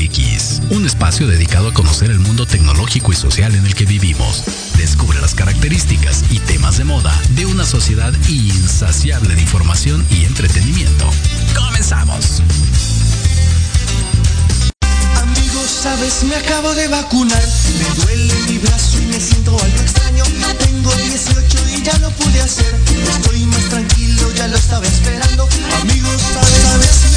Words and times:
MX, 0.00 0.62
un 0.70 0.86
espacio 0.86 1.26
dedicado 1.26 1.68
a 1.68 1.74
conocer 1.74 2.10
el 2.10 2.20
mundo 2.20 2.46
tecnológico 2.46 3.12
y 3.12 3.16
social 3.16 3.54
en 3.54 3.66
el 3.66 3.74
que 3.74 3.84
vivimos. 3.84 4.44
Descubre 4.78 5.20
las 5.20 5.34
características 5.34 6.24
y 6.30 6.38
temas 6.38 6.78
de 6.78 6.84
moda 6.84 7.14
de 7.30 7.44
una 7.44 7.66
sociedad 7.66 8.12
insaciable 8.28 9.34
de 9.34 9.42
información 9.42 10.06
y 10.10 10.24
entretenimiento. 10.24 11.10
Comenzamos. 11.54 12.40
Amigos, 15.20 15.70
sabes, 15.82 16.24
me 16.24 16.36
acabo 16.36 16.74
de 16.74 16.88
vacunar. 16.88 17.42
Me 17.78 18.02
duele 18.02 18.34
mi 18.48 18.58
brazo 18.58 18.98
y 19.02 19.06
me 19.06 19.20
siento 19.20 19.50
algo 19.50 19.80
extraño. 19.82 20.24
Tengo 20.58 20.94
18 20.94 21.58
y 21.76 21.82
ya 21.82 21.98
lo 21.98 22.10
pude 22.12 22.40
hacer. 22.40 22.74
Estoy 23.18 23.44
más 23.44 23.68
tranquilo, 23.68 24.32
ya 24.32 24.48
lo 24.48 24.56
estaba 24.56 24.86
esperando. 24.86 25.46
Amigos, 25.82 26.22
sabes, 26.32 26.62
sabes. 26.62 27.09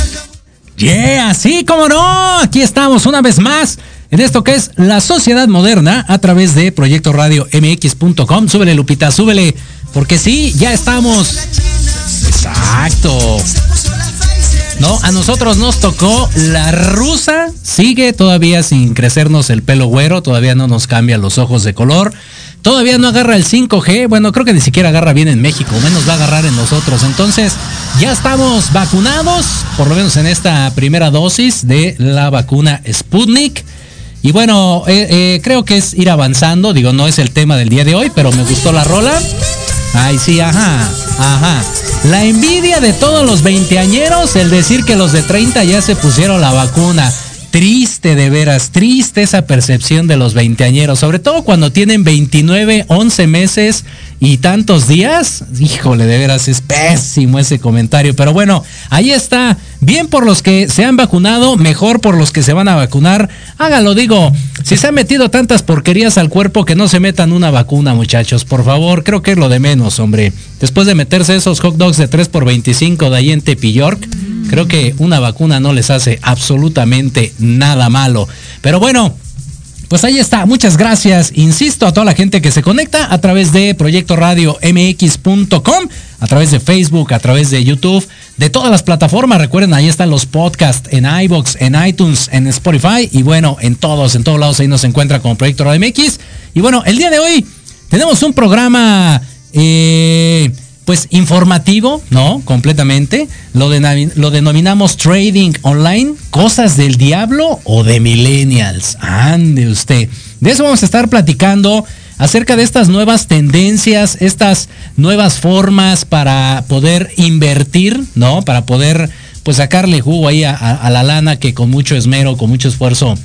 Yeah, 0.78 1.29
así 1.29 1.63
como 1.66 1.88
no, 1.88 2.39
aquí 2.39 2.61
estamos 2.61 3.06
una 3.06 3.22
vez 3.22 3.39
más 3.39 3.78
en 4.11 4.19
esto 4.19 4.44
que 4.44 4.53
es 4.53 4.72
la 4.75 5.01
sociedad 5.01 5.47
moderna 5.47 6.06
a 6.07 6.17
través 6.19 6.55
de 6.55 6.72
Proyecto 6.72 7.14
Radio 7.14 7.47
MX.com. 7.52 8.47
Súbele, 8.47 8.75
Lupita, 8.75 9.11
súbele, 9.11 9.55
porque 9.93 10.17
sí, 10.17 10.53
ya 10.58 10.73
estamos. 10.73 11.35
Exacto. 12.28 13.37
No, 14.79 14.99
a 15.02 15.11
nosotros 15.11 15.58
nos 15.58 15.79
tocó 15.79 16.29
la 16.35 16.72
rusa, 16.72 17.47
sigue 17.61 18.11
todavía 18.14 18.64
sin 18.64 18.93
crecernos 18.93 19.49
el 19.49 19.64
pelo 19.64 19.85
güero, 19.85 20.22
todavía 20.22 20.55
no 20.55 20.67
nos 20.67 20.87
cambia 20.87 21.17
los 21.17 21.37
ojos 21.37 21.64
de 21.64 21.73
color, 21.73 22.14
todavía 22.64 22.98
no 22.98 23.10
agarra 23.10 23.36
el 23.36 23.46
5G, 23.46 24.08
bueno, 24.08 24.32
creo 24.32 24.46
que 24.46 24.54
ni 24.54 24.62
siquiera 24.62 24.90
agarra 24.90 25.14
bien 25.14 25.28
en 25.28 25.42
México, 25.42 25.76
menos 25.84 26.08
va 26.08 26.14
a 26.14 26.16
agarrar 26.16 26.46
en 26.46 26.56
nosotros. 26.56 27.04
Entonces, 27.04 27.54
ya 28.00 28.12
estamos 28.12 28.74
vacunados, 28.74 29.46
por 29.78 29.88
lo 29.88 29.96
menos 29.96 30.18
en 30.18 30.26
esta 30.26 30.72
primera 30.74 31.12
dosis 31.12 31.68
de 31.68 31.96
la 32.00 32.32
vacuna 32.32 32.82
Sputnik. 32.92 33.64
Y 34.24 34.32
bueno, 34.32 34.84
eh, 34.88 35.08
eh, 35.10 35.42
creo 35.44 35.66
que 35.66 35.78
es 35.78 35.94
ir 35.94 36.10
avanzando, 36.10 36.74
digo, 36.74 36.94
no 36.94 37.08
es 37.08 37.20
el 37.20 37.32
tema 37.32 37.58
del 37.58 37.68
día 37.68 37.84
de 37.84 37.94
hoy, 37.94 38.10
pero 38.16 38.32
me 38.32 38.44
gustó 38.44 38.72
la 38.72 38.86
rola. 38.86 39.22
Ay, 39.94 40.18
sí, 40.18 40.40
ajá, 40.40 40.90
ajá. 41.20 41.62
La 42.06 42.24
envidia 42.24 42.80
de 42.80 42.94
todos 42.94 43.26
los 43.26 43.44
veinteañeros, 43.44 44.36
el 44.38 44.50
decir 44.50 44.86
que 44.86 44.96
los 44.96 45.12
de 45.12 45.22
30 45.22 45.66
ya 45.66 45.82
se 45.82 45.96
pusieron 45.98 46.40
la 46.40 46.54
vacuna. 46.54 47.12
Triste, 47.53 48.16
de 48.16 48.32
veras, 48.32 48.72
triste 48.72 49.22
esa 49.22 49.46
percepción 49.46 50.08
de 50.08 50.17
los 50.17 50.34
veinteañeros, 50.34 50.97
sobre 50.97 51.20
todo 51.20 51.44
cuando 51.44 51.72
tienen 51.72 52.03
29, 52.03 52.85
11 52.88 53.28
meses 53.28 53.85
y 54.20 54.38
tantos 54.38 54.88
días. 54.88 55.44
Híjole, 55.60 56.06
de 56.06 56.18
veras, 56.18 56.48
es 56.48 56.62
pésimo 56.62 57.40
ese 57.40 57.60
comentario. 57.60 58.16
Pero 58.16 58.34
bueno, 58.34 58.64
ahí 58.90 59.12
está. 59.12 59.58
Bien 59.82 60.08
por 60.08 60.26
los 60.26 60.42
que 60.42 60.70
se 60.70 60.86
han 60.86 60.96
vacunado, 60.96 61.58
mejor 61.58 62.00
por 62.00 62.16
los 62.16 62.32
que 62.32 62.44
se 62.44 62.54
van 62.54 62.68
a 62.68 62.76
vacunar. 62.76 63.30
Hágalo, 63.58 63.96
digo, 63.96 64.32
si 64.64 64.78
se 64.78 64.88
han 64.88 64.96
metido 64.96 65.30
tantas 65.30 65.62
porquerías 65.62 66.18
al 66.18 66.30
cuerpo 66.30 66.64
que 66.66 66.76
no 66.76 66.88
se 66.88 67.00
metan 67.00 67.34
una 67.34 67.52
vacuna, 67.52 67.94
muchachos, 67.94 68.46
por 68.46 68.64
favor, 68.64 69.04
creo 69.04 69.22
que 69.22 69.32
es 69.32 69.38
lo 69.38 69.50
de 69.50 69.60
menos, 69.60 70.00
hombre. 70.00 70.32
Después 70.60 70.88
de 70.88 70.96
meterse 70.96 71.36
esos 71.36 71.60
hot 71.60 71.76
dogs 71.76 71.98
de 71.98 72.08
3 72.08 72.30
por 72.30 72.46
25 72.46 73.10
de 73.10 73.18
ahí 73.18 73.32
en 73.32 73.42
Tepiyork, 73.42 74.08
creo 74.50 74.68
que 74.68 74.96
una 75.00 75.20
vacuna 75.20 75.60
no 75.60 75.74
les 75.74 75.90
hace 75.90 76.20
absolutamente 76.22 77.34
nada 77.40 77.90
malo. 77.90 78.28
Pero 78.62 78.80
bueno, 78.80 79.14
pues 79.88 80.03
ahí 80.03 80.18
está, 80.18 80.46
muchas 80.46 80.78
gracias, 80.78 81.32
insisto, 81.35 81.85
a 81.85 81.94
toda 81.94 82.06
la 82.06 82.14
gente 82.14 82.41
que 82.41 82.52
se 82.52 82.64
conecta 82.64 83.14
a 83.14 83.20
través 83.20 83.52
de 83.52 83.76
Proyecto 83.76 84.16
Radio 84.16 84.58
MX.com, 84.64 85.88
a 86.20 86.28
través 86.28 86.52
de 86.52 86.59
Facebook, 86.59 87.14
a 87.14 87.20
través 87.20 87.52
de 87.52 87.64
YouTube, 87.64 88.08
de 88.38 88.50
todas 88.50 88.72
las 88.72 88.84
plataformas. 88.84 89.40
Recuerden, 89.40 89.74
ahí 89.74 89.88
están 89.88 90.09
los 90.09 90.26
podcasts 90.26 90.90
en 90.91 91.06
iBox, 91.06 91.58
en 91.59 91.76
iTunes, 91.85 92.30
en 92.32 92.47
Spotify 92.47 93.09
y 93.12 93.24
bueno, 93.24 93.58
en 93.59 93.76
todos, 93.76 94.16
en 94.16 94.24
todos 94.24 94.40
lados 94.40 94.59
ahí 94.59 94.68
nos 94.68 94.84
encuentra 94.84 95.20
como 95.20 95.35
Proyecto 95.35 95.64
Radio 95.64 95.80
MX. 95.80 96.20
Y 96.53 96.62
bueno, 96.62 96.84
el 96.86 96.97
día 96.97 97.09
de 97.09 97.20
hoy 97.20 97.46
tenemos 97.90 98.24
un 98.24 98.34
programa 98.34 99.22
eh, 99.53 100.52
pues 100.85 101.08
informativo, 101.12 102.02
¿no? 102.09 102.41
Completamente. 102.46 103.28
Lo, 103.53 103.70
lo 103.70 104.32
denominamos 104.32 104.97
trading 104.97 105.53
online, 105.62 106.14
cosas 106.30 106.78
del 106.78 106.96
diablo 106.96 107.59
o 107.64 107.84
de 107.84 108.00
millennials. 108.00 108.97
Ande 109.00 109.68
usted. 109.68 110.09
De 110.40 110.52
eso 110.52 110.64
vamos 110.64 110.82
a 110.84 110.85
estar 110.85 111.09
platicando 111.09 111.85
acerca 112.18 112.56
de 112.56 112.64
estas 112.64 112.90
nuevas 112.90 113.28
tendencias, 113.28 114.18
estas 114.22 114.70
nuevas 114.97 115.40
formas 115.40 116.06
para 116.06 116.66
poder 116.68 117.12
invertir, 117.18 118.03
¿no? 118.16 118.41
Para 118.41 118.66
poder 118.66 119.09
pues 119.44 119.58
sacarle 119.58 120.00
jugo 120.02 120.28
ahí 120.28 120.44
a 120.44 120.90
la 120.90 121.03
lana 121.03 121.38
que 121.38 121.53
con 121.53 121.70
mucho 121.70 121.96
esmero, 121.96 122.38
con 122.38 122.50
mucho 122.50 122.70
esfuerzo 122.70 123.18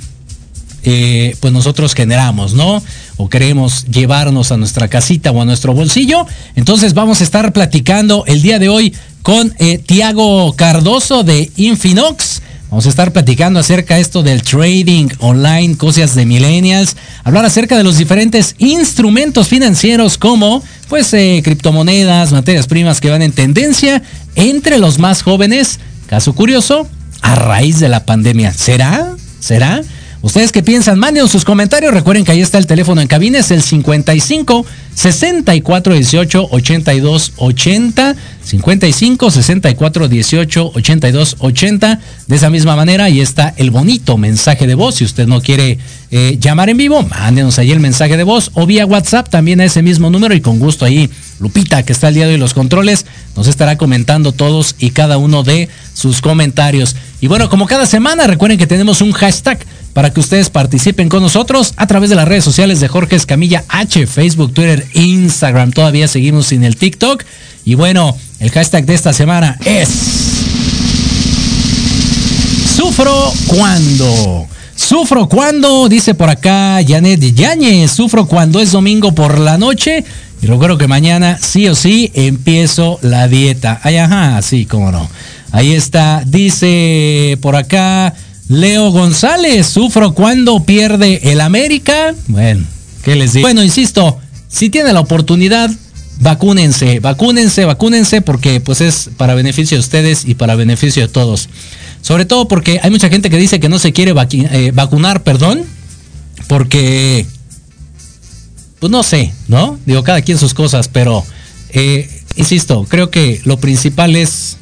eh, 0.84 1.36
pues 1.40 1.52
nosotros 1.52 1.94
generamos, 1.94 2.54
¿no? 2.54 2.82
O 3.16 3.28
queremos 3.28 3.84
llevarnos 3.86 4.52
a 4.52 4.56
nuestra 4.56 4.88
casita 4.88 5.30
o 5.30 5.42
a 5.42 5.44
nuestro 5.44 5.74
bolsillo. 5.74 6.26
Entonces 6.56 6.94
vamos 6.94 7.20
a 7.20 7.24
estar 7.24 7.52
platicando 7.52 8.24
el 8.26 8.42
día 8.42 8.58
de 8.58 8.68
hoy 8.68 8.94
con 9.22 9.54
eh, 9.58 9.78
Tiago 9.78 10.54
Cardoso 10.54 11.24
de 11.24 11.50
Infinox. 11.56 12.42
Vamos 12.70 12.84
a 12.84 12.90
estar 12.90 13.12
platicando 13.12 13.58
acerca 13.58 13.94
de 13.94 14.02
esto 14.02 14.22
del 14.22 14.42
trading 14.42 15.08
online, 15.20 15.76
cosas 15.76 16.14
de 16.14 16.26
millennials, 16.26 16.96
hablar 17.24 17.46
acerca 17.46 17.78
de 17.78 17.82
los 17.82 17.96
diferentes 17.96 18.54
instrumentos 18.58 19.48
financieros 19.48 20.18
como 20.18 20.62
pues 20.88 21.12
eh, 21.14 21.40
criptomonedas, 21.42 22.32
materias 22.32 22.66
primas 22.66 23.00
que 23.00 23.08
van 23.08 23.22
en 23.22 23.32
tendencia 23.32 24.02
entre 24.34 24.78
los 24.78 24.98
más 24.98 25.22
jóvenes. 25.22 25.80
Caso 26.08 26.34
curioso, 26.34 26.86
a 27.22 27.34
raíz 27.34 27.80
de 27.80 27.88
la 27.88 28.04
pandemia. 28.04 28.52
¿Será? 28.52 29.16
¿Será? 29.40 29.82
¿Ustedes 30.20 30.50
qué 30.50 30.64
piensan? 30.64 30.98
Manden 30.98 31.28
sus 31.28 31.44
comentarios. 31.44 31.94
Recuerden 31.94 32.24
que 32.24 32.32
ahí 32.32 32.40
está 32.40 32.58
el 32.58 32.66
teléfono 32.66 33.00
en 33.00 33.06
cabina, 33.06 33.38
es 33.38 33.52
el 33.52 33.62
55 33.62 34.66
64 34.94 35.94
18 35.94 36.48
82 36.50 37.32
80. 37.36 38.16
55 38.42 39.30
64 39.30 40.08
18 40.08 40.72
82 40.74 41.36
80. 41.38 42.00
De 42.26 42.36
esa 42.36 42.50
misma 42.50 42.74
manera, 42.74 43.04
ahí 43.04 43.20
está 43.20 43.54
el 43.58 43.70
bonito 43.70 44.18
mensaje 44.18 44.66
de 44.66 44.74
voz. 44.74 44.96
Si 44.96 45.04
usted 45.04 45.28
no 45.28 45.40
quiere 45.40 45.78
eh, 46.10 46.36
llamar 46.40 46.68
en 46.68 46.78
vivo, 46.78 47.02
mándenos 47.04 47.60
ahí 47.60 47.70
el 47.70 47.78
mensaje 47.78 48.16
de 48.16 48.24
voz 48.24 48.50
o 48.54 48.66
vía 48.66 48.86
WhatsApp 48.86 49.28
también 49.28 49.60
a 49.60 49.66
ese 49.66 49.82
mismo 49.82 50.10
número 50.10 50.34
y 50.34 50.40
con 50.40 50.58
gusto 50.58 50.84
ahí 50.84 51.10
Lupita, 51.38 51.84
que 51.84 51.92
está 51.92 52.08
el 52.08 52.14
día 52.14 52.26
de 52.26 52.32
hoy 52.32 52.38
los 52.40 52.54
controles, 52.54 53.06
nos 53.36 53.46
estará 53.46 53.76
comentando 53.76 54.32
todos 54.32 54.74
y 54.80 54.90
cada 54.90 55.18
uno 55.18 55.44
de 55.44 55.68
sus 55.94 56.20
comentarios. 56.20 56.96
Y 57.20 57.28
bueno, 57.28 57.48
como 57.48 57.66
cada 57.66 57.86
semana, 57.86 58.26
recuerden 58.26 58.58
que 58.58 58.66
tenemos 58.66 59.00
un 59.00 59.12
hashtag 59.12 59.64
para 59.92 60.12
que 60.12 60.20
ustedes 60.20 60.50
participen 60.50 61.08
con 61.08 61.22
nosotros 61.22 61.74
a 61.76 61.86
través 61.86 62.10
de 62.10 62.16
las 62.16 62.28
redes 62.28 62.44
sociales 62.44 62.80
de 62.80 62.88
Jorge 62.88 63.16
Escamilla 63.16 63.64
H, 63.68 64.06
Facebook, 64.06 64.52
Twitter, 64.52 64.86
Instagram. 64.94 65.72
Todavía 65.72 66.08
seguimos 66.08 66.46
sin 66.46 66.64
el 66.64 66.76
TikTok. 66.76 67.24
Y 67.64 67.74
bueno, 67.74 68.16
el 68.40 68.50
hashtag 68.50 68.86
de 68.86 68.94
esta 68.94 69.12
semana 69.12 69.58
es... 69.64 69.88
Sufro 72.76 73.32
cuando. 73.48 74.46
Sufro 74.76 75.28
cuando, 75.28 75.88
dice 75.88 76.14
por 76.14 76.30
acá 76.30 76.78
Janet 76.86 77.20
Yañez, 77.34 77.90
sufro 77.90 78.26
cuando 78.26 78.60
es 78.60 78.70
domingo 78.70 79.12
por 79.12 79.40
la 79.40 79.58
noche 79.58 80.04
y 80.40 80.46
recuerdo 80.46 80.78
que 80.78 80.86
mañana 80.86 81.36
sí 81.40 81.68
o 81.68 81.74
sí 81.74 82.12
empiezo 82.14 82.98
la 83.02 83.26
dieta. 83.26 83.80
Ay, 83.82 83.96
ajá, 83.96 84.40
sí, 84.42 84.66
cómo 84.66 84.92
no. 84.92 85.08
Ahí 85.50 85.72
está, 85.72 86.22
dice 86.24 87.36
por 87.40 87.56
acá 87.56 88.14
Leo 88.48 88.90
González, 88.90 89.66
sufro 89.66 90.14
cuando 90.14 90.64
pierde 90.64 91.20
el 91.30 91.40
América. 91.40 92.14
Bueno, 92.28 92.64
¿qué 93.02 93.14
les 93.14 93.34
digo? 93.34 93.44
Bueno, 93.44 93.62
insisto, 93.62 94.18
si 94.48 94.70
tiene 94.70 94.92
la 94.94 95.00
oportunidad, 95.00 95.70
vacúnense, 96.20 97.00
vacúnense, 97.00 97.66
vacúnense 97.66 98.22
porque 98.22 98.60
pues 98.60 98.80
es 98.80 99.10
para 99.16 99.34
beneficio 99.34 99.76
de 99.76 99.80
ustedes 99.80 100.24
y 100.24 100.34
para 100.34 100.54
beneficio 100.54 101.02
de 101.02 101.08
todos. 101.08 101.48
Sobre 102.00 102.24
todo 102.24 102.48
porque 102.48 102.80
hay 102.82 102.90
mucha 102.90 103.10
gente 103.10 103.28
que 103.28 103.36
dice 103.36 103.60
que 103.60 103.68
no 103.68 103.78
se 103.78 103.92
quiere 103.92 104.14
eh, 104.32 104.70
vacunar, 104.72 105.22
perdón, 105.22 105.64
porque 106.46 107.26
pues 108.78 108.90
no 108.90 109.02
sé, 109.02 109.32
¿no? 109.48 109.78
Digo, 109.84 110.02
cada 110.04 110.22
quien 110.22 110.38
sus 110.38 110.54
cosas, 110.54 110.88
pero 110.88 111.24
eh, 111.70 112.08
insisto, 112.36 112.86
creo 112.88 113.10
que 113.10 113.40
lo 113.44 113.58
principal 113.58 114.16
es 114.16 114.56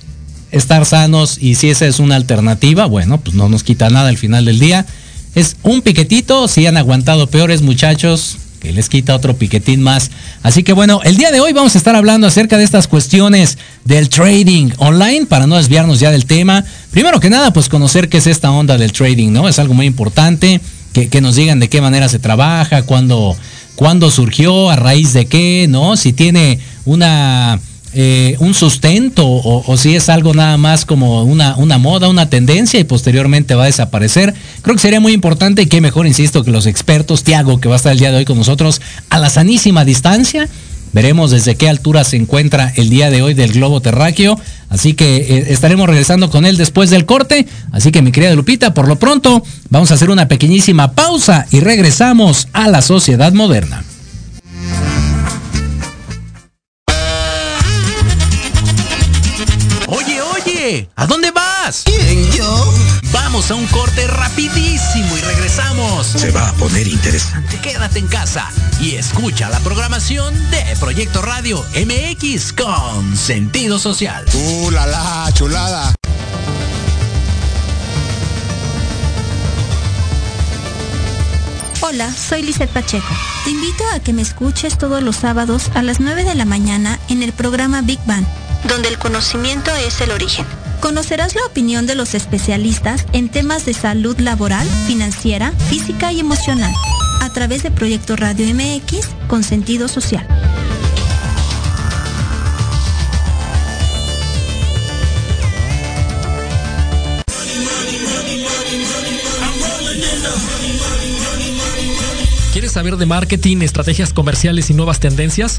estar 0.50 0.84
sanos 0.87 1.38
y 1.40 1.54
si 1.56 1.70
esa 1.70 1.87
es 1.87 1.98
una 1.98 2.16
alternativa, 2.16 2.87
bueno, 2.87 3.19
pues 3.19 3.34
no 3.34 3.48
nos 3.48 3.62
quita 3.62 3.90
nada 3.90 4.08
al 4.08 4.19
final 4.19 4.44
del 4.44 4.58
día. 4.58 4.87
Es 5.34 5.56
un 5.62 5.82
piquetito, 5.82 6.48
si 6.48 6.66
han 6.66 6.76
aguantado 6.76 7.26
peores 7.26 7.62
muchachos, 7.62 8.38
que 8.60 8.72
les 8.72 8.88
quita 8.88 9.14
otro 9.14 9.37
piquetín 9.37 9.82
más. 9.82 10.10
Así 10.43 10.62
que 10.62 10.72
bueno, 10.72 11.00
el 11.04 11.16
día 11.16 11.31
de 11.31 11.40
hoy 11.40 11.52
vamos 11.52 11.75
a 11.75 11.78
estar 11.78 11.94
hablando 11.94 12.26
acerca 12.26 12.58
de 12.58 12.64
estas 12.64 12.88
cuestiones 12.88 13.58
del 13.84 14.08
trading 14.08 14.70
online 14.78 15.26
para 15.26 15.46
no 15.46 15.56
desviarnos 15.56 16.00
ya 16.00 16.10
del 16.10 16.26
tema. 16.26 16.64
Primero 16.90 17.20
que 17.20 17.31
nada, 17.31 17.52
pues 17.52 17.69
conocer 17.69 18.08
qué 18.08 18.19
es 18.19 18.26
esta 18.26 18.50
onda 18.50 18.78
del 18.78 18.92
trading, 18.92 19.31
¿no? 19.31 19.49
Es 19.49 19.58
algo 19.58 19.75
muy 19.75 19.87
importante, 19.87 20.60
que, 20.92 21.20
nos 21.20 21.37
digan 21.37 21.60
de 21.60 21.69
qué 21.69 21.82
manera 21.82 22.08
se 22.08 22.19
trabaja, 22.19 22.82
cuándo 22.82 23.37
cuándo 23.75 24.10
surgió, 24.10 24.70
a 24.70 24.76
raíz 24.76 25.12
de 25.12 25.26
qué, 25.26 25.66
¿no? 25.68 25.97
Si 25.99 26.14
tiene 26.14 26.59
una 26.87 27.61
eh, 27.98 28.36
un 28.40 28.52
sustento 28.52 29.26
o, 29.26 29.76
si 29.78 29.96
es 29.96 30.10
algo 30.10 30.34
nada 30.34 30.58
más 30.58 30.84
como 30.84 31.24
una, 31.24 31.56
una 31.56 31.78
moda, 31.78 32.10
una 32.10 32.28
tendencia 32.28 32.78
y 32.78 32.84
posteriormente 32.84 33.54
va 33.54 33.62
a 33.62 33.66
desaparecer. 33.66 34.34
Creo 34.60 34.76
que 34.76 34.82
sería 34.82 35.00
muy 35.00 35.14
importante 35.14 35.62
y 35.62 35.66
que 35.66 35.80
mejor, 35.80 36.06
insisto, 36.06 36.44
que 36.44 36.50
los 36.50 36.66
expertos, 36.66 37.24
Tiago, 37.24 37.58
que 37.58 37.68
va 37.68 37.76
a 37.76 37.78
estar 37.78 37.92
el 37.92 37.98
día 37.98 38.10
de 38.10 38.18
hoy 38.18 38.24
con 38.26 38.36
nosotros 38.36 38.82
a 39.08 39.18
la 39.18 39.30
sanísima 39.30 39.86
distancia, 39.86 40.46
Veremos 40.92 41.30
desde 41.30 41.56
qué 41.56 41.68
altura 41.68 42.04
se 42.04 42.16
encuentra 42.16 42.72
el 42.74 42.88
día 42.88 43.10
de 43.10 43.20
hoy 43.20 43.34
del 43.34 43.52
globo 43.52 43.82
terráqueo. 43.82 44.40
Así 44.70 44.94
que 44.94 45.16
eh, 45.16 45.46
estaremos 45.48 45.86
regresando 45.86 46.30
con 46.30 46.46
él 46.46 46.56
después 46.56 46.88
del 46.88 47.04
corte. 47.04 47.46
Así 47.70 47.92
que 47.92 48.00
mi 48.00 48.12
querida 48.12 48.34
Lupita, 48.34 48.72
por 48.72 48.88
lo 48.88 48.96
pronto 48.96 49.42
vamos 49.68 49.90
a 49.90 49.94
hacer 49.94 50.08
una 50.08 50.26
pequeñísima 50.26 50.92
pausa 50.92 51.46
y 51.50 51.60
regresamos 51.60 52.48
a 52.54 52.68
la 52.68 52.80
sociedad 52.80 53.34
moderna. 53.34 53.84
¿A 60.96 61.06
dónde 61.06 61.30
vas? 61.30 61.82
¿Quién, 61.85 62.28
yo? 62.32 62.75
Vamos 63.12 63.52
a 63.52 63.54
un 63.54 63.66
corte 63.68 64.04
rapidísimo 64.08 65.16
y 65.16 65.20
regresamos. 65.20 66.08
Se 66.08 66.32
va 66.32 66.49
a 66.49 66.52
poner 66.54 66.88
interesante. 66.88 67.61
Quédate 67.61 68.00
en 68.00 68.08
casa 68.08 68.50
y 68.80 68.96
escucha 68.96 69.49
la 69.49 69.61
programación 69.61 70.35
de 70.50 70.64
Proyecto 70.80 71.23
Radio 71.23 71.64
MX 71.76 72.52
con 72.52 73.16
sentido 73.16 73.78
social. 73.78 74.25
¡Uh, 74.35 74.70
la, 74.73 74.87
la 74.87 75.30
chulada! 75.35 75.94
Hola, 81.80 82.12
soy 82.12 82.42
Lizeth 82.42 82.70
Pacheco. 82.70 83.06
Te 83.44 83.50
invito 83.50 83.85
a 83.94 84.00
que 84.00 84.12
me 84.12 84.23
escuches 84.23 84.78
todos 84.78 85.00
los 85.00 85.14
sábados 85.14 85.70
a 85.75 85.82
las 85.82 86.00
9 86.00 86.25
de 86.25 86.35
la 86.35 86.44
mañana 86.44 86.99
en 87.08 87.23
el 87.23 87.32
programa 87.32 87.82
Big 87.82 88.00
Bang, 88.06 88.26
donde 88.68 88.88
el 88.88 88.99
conocimiento 88.99 89.70
es 89.75 90.00
el 90.00 90.11
origen. 90.11 90.46
Conocerás 90.80 91.35
la 91.35 91.44
opinión 91.46 91.87
de 91.87 91.94
los 91.94 92.14
especialistas 92.14 93.06
en 93.12 93.28
temas 93.28 93.64
de 93.64 93.75
salud 93.75 94.18
laboral, 94.18 94.68
financiera, 94.87 95.52
física 95.68 96.12
y 96.12 96.20
emocional 96.20 96.73
a 97.20 97.30
través 97.30 97.62
de 97.62 97.70
Proyecto 97.70 98.16
Radio 98.16 98.46
MX 98.54 99.08
con 99.26 99.42
sentido 99.42 99.88
social. 99.88 100.26
¿Quieres 112.52 112.73
saber 112.73 112.96
de 112.96 113.04
marketing, 113.04 113.58
estrategias 113.58 114.14
comerciales 114.14 114.70
y 114.70 114.75
nuevas 114.75 114.99
tendencias? 114.99 115.58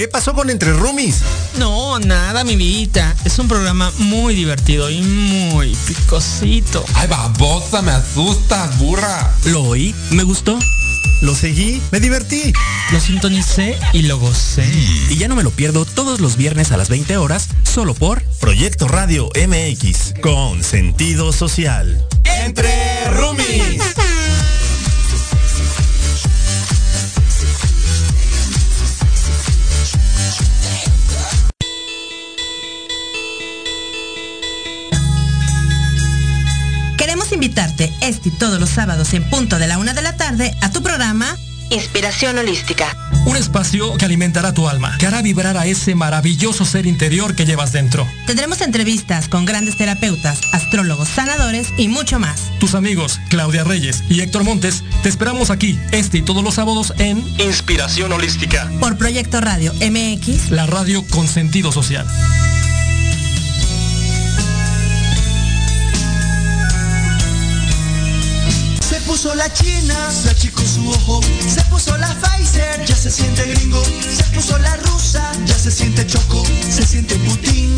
¿Qué 0.00 0.08
pasó 0.08 0.32
con 0.32 0.48
Entre 0.48 0.72
Rumis? 0.72 1.18
No, 1.58 1.98
nada, 1.98 2.42
mi 2.42 2.56
vida. 2.56 3.14
Es 3.26 3.38
un 3.38 3.48
programa 3.48 3.92
muy 3.98 4.34
divertido 4.34 4.88
y 4.88 5.02
muy 5.02 5.76
picosito. 5.86 6.86
Ay, 6.94 7.06
babosa, 7.06 7.82
me 7.82 7.90
asustas, 7.90 8.78
burra. 8.78 9.30
Lo 9.44 9.62
oí, 9.62 9.94
me 10.10 10.22
gustó. 10.22 10.58
Lo 11.20 11.34
seguí, 11.34 11.82
me 11.90 12.00
divertí. 12.00 12.50
Lo 12.92 12.98
sintonicé 12.98 13.78
y 13.92 14.00
lo 14.00 14.18
gocé. 14.18 14.64
Y 15.10 15.18
ya 15.18 15.28
no 15.28 15.36
me 15.36 15.42
lo 15.42 15.50
pierdo 15.50 15.84
todos 15.84 16.18
los 16.18 16.38
viernes 16.38 16.72
a 16.72 16.78
las 16.78 16.88
20 16.88 17.18
horas, 17.18 17.48
solo 17.62 17.92
por 17.92 18.22
Proyecto 18.40 18.88
Radio 18.88 19.28
MX, 19.36 20.14
con 20.22 20.64
sentido 20.64 21.30
social. 21.30 22.02
Entre 22.24 23.04
Rumis. 23.10 24.09
Invitarte 37.40 37.90
este 38.02 38.28
y 38.28 38.32
todos 38.32 38.60
los 38.60 38.68
sábados 38.68 39.14
en 39.14 39.24
punto 39.30 39.58
de 39.58 39.66
la 39.66 39.78
una 39.78 39.94
de 39.94 40.02
la 40.02 40.14
tarde 40.14 40.54
a 40.60 40.70
tu 40.70 40.82
programa 40.82 41.38
Inspiración 41.70 42.36
Holística. 42.36 42.94
Un 43.24 43.34
espacio 43.34 43.96
que 43.96 44.04
alimentará 44.04 44.52
tu 44.52 44.68
alma, 44.68 44.94
que 44.98 45.06
hará 45.06 45.22
vibrar 45.22 45.56
a 45.56 45.64
ese 45.64 45.94
maravilloso 45.94 46.66
ser 46.66 46.84
interior 46.84 47.34
que 47.34 47.46
llevas 47.46 47.72
dentro. 47.72 48.06
Tendremos 48.26 48.60
entrevistas 48.60 49.28
con 49.28 49.46
grandes 49.46 49.78
terapeutas, 49.78 50.38
astrólogos, 50.52 51.08
sanadores 51.08 51.68
y 51.78 51.88
mucho 51.88 52.18
más. 52.18 52.42
Tus 52.58 52.74
amigos 52.74 53.18
Claudia 53.30 53.64
Reyes 53.64 54.04
y 54.10 54.20
Héctor 54.20 54.44
Montes 54.44 54.84
te 55.02 55.08
esperamos 55.08 55.48
aquí 55.48 55.78
este 55.92 56.18
y 56.18 56.22
todos 56.22 56.44
los 56.44 56.56
sábados 56.56 56.92
en 56.98 57.24
Inspiración 57.38 58.12
Holística. 58.12 58.70
Por 58.80 58.98
Proyecto 58.98 59.40
Radio 59.40 59.72
MX, 59.76 60.50
la 60.50 60.66
radio 60.66 61.06
con 61.08 61.26
sentido 61.26 61.72
social. 61.72 62.06
Puso 69.22 69.34
la 69.34 69.52
china, 69.52 69.94
se 70.10 70.30
achicó 70.30 70.62
su 70.62 70.88
ojo, 70.88 71.20
Se 71.46 71.60
puso 71.64 71.94
la 71.98 72.08
Pfizer, 72.08 72.86
ya 72.86 72.96
se 72.96 73.10
siente 73.10 73.44
gringo. 73.44 73.82
Se 73.84 74.22
puso 74.34 74.56
la 74.58 74.74
rusa, 74.76 75.20
ya 75.44 75.58
se 75.58 75.70
siente 75.70 76.06
choco. 76.06 76.42
Se 76.70 76.86
siente 76.86 77.16
Putin. 77.16 77.76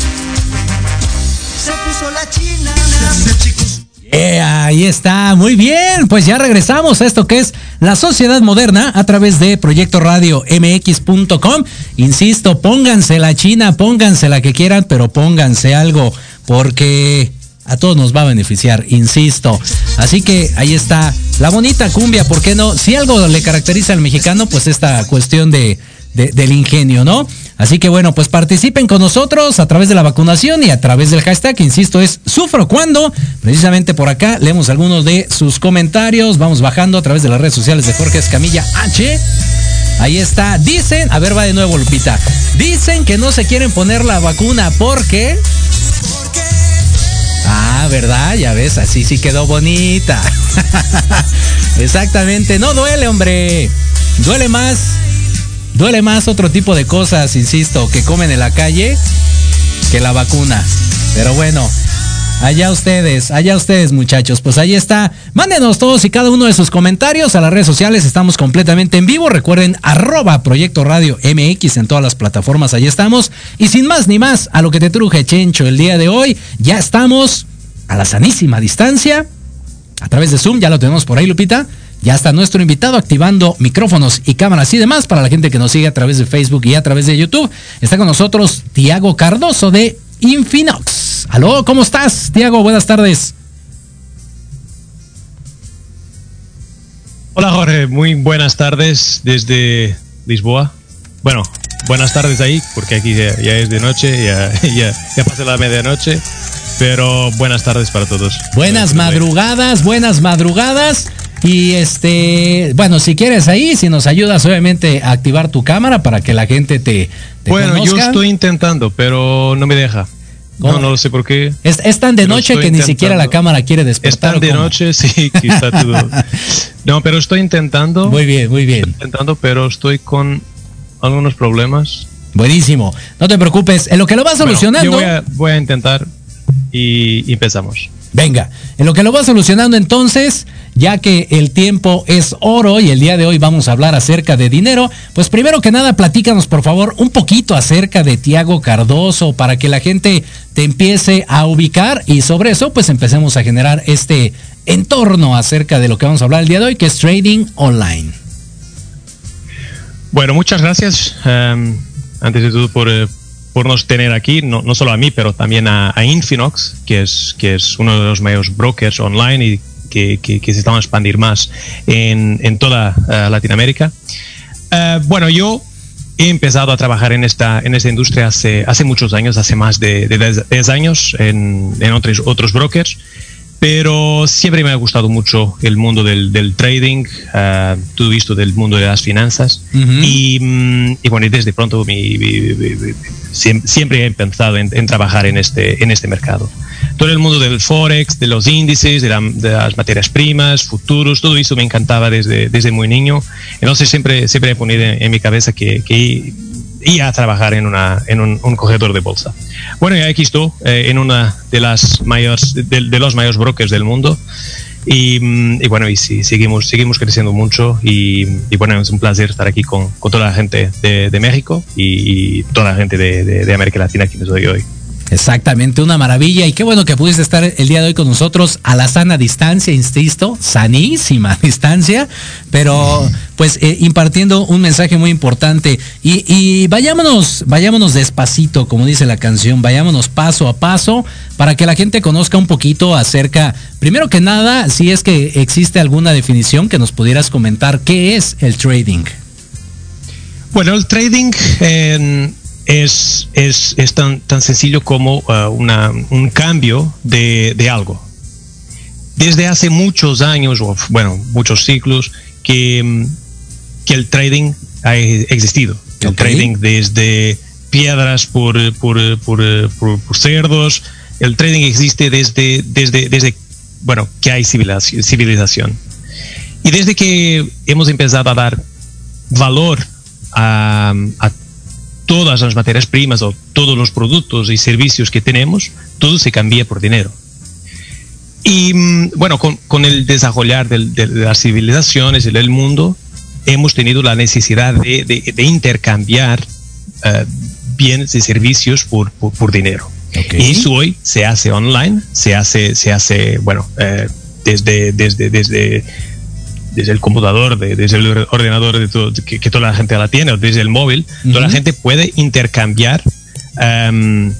Se 1.61 1.71
puso 1.85 2.11
la 2.11 2.29
china, 2.29 2.73
se 3.11 3.37
chicos. 3.39 3.81
Eh, 4.03 4.39
ahí 4.39 4.85
está, 4.85 5.35
muy 5.35 5.57
bien. 5.57 6.07
Pues 6.07 6.25
ya 6.25 6.37
regresamos 6.37 7.01
a 7.01 7.05
esto 7.05 7.27
que 7.27 7.39
es 7.39 7.53
la 7.81 7.97
sociedad 7.97 8.39
moderna 8.41 8.93
a 8.95 9.03
través 9.03 9.39
de 9.39 9.57
Proyecto 9.57 9.99
Radio 9.99 10.45
MX.com. 10.49 11.65
Insisto, 11.97 12.61
pónganse 12.61 13.19
la 13.19 13.35
china, 13.35 13.75
pónganse 13.75 14.29
la 14.29 14.39
que 14.39 14.53
quieran, 14.53 14.85
pero 14.87 15.11
pónganse 15.11 15.75
algo, 15.75 16.13
porque 16.45 17.33
a 17.65 17.77
todos 17.77 17.95
nos 17.95 18.15
va 18.15 18.21
a 18.21 18.25
beneficiar, 18.25 18.85
insisto. 18.89 19.59
Así 19.97 20.21
que 20.21 20.51
ahí 20.55 20.73
está 20.73 21.13
la 21.39 21.49
bonita 21.49 21.89
cumbia, 21.89 22.23
¿por 22.25 22.41
qué 22.41 22.55
no? 22.55 22.77
Si 22.77 22.95
algo 22.95 23.27
le 23.27 23.41
caracteriza 23.41 23.93
al 23.93 24.01
mexicano, 24.01 24.47
pues 24.47 24.67
esta 24.67 25.05
cuestión 25.05 25.51
de, 25.51 25.79
de 26.13 26.27
del 26.27 26.51
ingenio, 26.51 27.03
¿no? 27.05 27.27
Así 27.57 27.79
que 27.79 27.87
bueno, 27.87 28.15
pues 28.15 28.29
participen 28.29 28.87
con 28.87 28.99
nosotros 28.99 29.59
a 29.59 29.67
través 29.67 29.87
de 29.87 29.95
la 29.95 30.01
vacunación 30.01 30.63
y 30.63 30.71
a 30.71 30.81
través 30.81 31.11
del 31.11 31.21
hashtag, 31.21 31.61
insisto, 31.61 32.01
es 32.01 32.19
sufro 32.25 32.67
cuando. 32.67 33.13
Precisamente 33.41 33.93
por 33.93 34.09
acá 34.09 34.39
leemos 34.39 34.69
algunos 34.69 35.05
de 35.05 35.27
sus 35.29 35.59
comentarios. 35.59 36.37
Vamos 36.37 36.61
bajando 36.61 36.97
a 36.97 37.01
través 37.01 37.23
de 37.23 37.29
las 37.29 37.39
redes 37.39 37.53
sociales 37.53 37.85
de 37.85 37.93
Jorge 37.93 38.17
Escamilla 38.17 38.65
H. 38.75 39.19
Ahí 39.99 40.17
está. 40.17 40.57
Dicen, 40.57 41.11
a 41.11 41.19
ver, 41.19 41.37
va 41.37 41.43
de 41.43 41.53
nuevo, 41.53 41.77
Lupita. 41.77 42.19
Dicen 42.57 43.05
que 43.05 43.17
no 43.17 43.31
se 43.31 43.45
quieren 43.45 43.71
poner 43.71 44.03
la 44.03 44.19
vacuna 44.19 44.71
porque. 44.79 45.39
Ah, 47.45 47.87
¿verdad? 47.89 48.35
Ya 48.35 48.53
ves, 48.53 48.77
así 48.77 49.03
sí 49.03 49.19
quedó 49.19 49.45
bonita. 49.47 50.21
Exactamente. 51.77 52.59
No 52.59 52.73
duele, 52.73 53.07
hombre. 53.07 53.69
Duele 54.19 54.47
más 54.49 54.77
duele 55.73 56.01
más 56.01 56.27
otro 56.27 56.51
tipo 56.51 56.75
de 56.75 56.85
cosas, 56.85 57.35
insisto, 57.35 57.89
que 57.89 58.03
comen 58.03 58.31
en 58.31 58.39
la 58.39 58.51
calle 58.51 58.97
que 59.91 59.99
la 59.99 60.11
vacuna. 60.11 60.63
Pero 61.15 61.33
bueno, 61.33 61.69
allá 62.43 62.71
ustedes, 62.71 63.31
allá 63.31 63.55
ustedes 63.55 63.93
muchachos, 63.93 64.41
pues 64.41 64.57
ahí 64.57 64.75
está. 64.75 65.13
Mándenos 65.33 65.79
todos 65.79 66.03
y 66.03 66.09
cada 66.09 66.29
uno 66.29 66.45
de 66.45 66.53
sus 66.53 66.69
comentarios 66.69 67.35
a 67.35 67.41
las 67.41 67.53
redes 67.53 67.65
sociales, 67.65 68.03
estamos 68.03 68.37
completamente 68.37 68.97
en 68.97 69.05
vivo. 69.05 69.29
Recuerden 69.29 69.77
arroba 69.81 70.43
Proyecto 70.43 70.83
Radio 70.83 71.17
MX 71.23 71.77
en 71.77 71.87
todas 71.87 72.03
las 72.03 72.15
plataformas, 72.15 72.73
ahí 72.73 72.85
estamos. 72.85 73.31
Y 73.57 73.69
sin 73.69 73.87
más 73.87 74.09
ni 74.09 74.19
más, 74.19 74.49
a 74.51 74.61
lo 74.61 74.71
que 74.71 74.81
te 74.81 74.89
truje 74.89 75.23
Chencho 75.23 75.65
el 75.65 75.77
día 75.77 75.97
de 75.97 76.09
hoy, 76.09 76.37
ya 76.59 76.77
estamos 76.77 77.45
a 77.87 77.95
la 77.95 78.03
sanísima 78.03 78.59
distancia, 78.59 79.25
a 80.01 80.09
través 80.09 80.31
de 80.31 80.37
Zoom, 80.37 80.59
ya 80.59 80.69
lo 80.69 80.79
tenemos 80.79 81.05
por 81.05 81.17
ahí 81.17 81.25
Lupita 81.25 81.65
ya 82.03 82.15
está 82.15 82.33
nuestro 82.33 82.61
invitado 82.61 82.97
activando 82.97 83.55
micrófonos 83.59 84.21
y 84.25 84.33
cámaras 84.33 84.73
y 84.73 84.77
demás 84.77 85.07
para 85.07 85.21
la 85.21 85.29
gente 85.29 85.49
que 85.49 85.57
nos 85.57 85.71
sigue 85.71 85.87
a 85.87 85.93
través 85.93 86.17
de 86.17 86.25
Facebook 86.25 86.65
y 86.65 86.75
a 86.75 86.83
través 86.83 87.05
de 87.05 87.15
YouTube. 87.15 87.49
Está 87.79 87.97
con 87.97 88.07
nosotros 88.07 88.63
Tiago 88.73 89.15
Cardoso 89.15 89.71
de 89.71 89.97
Infinox. 90.19 91.27
Aló, 91.29 91.65
¿cómo 91.65 91.81
estás, 91.81 92.31
Tiago? 92.33 92.61
Buenas 92.63 92.85
tardes. 92.85 93.33
Hola 97.35 97.49
Jorge, 97.49 97.87
muy 97.87 98.13
buenas 98.13 98.57
tardes 98.57 99.21
desde 99.23 99.95
Lisboa. 100.27 100.71
Bueno, 101.23 101.41
buenas 101.87 102.13
tardes 102.13 102.39
ahí, 102.41 102.61
porque 102.75 102.95
aquí 102.95 103.15
ya, 103.15 103.29
es 103.29 103.69
de 103.69 103.79
noche, 103.79 104.23
ya, 104.23 104.51
ya, 104.75 104.93
ya 105.17 105.23
pasé 105.23 105.43
la 105.43 105.57
medianoche, 105.57 106.21
pero 106.77 107.31
buenas 107.37 107.63
tardes 107.63 107.89
para 107.89 108.05
todos. 108.05 108.37
Buenas 108.55 108.93
madrugadas, 108.93 109.83
buenas 109.83 110.21
madrugadas. 110.21 111.07
Y 111.43 111.71
este, 111.73 112.71
bueno, 112.75 112.99
si 112.99 113.15
quieres 113.15 113.47
ahí, 113.47 113.75
si 113.75 113.89
nos 113.89 114.07
ayudas 114.07 114.45
obviamente 114.45 115.01
a 115.03 115.11
activar 115.11 115.49
tu 115.49 115.63
cámara 115.63 116.01
para 116.01 116.21
que 116.21 116.33
la 116.33 116.45
gente 116.45 116.79
te, 116.79 117.09
Bueno, 117.45 117.83
yo 117.83 117.97
estoy 117.97 118.29
intentando, 118.29 118.89
pero 118.89 119.55
no 119.57 119.67
me 119.67 119.75
deja. 119.75 120.07
No, 120.59 120.79
no 120.79 120.91
lo 120.91 120.97
sé 120.97 121.09
por 121.09 121.25
qué. 121.25 121.53
Es, 121.63 121.99
tan 121.99 122.15
de 122.15 122.27
noche 122.27 122.57
que 122.57 122.71
ni 122.71 122.81
siquiera 122.81 123.15
la 123.15 123.27
cámara 123.27 123.63
quiere 123.63 123.83
despertar. 123.83 124.35
Es 124.35 124.39
tan 124.39 124.47
de 124.47 124.53
noche, 124.53 124.93
sí, 124.93 125.31
quizá 125.41 125.71
todo. 125.71 126.09
No, 126.85 126.99
pero 127.01 127.17
estoy 127.17 127.39
intentando. 127.39 128.09
Muy 128.09 128.25
bien, 128.25 128.49
muy 128.49 128.65
bien. 128.65 128.89
intentando, 128.89 129.35
pero 129.35 129.67
estoy 129.67 129.99
con 129.99 130.41
algunos 130.99 131.33
problemas. 131.33 132.07
Buenísimo. 132.33 132.93
No 133.21 133.29
te 133.29 133.37
preocupes. 133.37 133.87
En 133.87 133.99
lo 133.99 134.05
que 134.05 134.17
lo 134.17 134.25
vas 134.25 134.37
solucionando. 134.37 134.83
yo 134.83 134.91
voy 134.91 135.03
a, 135.05 135.23
voy 135.31 135.51
a 135.51 135.57
intentar 135.57 136.05
y 136.73 137.31
empezamos. 137.31 137.89
Venga, 138.13 138.51
en 138.77 138.85
lo 138.85 138.93
que 138.93 139.01
lo 139.01 139.11
va 139.11 139.23
solucionando 139.23 139.75
entonces, 139.75 140.45
ya 140.75 140.99
que 140.99 141.27
el 141.31 141.49
tiempo 141.49 142.03
es 142.07 142.35
oro 142.41 142.79
y 142.79 142.91
el 142.91 142.99
día 142.99 143.17
de 143.17 143.25
hoy 143.25 143.39
vamos 143.39 143.67
a 143.67 143.71
hablar 143.71 143.95
acerca 143.95 144.37
de 144.37 144.49
dinero, 144.49 144.91
pues 145.13 145.29
primero 145.29 145.61
que 145.61 145.71
nada 145.71 145.93
platícanos 145.93 146.45
por 146.45 146.61
favor 146.61 146.93
un 146.97 147.09
poquito 147.09 147.55
acerca 147.55 148.03
de 148.03 148.17
Tiago 148.17 148.61
Cardoso 148.61 149.33
para 149.33 149.57
que 149.57 149.67
la 149.67 149.79
gente 149.79 150.23
te 150.53 150.63
empiece 150.63 151.25
a 151.27 151.47
ubicar 151.47 152.03
y 152.05 152.21
sobre 152.21 152.51
eso 152.51 152.71
pues 152.71 152.89
empecemos 152.89 153.35
a 153.35 153.43
generar 153.43 153.81
este 153.87 154.33
entorno 154.67 155.35
acerca 155.35 155.79
de 155.79 155.87
lo 155.87 155.97
que 155.97 156.05
vamos 156.05 156.21
a 156.21 156.25
hablar 156.25 156.43
el 156.43 156.47
día 156.47 156.59
de 156.59 156.65
hoy, 156.65 156.75
que 156.75 156.85
es 156.85 156.97
trading 156.99 157.47
online. 157.55 158.11
Bueno, 160.11 160.35
muchas 160.35 160.61
gracias. 160.61 161.15
Em, 161.25 161.75
antes 162.21 162.43
de 162.43 162.51
todo 162.51 162.69
por... 162.69 162.87
Eh, 162.89 163.07
por 163.53 163.67
nos 163.67 163.85
tener 163.85 164.11
aquí, 164.11 164.41
no, 164.41 164.61
no, 164.61 164.75
solo 164.75 164.91
a 164.91 164.97
mí, 164.97 165.11
pero 165.11 165.33
también 165.33 165.67
a, 165.67 165.93
Infinox, 166.03 166.77
que 166.85 167.03
es, 167.03 167.35
que 167.37 167.55
es 167.55 167.77
uno 167.79 167.97
de 167.99 168.05
los 168.05 168.19
mayores 168.19 168.55
brokers 168.55 168.99
online 168.99 169.45
y 169.45 169.59
que, 169.89 170.17
que, 170.17 170.53
se 170.53 170.59
están 170.59 170.73
a 170.73 170.77
expandir 170.77 171.19
más 171.19 171.51
en, 171.85 172.39
en 172.41 172.57
toda 172.57 172.95
eh, 173.09 173.27
Latinoamérica. 173.29 173.91
Eh, 174.71 174.99
bueno, 175.03 175.29
yo 175.29 175.61
he 176.17 176.29
empezado 176.29 176.71
a 176.71 176.77
trabajar 176.77 177.13
en 177.13 177.23
esta, 177.23 177.61
en 177.63 177.75
esta 177.75 177.89
industria 177.89 178.27
hace, 178.27 178.63
hace 178.67 178.83
muchos 178.83 179.13
años, 179.13 179.37
hace 179.37 179.55
más 179.55 179.79
de, 179.79 180.07
10 180.49 180.69
años 180.69 181.15
en, 181.19 181.75
en 181.79 181.93
otros, 181.93 182.23
otros 182.25 182.53
brokers 182.53 182.97
pero 183.63 184.25
siempre 184.27 184.61
me 184.61 184.71
ha 184.71 184.75
gustado 184.75 185.07
mucho 185.07 185.53
el 185.61 185.77
mundo 185.77 186.03
del, 186.03 186.33
del 186.33 186.53
trading, 186.53 187.05
uh, 187.33 187.79
todo 187.95 188.09
visto 188.09 188.35
del 188.35 188.53
mundo 188.53 188.75
de 188.75 188.87
las 188.87 189.01
finanzas. 189.01 189.63
y, 189.73 190.37
mm, 190.41 190.97
y, 191.01 191.07
bueno, 191.07 191.29
desde 191.29 191.53
pronto 191.53 191.85
mi, 191.85 192.19
siempre, 193.31 194.05
he 194.05 194.11
pensado 194.11 194.57
en, 194.57 194.85
trabajar 194.85 195.27
en 195.27 195.37
este, 195.37 195.81
en 195.81 195.91
este 195.91 196.09
mercado. 196.09 196.51
Todo 196.97 197.09
el 197.09 197.19
mundo 197.19 197.39
del 197.39 197.61
forex, 197.61 198.19
de 198.19 198.27
los 198.27 198.47
índices, 198.47 199.01
de, 199.01 199.07
las 199.07 199.77
materias 199.77 200.09
primas, 200.09 200.63
futuros, 200.63 201.21
todo 201.21 201.37
eso 201.37 201.55
me 201.55 201.63
encantaba 201.63 202.09
desde, 202.09 202.49
desde 202.49 202.71
muy 202.71 202.89
niño. 202.89 203.23
Entonces 203.61 203.87
siempre, 203.87 204.27
siempre 204.27 204.51
he 204.51 204.55
ponido 204.57 204.83
en, 204.83 205.09
mi 205.09 205.21
cabeza 205.21 205.53
que, 205.53 205.81
que 205.83 206.33
y 206.85 206.99
a 206.99 207.11
trabajar 207.11 207.53
en, 207.53 207.65
una, 207.65 208.01
en 208.07 208.19
un, 208.19 208.55
cogedor 208.57 208.93
de 208.93 208.99
bolsa. 208.99 209.33
Bueno, 209.79 209.97
ya 209.97 210.07
aquí 210.07 210.21
estoy 210.21 210.51
eh, 210.65 210.85
en 210.89 210.97
una 210.97 211.35
de 211.51 211.59
las 211.59 212.01
mayores, 212.05 212.53
de, 212.53 212.81
los 212.81 213.15
mayores 213.15 213.37
brokers 213.37 213.71
del 213.71 213.83
mundo. 213.83 214.17
Y, 214.85 215.19
mm, 215.21 215.59
bueno, 215.69 215.87
y 215.87 215.95
sí, 215.95 216.23
seguimos, 216.23 216.67
seguimos 216.67 216.99
creciendo 216.99 217.31
mucho 217.31 217.79
y, 217.81 218.25
bueno, 218.57 218.79
es 218.81 218.89
un 218.89 218.99
placer 218.99 219.29
estar 219.29 219.47
aquí 219.47 219.61
con, 219.61 219.91
toda 220.11 220.25
la 220.25 220.33
gente 220.33 220.71
de, 220.81 221.19
México 221.19 221.63
y, 221.75 222.43
toda 222.43 222.71
la 222.71 222.75
gente 222.75 222.97
de, 222.97 223.23
de 223.23 223.53
América 223.53 223.79
Latina 223.79 224.07
que 224.07 224.17
soy 224.17 224.45
hoy. 224.45 224.63
Exactamente, 225.13 225.83
una 225.83 225.99
maravilla. 225.99 226.47
Y 226.47 226.53
qué 226.53 226.63
bueno 226.63 226.85
que 226.85 226.97
pudiste 226.97 227.21
estar 227.21 227.43
el 227.43 227.67
día 227.67 227.81
de 227.81 227.87
hoy 227.87 227.93
con 227.93 228.07
nosotros 228.07 228.59
a 228.63 228.75
la 228.75 228.87
sana 228.87 229.17
distancia, 229.17 229.71
insisto, 229.71 230.35
sanísima 230.41 231.37
distancia, 231.41 232.09
pero 232.49 233.07
pues 233.35 233.59
eh, 233.61 233.77
impartiendo 233.81 234.43
un 234.45 234.61
mensaje 234.61 234.97
muy 234.97 235.11
importante. 235.11 235.79
Y, 236.01 236.65
vayámonos, 236.67 237.43
vayámonos 237.45 237.93
despacito, 237.93 238.67
como 238.67 238.87
dice 238.87 239.05
la 239.05 239.17
canción, 239.17 239.61
vayámonos 239.61 240.09
paso 240.09 240.47
a 240.47 240.57
paso 240.57 241.05
para 241.37 241.55
que 241.55 241.67
la 241.67 241.75
gente 241.75 242.01
conozca 242.01 242.39
un 242.39 242.47
poquito 242.47 242.95
acerca, 242.95 243.53
primero 243.79 244.09
que 244.09 244.19
nada, 244.19 244.67
si 244.69 244.89
es 244.89 245.03
que 245.03 245.41
existe 245.41 245.79
alguna 245.79 246.11
definición 246.11 246.69
que 246.69 246.79
nos 246.79 246.91
pudieras 246.91 247.29
comentar, 247.29 247.81
¿qué 247.81 248.15
es 248.15 248.35
el 248.39 248.57
trading? 248.57 249.03
Bueno, 250.53 250.73
el 250.73 250.87
trading 250.87 251.31
es, 252.65 253.29
es, 253.33 253.75
es 253.77 253.93
tan, 253.93 254.19
tan, 254.21 254.41
sencillo 254.41 254.81
como 254.81 255.19
uh, 255.19 255.49
una, 255.49 255.91
un 256.09 256.29
cambio 256.29 256.93
de, 257.03 257.53
de, 257.55 257.69
algo. 257.69 258.01
Desde 259.15 259.47
hace 259.47 259.69
muchos 259.69 260.21
años, 260.21 260.61
o 260.61 260.75
bueno, 260.89 261.17
muchos 261.31 261.65
ciclos, 261.65 262.11
que, 262.41 262.81
mm, 262.83 263.05
que 263.85 263.93
el 263.93 264.07
trading 264.07 264.53
ha 264.83 264.95
existido. 264.95 265.77
El 266.01 266.15
trading 266.15 266.57
desde 266.57 267.37
piedras 267.69 268.25
por, 268.25 268.57
por, 268.75 269.19
por, 269.19 269.69
por, 269.69 270.17
cerdos, 270.17 270.83
el 271.19 271.37
trading 271.37 271.61
existe 271.61 272.09
desde, 272.09 272.61
desde, 272.65 273.07
desde 273.07 273.35
bueno, 273.81 274.07
que 274.19 274.31
hay 274.31 274.43
civilización. 274.43 275.73
Y 276.63 276.71
desde 276.71 276.95
que 276.95 277.47
hemos 277.65 277.87
empezado 277.89 278.29
a 278.29 278.33
dar 278.33 278.61
valor 279.29 279.79
a, 280.33 280.93
a 281.19 281.31
todas 282.05 282.41
las 282.41 282.55
materias 282.55 282.85
primas 282.85 283.21
o 283.21 283.33
todos 283.53 283.77
los 283.77 283.91
productos 283.91 284.49
y 284.49 284.57
servicios 284.57 285.11
que 285.11 285.21
tenemos, 285.21 285.71
todo 285.99 286.17
se 286.19 286.31
cambia 286.31 286.65
por 286.65 286.79
dinero. 286.79 287.11
Y 288.43 288.73
mm, 288.73 289.11
bueno, 289.15 289.39
con, 289.39 289.85
el 289.85 290.05
desarrollar 290.05 290.67
de, 290.67 291.07
las 291.07 291.41
civilizaciones 291.41 292.25
y 292.25 292.31
del 292.31 292.49
mundo, 292.49 292.97
hemos 293.45 293.73
tenido 293.73 294.03
la 294.03 294.15
necesidad 294.15 294.73
de, 294.73 295.33
intercambiar 295.37 296.45
eh, 297.05 297.25
bienes 297.75 298.15
y 298.15 298.21
servicios 298.21 298.83
por, 298.85 299.11
por, 299.11 299.51
dinero. 299.51 299.89
Y 300.37 300.51
eso 300.51 300.71
hoy 300.71 300.95
se 301.01 301.25
hace 301.25 301.51
online, 301.51 302.01
se 302.11 302.35
hace, 302.35 302.75
se 302.75 302.91
hace 302.91 303.39
bueno, 303.39 303.67
eh, 303.79 304.07
desde, 304.45 304.91
desde, 304.91 305.29
desde, 305.29 305.83
desde 306.75 306.91
el 306.91 306.99
computador, 306.99 307.57
desde 307.57 307.97
el 307.97 308.25
ordenador 308.31 308.77
de 308.79 309.23
que, 309.23 309.49
toda 309.49 309.67
la 309.67 309.75
gente 309.75 309.97
la 309.97 310.07
tiene, 310.07 310.31
o 310.31 310.37
desde 310.37 310.61
el 310.61 310.69
móvil, 310.69 311.05
toda 311.23 311.41
la 311.41 311.49
gente 311.49 311.73
puede 311.73 312.11
intercambiar 312.15 313.01
em, 313.59 314.33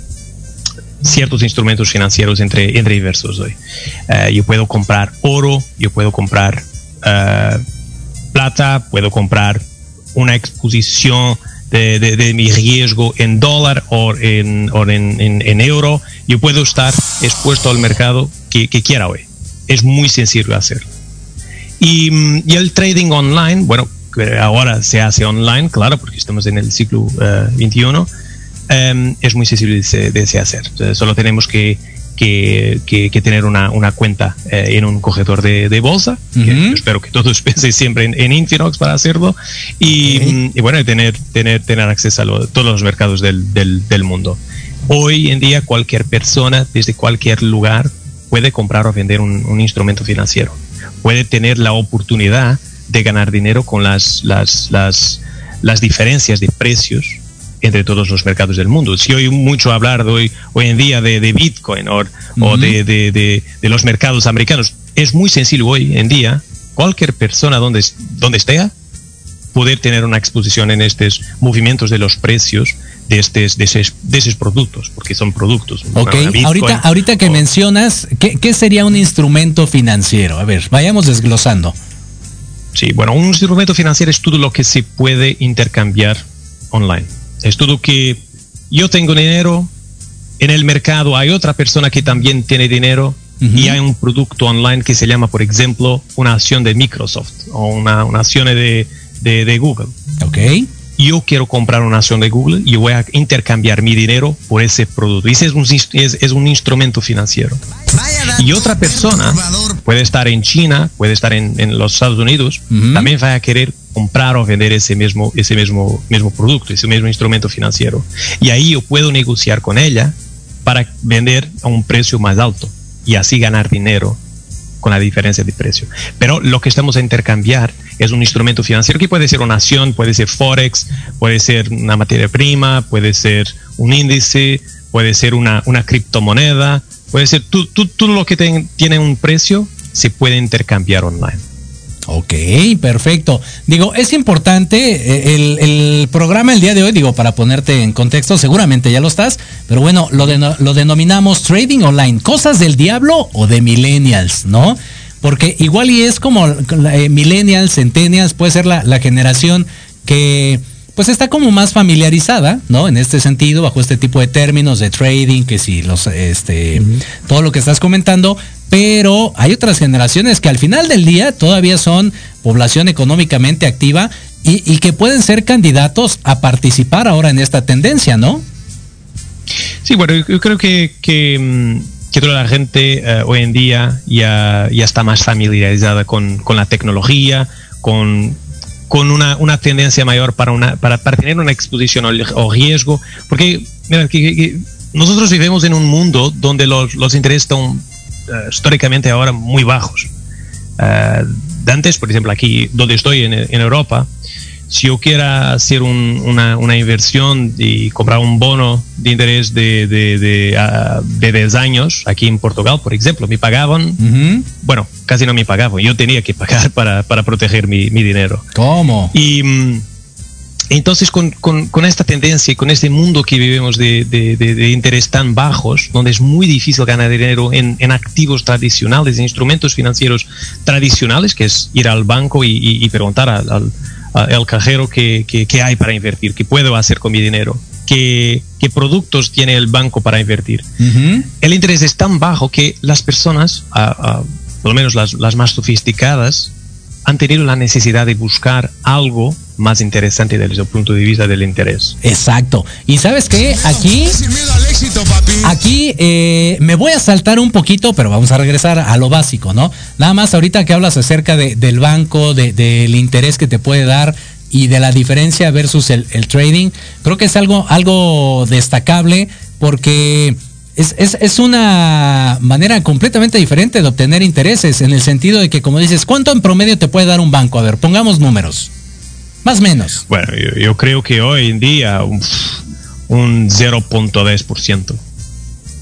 ciertos 1.02 1.44
instrumentos 1.44 1.90
financieros 1.90 2.40
entre, 2.40 2.78
entre 2.78 2.96
diversos 2.96 3.40
hoy. 3.40 3.56
Eh, 4.10 4.32
yo 4.34 4.44
puedo 4.44 4.68
comprar 4.68 5.12
oro, 5.22 5.64
yo 5.78 5.92
puedo 5.92 6.12
comprar 6.12 6.64
plata, 8.32 8.88
puedo 8.90 9.12
comprar 9.12 9.62
una 10.16 10.36
exposición 10.36 11.38
de, 11.70 12.34
mi 12.36 12.52
riesgo 12.52 13.14
en 13.18 13.40
dólar 13.40 13.84
o 13.90 14.16
en, 14.16 14.70
en, 14.72 15.62
euro, 15.62 16.02
yo 16.28 16.40
puedo 16.40 16.62
estar 16.62 16.94
expuesto 17.22 17.70
al 17.70 17.80
mercado 17.80 18.30
que, 18.50 18.68
quiera 18.68 19.08
hoy. 19.08 19.22
Es 19.68 19.84
muy 19.84 20.08
sencillo 20.10 20.56
hacerlo. 20.56 20.93
Y, 21.84 22.12
mm, 22.12 22.44
y, 22.48 22.56
el 22.56 22.72
trading 22.72 23.12
online, 23.12 23.64
bueno, 23.66 23.88
ahora 24.40 24.82
se 24.84 25.02
hace 25.02 25.26
online, 25.26 25.70
claro, 25.70 25.98
porque 25.98 26.18
estamos 26.18 26.46
en 26.46 26.58
el 26.58 26.72
siglo 26.72 27.08
XXI, 27.10 27.82
eh, 28.70 28.90
em, 28.90 29.16
es 29.22 29.36
muy 29.36 29.46
sencillo 29.46 29.74
de, 29.74 30.12
de, 30.12 30.40
hacer. 30.40 30.64
Solo 30.96 31.14
tenemos 31.14 31.48
que 31.48 31.78
que, 32.16 33.22
tener 33.24 33.46
una, 33.46 33.92
cuenta 33.92 34.36
eh, 34.52 34.78
en 34.78 34.86
un 34.86 35.02
cogetor 35.02 35.42
de, 35.42 35.80
bolsa. 35.80 36.18
espero 36.74 37.02
que 37.02 37.12
todos 37.12 37.42
piensen 37.44 37.74
siempre 37.74 38.06
en, 38.06 38.32
Infinox 38.32 38.78
para 38.78 38.94
hacerlo. 38.94 39.36
Y, 39.80 40.60
bueno, 40.62 40.84
tener, 40.86 41.18
tener, 41.32 41.64
tener 41.64 41.90
acceso 41.90 42.22
a 42.22 42.48
todos 42.48 42.66
los 42.66 42.84
mercados 42.84 43.22
del, 43.22 44.04
mundo. 44.04 44.38
Hoy 44.88 45.32
en 45.32 45.40
día 45.40 45.62
cualquier 45.62 46.04
persona 46.04 46.68
desde 46.74 46.94
cualquier 46.94 47.42
lugar 47.42 47.90
puede 48.30 48.52
comprar 48.52 48.86
o 48.88 48.94
vender 48.94 49.22
un, 49.22 49.62
instrumento 49.62 50.04
financiero. 50.04 50.54
Puede 51.04 51.24
tener 51.24 51.60
la 51.60 51.74
oportunidad 51.74 52.60
de 52.88 53.04
ganar 53.04 53.30
dinero 53.30 53.64
con 53.64 53.84
las, 53.84 54.24
las, 54.24 54.72
las, 54.72 55.22
las 55.62 55.82
diferencias 55.82 56.40
de 56.40 56.48
precios 56.48 57.06
entre 57.62 57.84
todos 57.84 58.10
los 58.10 58.26
mercados 58.26 58.58
del 58.58 58.68
mundo. 58.68 58.98
Si 58.98 59.14
hoy 59.14 59.30
mucho 59.30 59.72
hablar 59.72 60.04
de 60.04 60.12
hoy, 60.12 60.32
hoy 60.54 60.68
en 60.68 60.78
día 60.78 61.02
de, 61.02 61.20
Bitcoin 61.34 61.88
o, 61.88 62.04
de, 62.58 62.84
de, 62.84 63.44
los 63.70 63.86
mercados 63.86 64.28
americanos, 64.28 64.74
es 64.96 65.14
muy 65.14 65.30
sencillo 65.30 65.68
hoy 65.68 65.98
en 65.98 66.10
día, 66.10 66.42
cualquier 66.74 67.14
persona 67.14 67.58
donde, 67.58 67.84
donde 68.18 68.38
esté, 68.38 68.70
poder 69.54 69.80
tener 69.80 70.04
una 70.04 70.18
exposición 70.18 70.72
en 70.72 70.82
estos 70.82 71.22
movimientos 71.40 71.90
de 71.90 72.00
los 72.00 72.18
precios 72.18 72.76
de, 73.10 73.20
estos, 73.20 73.58
de, 73.58 74.18
esos, 74.18 74.36
productos, 74.36 74.92
porque 74.94 75.16
son 75.16 75.34
productos. 75.34 75.86
Ok, 75.94 76.16
ahorita, 76.46 76.80
ahorita 76.80 77.18
que 77.18 77.30
mencionas, 77.30 78.08
¿qué, 78.20 78.38
¿qué 78.38 78.54
sería 78.54 78.86
un 78.86 78.96
instrumento 78.96 79.68
financiero? 79.68 80.40
A 80.40 80.46
ver, 80.46 80.68
vayamos 80.72 81.06
desglosando. 81.06 81.74
Sí, 82.74 82.92
bueno, 82.94 83.14
un 83.14 83.26
instrumento 83.26 83.76
financiero 83.76 84.10
es 84.10 84.22
todo 84.22 84.38
lo 84.38 84.52
que 84.52 84.64
se 84.64 84.84
puede 84.84 85.38
intercambiar 85.40 86.18
online. 86.70 87.06
Es 87.44 87.58
todo 87.58 87.80
que 87.80 88.18
yo 88.72 88.90
tengo 88.90 89.14
dinero, 89.14 89.68
en 90.40 90.50
el 90.50 90.66
mercado 90.66 91.16
hay 91.16 91.30
otra 91.30 91.54
persona 91.54 91.90
que 91.90 92.02
también 92.02 92.44
tiene 92.44 92.68
dinero 92.68 93.16
y 93.40 93.68
hay 93.68 93.80
un 93.80 93.94
producto 93.94 94.46
online 94.46 94.84
que 94.84 94.96
se 94.96 95.06
llama, 95.06 95.28
por 95.28 95.42
ejemplo, 95.42 96.02
una 96.16 96.34
acción 96.34 96.64
de 96.64 96.74
Microsoft 96.76 97.32
o 97.52 97.68
una, 97.68 98.06
una 98.06 98.20
acción 98.20 98.46
de, 98.46 98.88
de, 99.22 99.58
Google. 99.58 99.88
Ok. 100.26 100.38
Yo 100.98 101.22
quiero 101.22 101.48
comprar 101.48 101.82
una 101.82 101.98
acción 101.98 102.20
de 102.20 102.30
Google 102.30 102.62
y 102.66 102.76
voy 102.76 102.94
a 102.94 103.06
intercambiar 103.12 103.82
mi 103.82 103.96
dinero 103.96 104.38
por 104.48 104.62
ese 104.62 104.86
producto. 104.86 105.28
Y 105.28 105.32
ese 105.32 105.48
es 105.48 105.54
un, 105.54 105.64
es, 105.64 106.18
es 106.22 106.32
un 106.32 106.48
instrumento 106.48 107.02
financiero. 107.02 107.58
Y 108.40 108.52
otra 108.54 108.78
persona 108.78 109.34
puede 109.84 110.02
estar 110.02 110.28
en 110.28 110.42
China, 110.42 110.90
puede 110.98 111.14
estar 111.14 111.34
en, 111.34 111.60
en 111.60 111.78
los 111.78 111.94
Estados 111.94 112.20
Unidos, 112.20 112.62
también 112.94 113.20
va 113.22 113.34
a 113.34 113.40
querer 113.40 113.74
comprar 113.94 114.36
o 114.38 114.46
vender 114.46 114.74
ese 114.74 114.96
mismo, 114.96 115.32
ese 115.36 115.56
mismo, 115.56 116.04
mismo 116.10 116.32
producto, 116.32 116.74
ese 116.74 116.88
mismo 116.88 117.08
instrumento 117.08 117.50
financiero. 117.50 118.04
Y 118.40 118.50
ahí 118.50 118.72
yo 118.72 118.82
puedo 118.82 119.12
negociar 119.12 119.62
con 119.62 119.78
ella 119.78 120.14
para 120.64 120.88
vender 121.02 121.50
a 121.62 121.68
un 121.68 121.84
precio 121.84 122.20
más 122.20 122.38
alto 122.38 122.68
y 123.06 123.16
así 123.16 123.40
ganar 123.40 123.70
dinero 123.70 124.18
con 124.84 124.92
la 124.92 125.00
diferencia 125.00 125.44
de 125.44 125.54
precio. 125.54 125.88
Pero 126.20 126.42
lo 126.42 126.60
que 126.60 126.68
estamos 126.70 126.98
a 126.98 127.00
intercambiar 127.00 127.74
es 127.98 128.12
un 128.12 128.22
instrumento 128.22 128.64
financiero 128.64 129.00
que 129.00 129.08
puede 129.08 129.30
ser 129.30 129.42
una 129.42 129.56
acción, 129.56 129.94
puede 129.94 130.14
ser 130.14 130.28
forex, 130.28 130.88
puede 131.20 131.40
ser 131.40 131.72
una 131.72 131.96
materia 131.96 132.28
prima, 132.28 132.82
puede 132.82 133.14
ser 133.14 133.48
un 133.78 133.94
índice, 133.94 134.60
puede 134.92 135.14
ser 135.14 135.34
una, 135.34 135.64
una 135.66 135.86
criptomoneda, 135.86 136.84
puede 137.12 137.28
ser 137.28 137.42
todo 137.50 138.14
lo 138.14 138.26
que 138.26 138.36
tiene 138.76 139.00
un 139.00 139.16
precio 139.16 139.68
se 139.94 140.10
puede 140.10 140.38
intercambiar 140.38 141.06
online. 141.06 141.53
Ok, 142.08 142.34
perfecto. 142.82 143.42
Digo, 143.68 143.94
es 143.94 144.14
importante 144.14 144.78
eh, 144.78 145.58
el, 145.60 146.08
programa 146.10 146.54
el 146.54 146.62
día 146.62 146.74
de 146.74 146.84
hoy, 146.84 146.92
digo, 146.92 147.14
para 147.14 147.34
ponerte 147.34 147.82
en 147.82 147.94
contexto, 147.94 148.38
seguramente 148.38 148.92
ya 148.92 149.00
lo 149.00 149.08
estás, 149.08 149.40
pero 149.68 149.82
bueno, 149.82 150.10
lo, 150.12 150.28
lo 150.28 150.74
denominamos 150.74 151.44
trading 151.44 151.84
online, 151.84 152.20
cosas 152.22 152.60
del 152.60 152.76
diablo 152.76 153.30
o 153.34 153.48
de 153.48 153.62
millennials, 153.62 154.46
¿no? 154.46 154.78
Porque 155.24 155.56
igual 155.58 155.90
y 155.90 156.02
es 156.02 156.20
como 156.20 156.46
eh, 156.50 157.08
millennials, 157.08 157.76
centennials, 157.76 158.34
puede 158.34 158.52
ser 158.52 158.66
la, 158.66 159.00
generación 159.00 159.66
que 160.06 160.60
pues 160.96 161.08
está 161.08 161.30
como 161.30 161.50
más 161.50 161.72
familiarizada, 161.72 162.60
¿no? 162.68 162.90
En 162.90 162.98
este 162.98 163.22
sentido, 163.22 163.62
bajo 163.62 163.80
este 163.80 163.96
tipo 163.96 164.20
de 164.20 164.28
términos 164.28 164.80
de 164.80 164.90
trading, 164.90 165.44
que 165.44 165.60
si 165.60 165.82
los, 165.82 166.08
este, 166.08 166.82
todo 167.28 167.42
lo 167.42 167.54
que 167.54 167.60
estás 167.60 167.80
comentando, 167.80 168.36
pero 168.74 169.32
hay 169.36 169.54
otras 169.54 169.78
generaciones 169.78 170.42
que 170.42 170.50
al 170.50 170.58
final 170.58 170.88
del 170.88 171.06
día 171.06 171.32
todavía 171.32 171.78
son 171.78 172.12
población 172.42 172.88
económicamente 172.88 173.68
activa 173.68 174.10
y, 174.44 174.80
que 174.80 174.94
pueden 174.94 175.22
ser 175.22 175.46
candidatos 175.46 176.20
a 176.24 176.42
participar 176.42 177.08
ahora 177.08 177.30
en 177.30 177.38
esta 177.38 177.68
tendencia, 177.68 178.18
¿no? 178.18 178.42
Sí, 179.84 179.94
bueno, 179.94 180.16
yo 180.28 180.40
creo 180.40 180.58
que, 180.58 180.90
mm, 181.40 182.20
toda 182.20 182.42
la 182.42 182.48
gente 182.48 183.04
eh, 183.06 183.22
hoy 183.28 183.44
en 183.44 183.54
día 183.54 184.02
ya, 184.08 184.66
está 184.72 185.04
más 185.04 185.24
familiarizada 185.24 186.04
con, 186.04 186.42
la 186.56 186.66
tecnología, 186.66 187.48
con, 187.80 188.36
una, 188.90 189.58
tendencia 189.60 190.04
mayor 190.04 190.34
para, 190.34 190.52
una, 190.52 190.78
para, 190.78 190.98
tener 190.98 191.38
una 191.38 191.52
exposición 191.52 192.06
o, 192.06 192.52
riesgo, 192.52 193.00
porque 193.30 193.68
mira, 193.90 194.10
nosotros 194.94 195.30
vivimos 195.30 195.64
en 195.64 195.76
un 195.76 195.86
mundo 195.86 196.34
donde 196.36 196.66
los, 196.66 196.96
los 196.96 197.14
intereses 197.14 197.44
están 197.44 197.80
eh, 198.28 198.50
históricamente 198.50 199.10
ahora 199.10 199.32
muy 199.32 199.64
bajos. 199.64 200.08
Uh, 200.80 201.70
antes, 201.70 201.98
por 201.98 202.10
ejemplo, 202.10 202.32
aquí 202.32 202.70
donde 202.74 202.96
estoy 202.96 203.24
en, 203.24 203.62
Europa, 203.62 204.08
si 204.68 204.88
yo 204.88 204.98
quiera 204.98 205.54
hacer 205.54 205.82
una, 205.84 206.58
una, 206.58 206.76
inversión 206.76 207.54
y 207.58 207.90
comprar 207.92 208.20
un 208.20 208.40
bono 208.40 208.84
de 208.98 209.12
interés 209.12 209.54
de, 209.54 209.88
de, 209.88 210.18
de, 210.18 210.58
uh, 210.58 211.04
de 211.04 211.32
10 211.32 211.56
años, 211.56 212.04
aquí 212.06 212.28
en 212.28 212.40
Portugal, 212.40 212.80
por 212.84 212.94
ejemplo, 212.94 213.28
me 213.28 213.38
pagaban, 213.38 213.96
bueno, 214.64 214.88
casi 215.06 215.26
no 215.26 215.34
me 215.34 215.46
pagaban, 215.46 215.80
yo 215.84 215.96
tenía 215.96 216.22
que 216.22 216.34
pagar 216.34 216.72
para, 216.74 217.04
para 217.04 217.24
proteger 217.24 217.68
mi, 217.68 217.90
mi 217.92 218.04
dinero. 218.04 218.44
¿Cómo? 218.54 219.12
Y, 219.14 219.44
mm, 219.44 219.82
entonces, 220.70 221.12
con, 221.12 221.32
con, 221.32 221.86
esta 221.86 222.04
tendencia 222.04 222.52
y 222.52 222.56
con 222.56 222.70
este 222.70 222.90
mundo 222.90 223.24
que 223.24 223.38
vivimos 223.38 223.78
de, 223.78 224.06
de, 224.06 224.70
interés 224.70 225.10
tan 225.10 225.36
bajos, 225.36 225.90
donde 225.92 226.12
es 226.12 226.22
muy 226.22 226.48
difícil 226.48 226.86
ganar 226.86 227.10
dinero 227.10 227.52
en, 227.54 227.76
en 227.80 227.92
activos 227.92 228.44
tradicionales, 228.46 229.18
en 229.18 229.24
instrumentos 229.24 229.76
financieros 229.76 230.26
tradicionales, 230.64 231.36
que 231.36 231.46
es 231.46 231.70
ir 231.74 231.88
al 231.88 232.04
banco 232.04 232.44
y, 232.44 232.58
y, 232.58 232.90
preguntar 232.90 233.30
al, 233.30 233.72
al, 234.14 234.46
cajero 234.46 234.88
qué, 234.88 235.26
qué, 235.28 235.62
hay 235.62 235.76
para 235.76 235.94
invertir, 235.94 236.34
qué 236.34 236.46
puedo 236.46 236.76
hacer 236.76 237.00
con 237.00 237.12
mi 237.12 237.22
dinero, 237.22 237.58
qué, 237.86 238.42
qué 238.60 238.70
productos 238.70 239.32
tiene 239.32 239.56
el 239.56 239.68
banco 239.68 240.02
para 240.02 240.20
invertir. 240.20 240.64
El 241.42 241.54
interés 241.54 241.82
es 241.82 241.96
tan 241.96 242.20
bajo 242.20 242.50
que 242.50 242.76
las 242.82 243.04
personas, 243.04 243.66
por 244.62 244.72
lo 244.72 244.74
menos 244.74 244.96
las, 244.96 245.14
las 245.14 245.36
más 245.36 245.52
sofisticadas, 245.52 246.52
han 247.04 247.18
tenido 247.18 247.44
la 247.44 247.58
necesidad 247.58 248.06
de 248.06 248.16
buscar 248.16 248.72
algo 248.84 249.36
más 249.58 249.82
interesante 249.82 250.38
desde 250.38 250.62
el 250.62 250.68
punto 250.68 250.94
de 250.94 251.04
vista 251.04 251.28
del 251.28 251.44
interés. 251.44 251.98
Exacto. 252.02 252.66
Y 252.86 252.98
sabes 252.98 253.30
qué, 253.30 253.56
aquí, 253.64 254.08
aquí 255.46 255.94
eh, 255.98 256.58
me 256.60 256.76
voy 256.76 256.92
a 256.92 257.00
saltar 257.00 257.40
un 257.40 257.52
poquito, 257.52 257.94
pero 257.94 258.10
vamos 258.10 258.32
a 258.32 258.38
regresar 258.38 258.80
a 258.80 258.98
lo 258.98 259.10
básico, 259.10 259.54
¿no? 259.54 259.72
Nada 259.98 260.14
más 260.14 260.34
ahorita 260.34 260.66
que 260.66 260.74
hablas 260.74 260.98
acerca 260.98 261.38
del 261.38 261.80
banco, 261.80 262.34
del 262.34 262.96
interés 262.96 263.38
que 263.38 263.48
te 263.48 263.60
puede 263.60 263.86
dar 263.86 264.16
y 264.50 264.68
de 264.68 264.80
la 264.80 264.92
diferencia 264.92 265.50
versus 265.52 265.90
el, 265.90 266.06
el 266.12 266.28
trading, 266.28 266.70
creo 267.02 267.18
que 267.18 267.26
es 267.26 267.36
algo, 267.36 267.66
algo 267.70 268.46
destacable 268.48 269.28
porque 269.58 270.36
es, 270.76 270.96
es, 270.98 271.18
es, 271.20 271.40
una 271.40 272.38
manera 272.42 272.82
completamente 272.84 273.38
diferente 273.38 273.82
de 273.82 273.88
obtener 273.88 274.22
intereses, 274.22 274.82
en 274.82 274.92
el 274.92 275.02
sentido 275.02 275.40
de 275.40 275.50
que, 275.50 275.62
como 275.62 275.80
dices, 275.80 276.06
¿cuánto 276.06 276.32
en 276.32 276.42
promedio 276.42 276.78
te 276.78 276.88
puede 276.88 277.06
dar 277.06 277.20
un 277.20 277.32
banco? 277.32 277.60
A 277.60 277.62
ver, 277.62 277.78
pongamos 277.78 278.20
números. 278.20 278.72
Más 279.44 279.60
o 279.60 279.62
menos. 279.62 280.06
Bueno, 280.08 280.34
yo, 280.58 280.78
creo 280.78 281.02
que 281.02 281.22
hoy 281.22 281.50
en 281.50 281.60
día 281.60 282.04
un, 282.04 282.22
un 283.10 283.50
0.10%, 283.50 284.96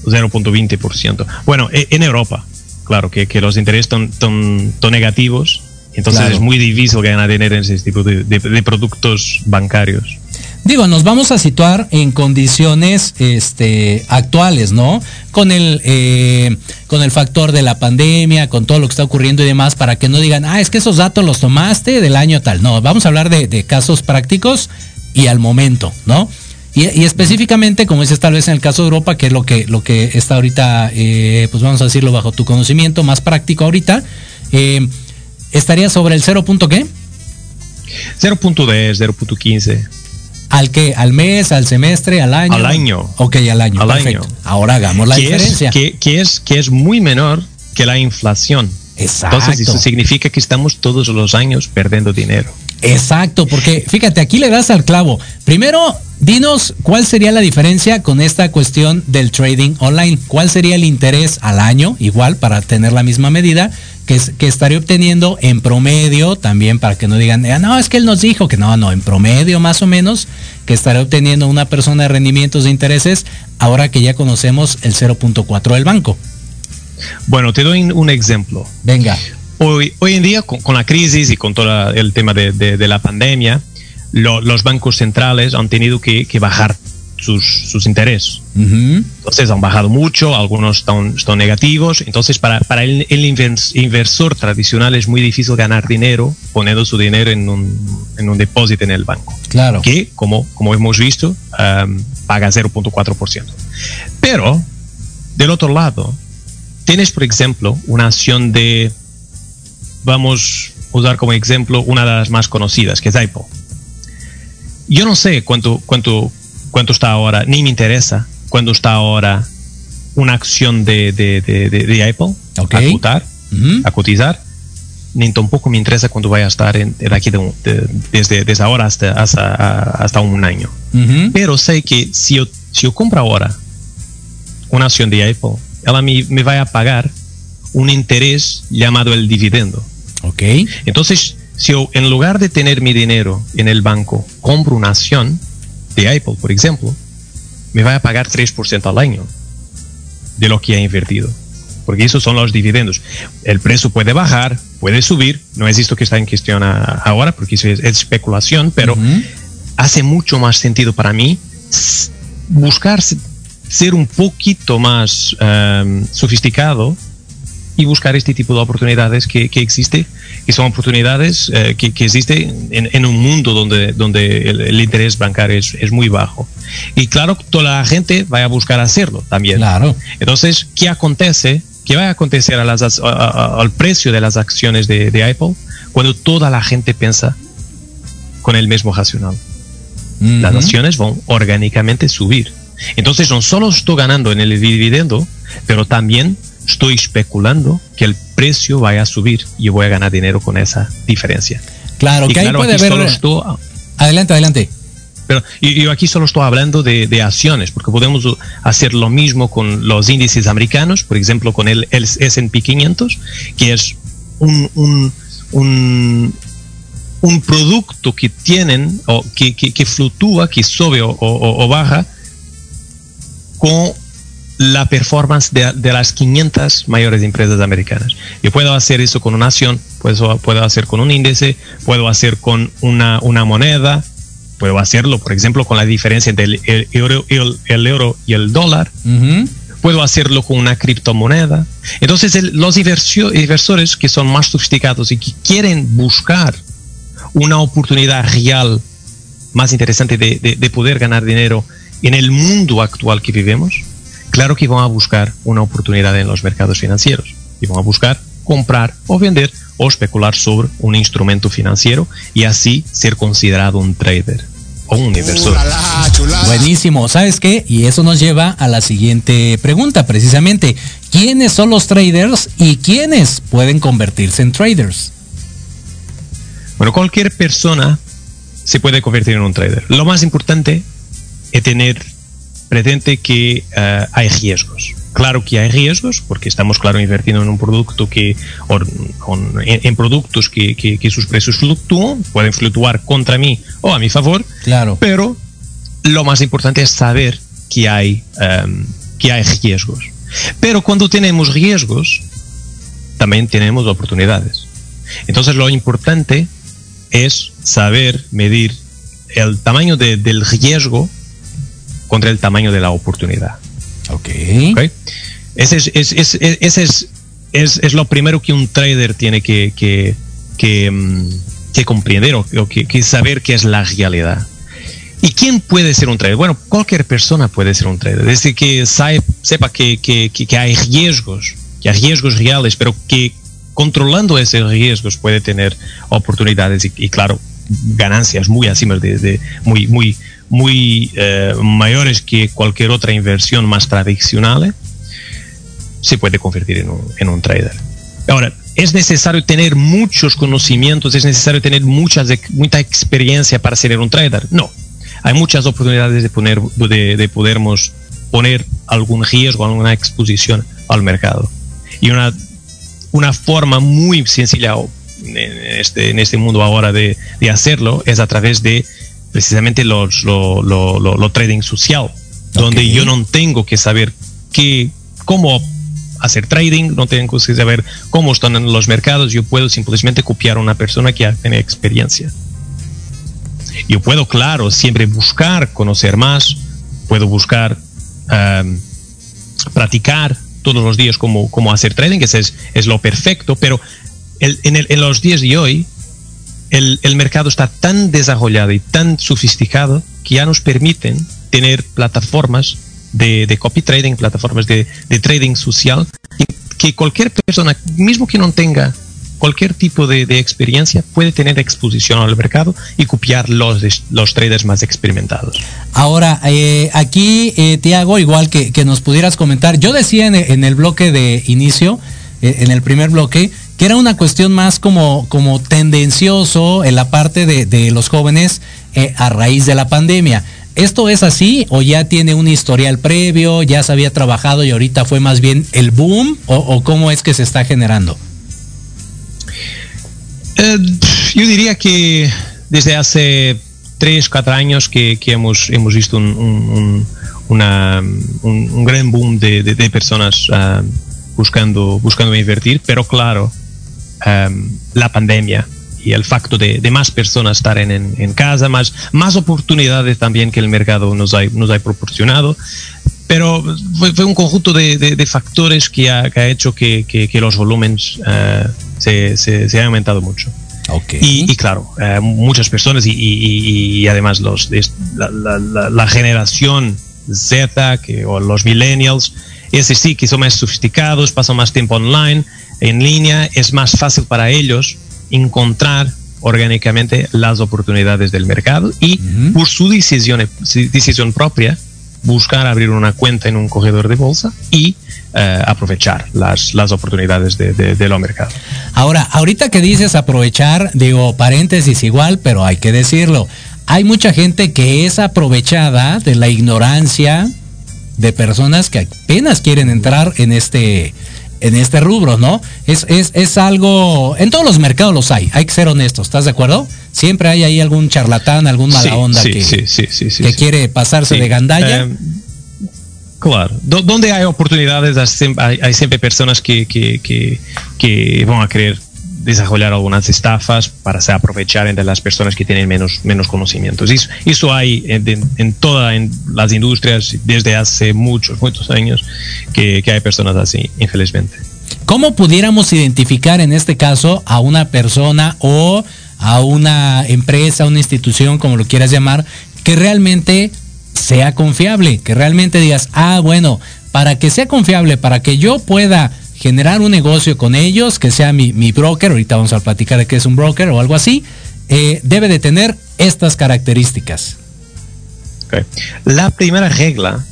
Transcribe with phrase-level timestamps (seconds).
[0.04, 1.26] 0.20%.
[1.46, 2.44] Bueno, e, en Europa,
[2.84, 5.62] claro, que, que los intereses son negativos,
[5.94, 10.18] entonces es muy difícil ganar dinero en ese tipo de, de productos bancarios.
[10.64, 15.02] Digo, nos vamos a situar en condiciones este, actuales, ¿no?
[15.32, 19.42] Con el, eh, con el factor de la pandemia, con todo lo que está ocurriendo
[19.42, 22.42] y demás, para que no digan, ah, es que esos datos los tomaste del año
[22.42, 22.62] tal.
[22.62, 24.70] No, vamos a hablar de, casos prácticos
[25.14, 26.28] y al momento, ¿no?
[26.74, 29.66] Y, específicamente, como dices, tal vez en el caso de Europa, que es lo que,
[29.66, 34.02] lo que está ahorita, eh, pues vamos a decirlo bajo tu conocimiento, más práctico ahorita,
[34.52, 34.86] eh,
[35.50, 36.44] estaría sobre el 0.
[36.70, 36.86] ¿qué?
[38.20, 40.01] 0.10, 0.15.
[40.52, 40.92] ¿Al qué?
[40.94, 42.52] ¿Al mes, al semestre, al año?
[42.52, 43.10] Al año.
[43.16, 43.80] Ok, al año.
[43.80, 44.20] Al año.
[44.44, 45.70] Ahora hagamos la diferencia.
[45.70, 47.42] que, es, que es muy menor
[47.74, 48.70] que la inflación.
[49.02, 49.36] Exacto.
[49.36, 52.52] Entonces eso significa que estamos todos los años perdiendo dinero.
[52.82, 55.20] Exacto, porque fíjate, aquí le das al clavo.
[55.44, 60.18] Primero, dinos cuál sería la diferencia con esta cuestión del trading online.
[60.26, 63.70] ¿Cuál sería el interés al año, igual, para tener la misma medida?
[64.06, 67.96] que, que estaría obteniendo en promedio, también para que no digan, ah, no, es que
[67.98, 70.26] él nos dijo que no, no, en promedio más o menos,
[70.66, 73.26] que estaría obteniendo una persona de rendimientos de intereses,
[73.58, 76.16] ahora que ya conocemos el 0.4 del banco.
[77.26, 78.66] Bueno, te doy un ejemplo.
[78.82, 79.16] Venga.
[79.58, 83.60] Hoy, hoy en día, con, la crisis y con todo el tema de, la pandemia,
[84.12, 86.76] los bancos centrales han tenido que, que bajar
[87.22, 88.42] sus, sus intereses.
[88.54, 92.02] Entonces han bajado mucho, algunos están, están negativos.
[92.02, 97.30] Entonces para, para el, el, inversor tradicional es muy difícil ganar dinero poniendo su dinero
[97.30, 99.34] en un, en un depósito en el banco.
[99.48, 99.80] Claro.
[99.82, 103.44] Que, como, como hemos visto, um, paga 0.4%.
[104.20, 104.62] Pero,
[105.36, 106.12] del otro lado,
[106.84, 108.92] tienes, por ejemplo, una acción de,
[110.04, 113.42] vamos a usar como ejemplo una de las más conocidas, que es Apple.
[114.88, 116.30] Yo no sé cuánto, cuánto,
[116.70, 119.48] cuánto está ahora, ni me interesa cuánto está ahora
[120.14, 122.34] una acción de, de, de, Apple
[123.84, 124.42] a, cotizar,
[125.14, 127.30] ni tampoco me interesa cuánto vaya a estar en, aquí
[128.12, 130.68] desde, desde ahora hasta, hasta, un año.
[131.32, 133.56] Pero sé que si yo, si yo compro ahora
[134.68, 137.10] una acción de Apple, ella me, me va a pagar
[137.72, 139.84] un interés llamado el dividendo.
[140.22, 140.42] Ok.
[140.86, 145.38] Entonces, si yo en lugar de tener mi dinero en el banco, compro una acción,
[145.94, 146.94] de Apple, por ejemplo,
[147.72, 149.26] me va a pagar 3% al año
[150.38, 151.30] de lo que ha invertido.
[151.86, 153.00] Porque esos son los dividendos.
[153.42, 155.42] El precio puede bajar, puede subir.
[155.56, 158.96] No es esto que está en cuestión ahora, porque eso es, especulación, pero
[159.76, 161.38] hace mucho más sentido para mí
[162.48, 163.02] buscar
[163.72, 166.94] ser un poquito más em, sofisticado
[167.74, 170.04] y buscar este tipo de oportunidades que, que existe,
[170.44, 175.16] que son oportunidades eh, que, que existen en, en, un mundo donde, donde el, interés
[175.16, 176.46] bancario es, es, muy bajo.
[176.96, 179.56] Y claro, toda la gente va a buscar hacerlo también.
[179.56, 179.96] Claro.
[180.20, 181.62] Entonces, ¿qué acontece?
[181.86, 185.54] ¿Qué va a acontecer a las, al precio de las acciones de, de, Apple
[185.92, 187.34] cuando toda la gente piensa
[188.42, 189.34] con el mismo racional?
[190.20, 192.52] Las acciones van orgánicamente subir.
[192.96, 195.26] Entonces, no solo estoy ganando en el dividendo,
[195.66, 200.40] pero también estoy especulando que el precio vaya a subir y voy a ganar dinero
[200.40, 201.60] con esa diferencia.
[201.98, 202.92] Claro, que ahí puede haber...
[203.98, 204.68] Adelante, adelante.
[205.26, 208.26] Pero yo, aquí solo estoy hablando de, acciones, porque podemos
[208.62, 213.18] hacer lo mismo con los índices americanos, por ejemplo, con el, el S&P 500,
[213.56, 213.94] que es
[214.40, 215.12] un, un,
[215.52, 216.34] un,
[217.20, 222.04] un, producto que tienen, o que, que, que fluctúa, que sube o, o, o baja,
[223.62, 223.92] con
[224.58, 228.08] la performance de, de, las 500 mayores empresas americanas.
[228.42, 232.38] Yo puedo hacer eso con una acción, puedo, puedo hacer con un índice, puedo hacer
[232.38, 234.02] con una, una moneda,
[234.58, 238.52] puedo hacerlo, por ejemplo, con la diferencia entre el, euro, el, el, euro y el
[238.52, 238.90] dólar.
[239.80, 241.64] Puedo hacerlo con una criptomoneda.
[242.00, 246.52] Entonces, los inversores que son más sofisticados y que quieren buscar
[247.32, 248.80] una oportunidad real
[249.52, 251.64] más interesante de, de, de poder ganar dinero
[252.02, 253.82] en el mundo actual que vivimos,
[254.30, 258.20] claro que van a buscar una oportunidad en los mercados financieros y van a buscar
[258.44, 264.44] comprar o vender o especular sobre un instrumento financiero y así ser considerado un trader
[264.86, 265.56] o un inversor.
[266.46, 267.64] Buenísimo, ¿sabes qué?
[267.68, 270.76] Y eso nos lleva a la siguiente pregunta, precisamente.
[271.10, 275.12] ¿Quiénes son los traders y quiénes pueden convertirse en traders?
[276.78, 277.98] Bueno, cualquier persona
[278.64, 279.84] se puede convertir en un trader.
[279.88, 280.82] Lo más importante
[281.52, 282.04] es tener
[282.68, 284.94] presente que eh, hay riesgos.
[285.12, 288.34] claro que hay riesgos, porque estamos, claro, invirtiendo en un producto que,
[289.66, 294.42] en, productos que, que, sus precios fluctúan, pueden fluctuar contra mí o a mi favor.
[294.64, 294.96] Claro.
[294.98, 295.36] Pero
[296.04, 297.38] lo más importante es saber
[297.68, 298.86] que hay, em,
[299.18, 300.04] que hay riesgos.
[300.60, 302.22] Pero cuando tenemos riesgos,
[303.18, 304.66] también tenemos oportunidades.
[305.26, 306.46] Entonces lo importante
[307.10, 308.74] es saber medir
[309.34, 311.10] el tamaño del riesgo
[312.12, 313.54] contra el tamaño de la oportunidad.
[314.10, 314.28] Ok.
[314.72, 314.90] okay?
[315.54, 317.08] Ese, es, es, ese es,
[317.54, 320.14] es, lo primero que un trader tiene que, que,
[320.58, 324.46] que, mm, comprender o, que, saber qué es la realidad.
[325.22, 326.36] ¿Y quién puede ser un trader?
[326.36, 328.26] Bueno, cualquier persona puede ser un trader.
[328.26, 333.32] Desde que sepa que, que, hay riesgos, que hay riesgos reales, pero que
[333.72, 335.74] controlando esos riesgos puede tener
[336.10, 337.40] oportunidades y, claro,
[337.96, 340.14] ganancias muy encima de, muy, muy,
[340.52, 344.74] muy eh, mayores que cualquier otra inversión más tradicional,
[346.02, 347.72] se puede convertir en un, en un trader.
[348.28, 351.14] Ahora, ¿es necesario tener muchos conocimientos?
[351.14, 354.46] ¿Es necesario tener muchas, mucha experiencia para ser un trader?
[354.50, 354.70] No.
[355.22, 357.92] Hay muchas oportunidades de, poner, de, de podermos
[358.30, 361.50] poner algún riesgo, alguna exposición al mercado.
[362.00, 362.32] Y una
[363.12, 364.74] una forma muy sencilla
[365.24, 368.84] en este, en este mundo ahora de, de hacerlo es a través de
[369.32, 372.10] precisamente los, lo, lo, lo, trading social,
[372.52, 374.12] donde yo no tengo que saber
[374.52, 374.90] qué,
[375.24, 375.60] cómo
[376.20, 380.60] hacer trading, no tengo que saber cómo están los mercados, yo puedo simplemente copiar a
[380.60, 382.30] una persona que tiene experiencia.
[383.88, 386.56] Yo puedo, claro, siempre buscar conocer más,
[387.08, 387.76] puedo buscar
[388.30, 388.78] um,
[389.72, 393.80] practicar todos los días cómo, cómo hacer trading, que es, es lo perfecto, pero
[394.40, 395.86] en, el, en, los días de hoy
[396.72, 401.16] el, mercado está tan desarrollado y tan sofisticado que ya nos permiten
[401.50, 402.78] tener plataformas
[403.12, 404.86] de, copy trading, plataformas de,
[405.20, 406.06] trading social,
[406.78, 408.94] que cualquier persona, mismo que no tenga
[409.42, 414.84] cualquier tipo de, experiencia puede tener exposición al mercado y copiar los, los traders más
[414.84, 415.60] experimentados.
[415.92, 420.62] Ahora, eh, aquí, eh, Tiago, igual que, que, nos pudieras comentar, yo decía en, en
[420.62, 421.98] el bloque de inicio,
[422.40, 423.50] eh, en el primer bloque,
[423.84, 428.60] era una cuestión más como, como tendencioso en la parte de, los jóvenes
[428.94, 430.44] eh, a raíz de la pandemia.
[430.74, 435.04] ¿Esto es así o ya tiene un historial previo, ya se había trabajado y ahorita
[435.04, 438.16] fue más bien el boom o, cómo es que se está generando?
[440.56, 440.78] Eh,
[441.34, 442.30] yo diría que
[442.70, 443.58] desde hace
[443.98, 447.04] tres, cuatro años que, hemos, hemos visto un,
[447.48, 450.82] un, gran boom de, personas uh,
[451.36, 453.52] buscando, buscando invertir, pero claro,
[454.26, 455.66] um, la pandemia
[456.04, 460.50] y el facto de, de más personas estar en, en, casa, más, más oportunidades también
[460.50, 462.56] que el mercado nos ha, nos ha proporcionado.
[463.28, 463.64] Pero
[463.98, 467.40] fue, fue un conjunto de, de, factores que ha, que ha hecho que, que, que
[467.40, 470.50] los volúmenes uh, se, se, se aumentado mucho.
[470.88, 471.20] Okay.
[471.22, 474.68] Y, y, claro, eh, muchas personas y, y, y además los,
[475.14, 476.96] la, la, la, generación
[477.32, 479.32] Z que, o los millennials,
[479.70, 482.44] ese sí que son más sofisticados, pasan más tiempo online,
[482.82, 484.96] en línea, es más fácil para ellos
[485.30, 489.52] encontrar orgánicamente las oportunidades del mercado y uh -huh.
[489.52, 490.48] por su decisión,
[490.92, 491.78] decisión propia
[492.24, 494.96] buscar abrir una cuenta en un corredor de bolsa y
[495.34, 498.50] eh, aprovechar las, las oportunidades de, de, de, lo mercado.
[498.94, 503.46] Ahora, ahorita que dices aprovechar, digo paréntesis igual, pero hay que decirlo.
[503.86, 507.48] Hay mucha gente que es aprovechada de la ignorancia
[508.16, 511.14] de personas que apenas quieren entrar en este
[511.62, 512.60] en este rubro, ¿no?
[512.86, 516.44] Es, es, es algo, en todos los mercados los hay, hay que ser honestos, ¿estás
[516.44, 516.86] de acuerdo?
[517.12, 521.36] Siempre hay ahí algún charlatán, algún mala sí, onda sí, que, sí, que quiere pasarse
[521.36, 522.04] de gandalla.
[522.04, 522.16] Um,
[523.38, 525.16] claro, D donde hay oportunidades
[525.56, 527.60] hay, hay siempre personas que, que, que,
[527.98, 528.98] que, van a querer
[529.42, 534.10] desarrollar algunas estafas para se aprovechar entre las personas que tienen menos, menos conocimientos.
[534.10, 536.14] Eso, eso hay en, en todas
[536.52, 539.24] las industrias desde hace muchos, muchos años
[539.72, 541.56] que, que hay personas así, infelizmente.
[542.06, 546.04] ¿Cómo pudiéramos identificar en este caso a una persona o
[546.38, 549.44] a una empresa, una institución, como lo quieras llamar,
[549.84, 550.70] que realmente
[551.14, 556.32] sea confiable, que realmente digas, ah, bueno, para que sea confiable, para que yo pueda
[556.62, 560.26] generar un negocio con ellos, que sea mi, mi broker, ahorita vamos a platicar de
[560.26, 561.42] qué es un broker o algo así,
[561.88, 564.58] eh, debe de tener estas características.
[566.24, 567.44] La primera regla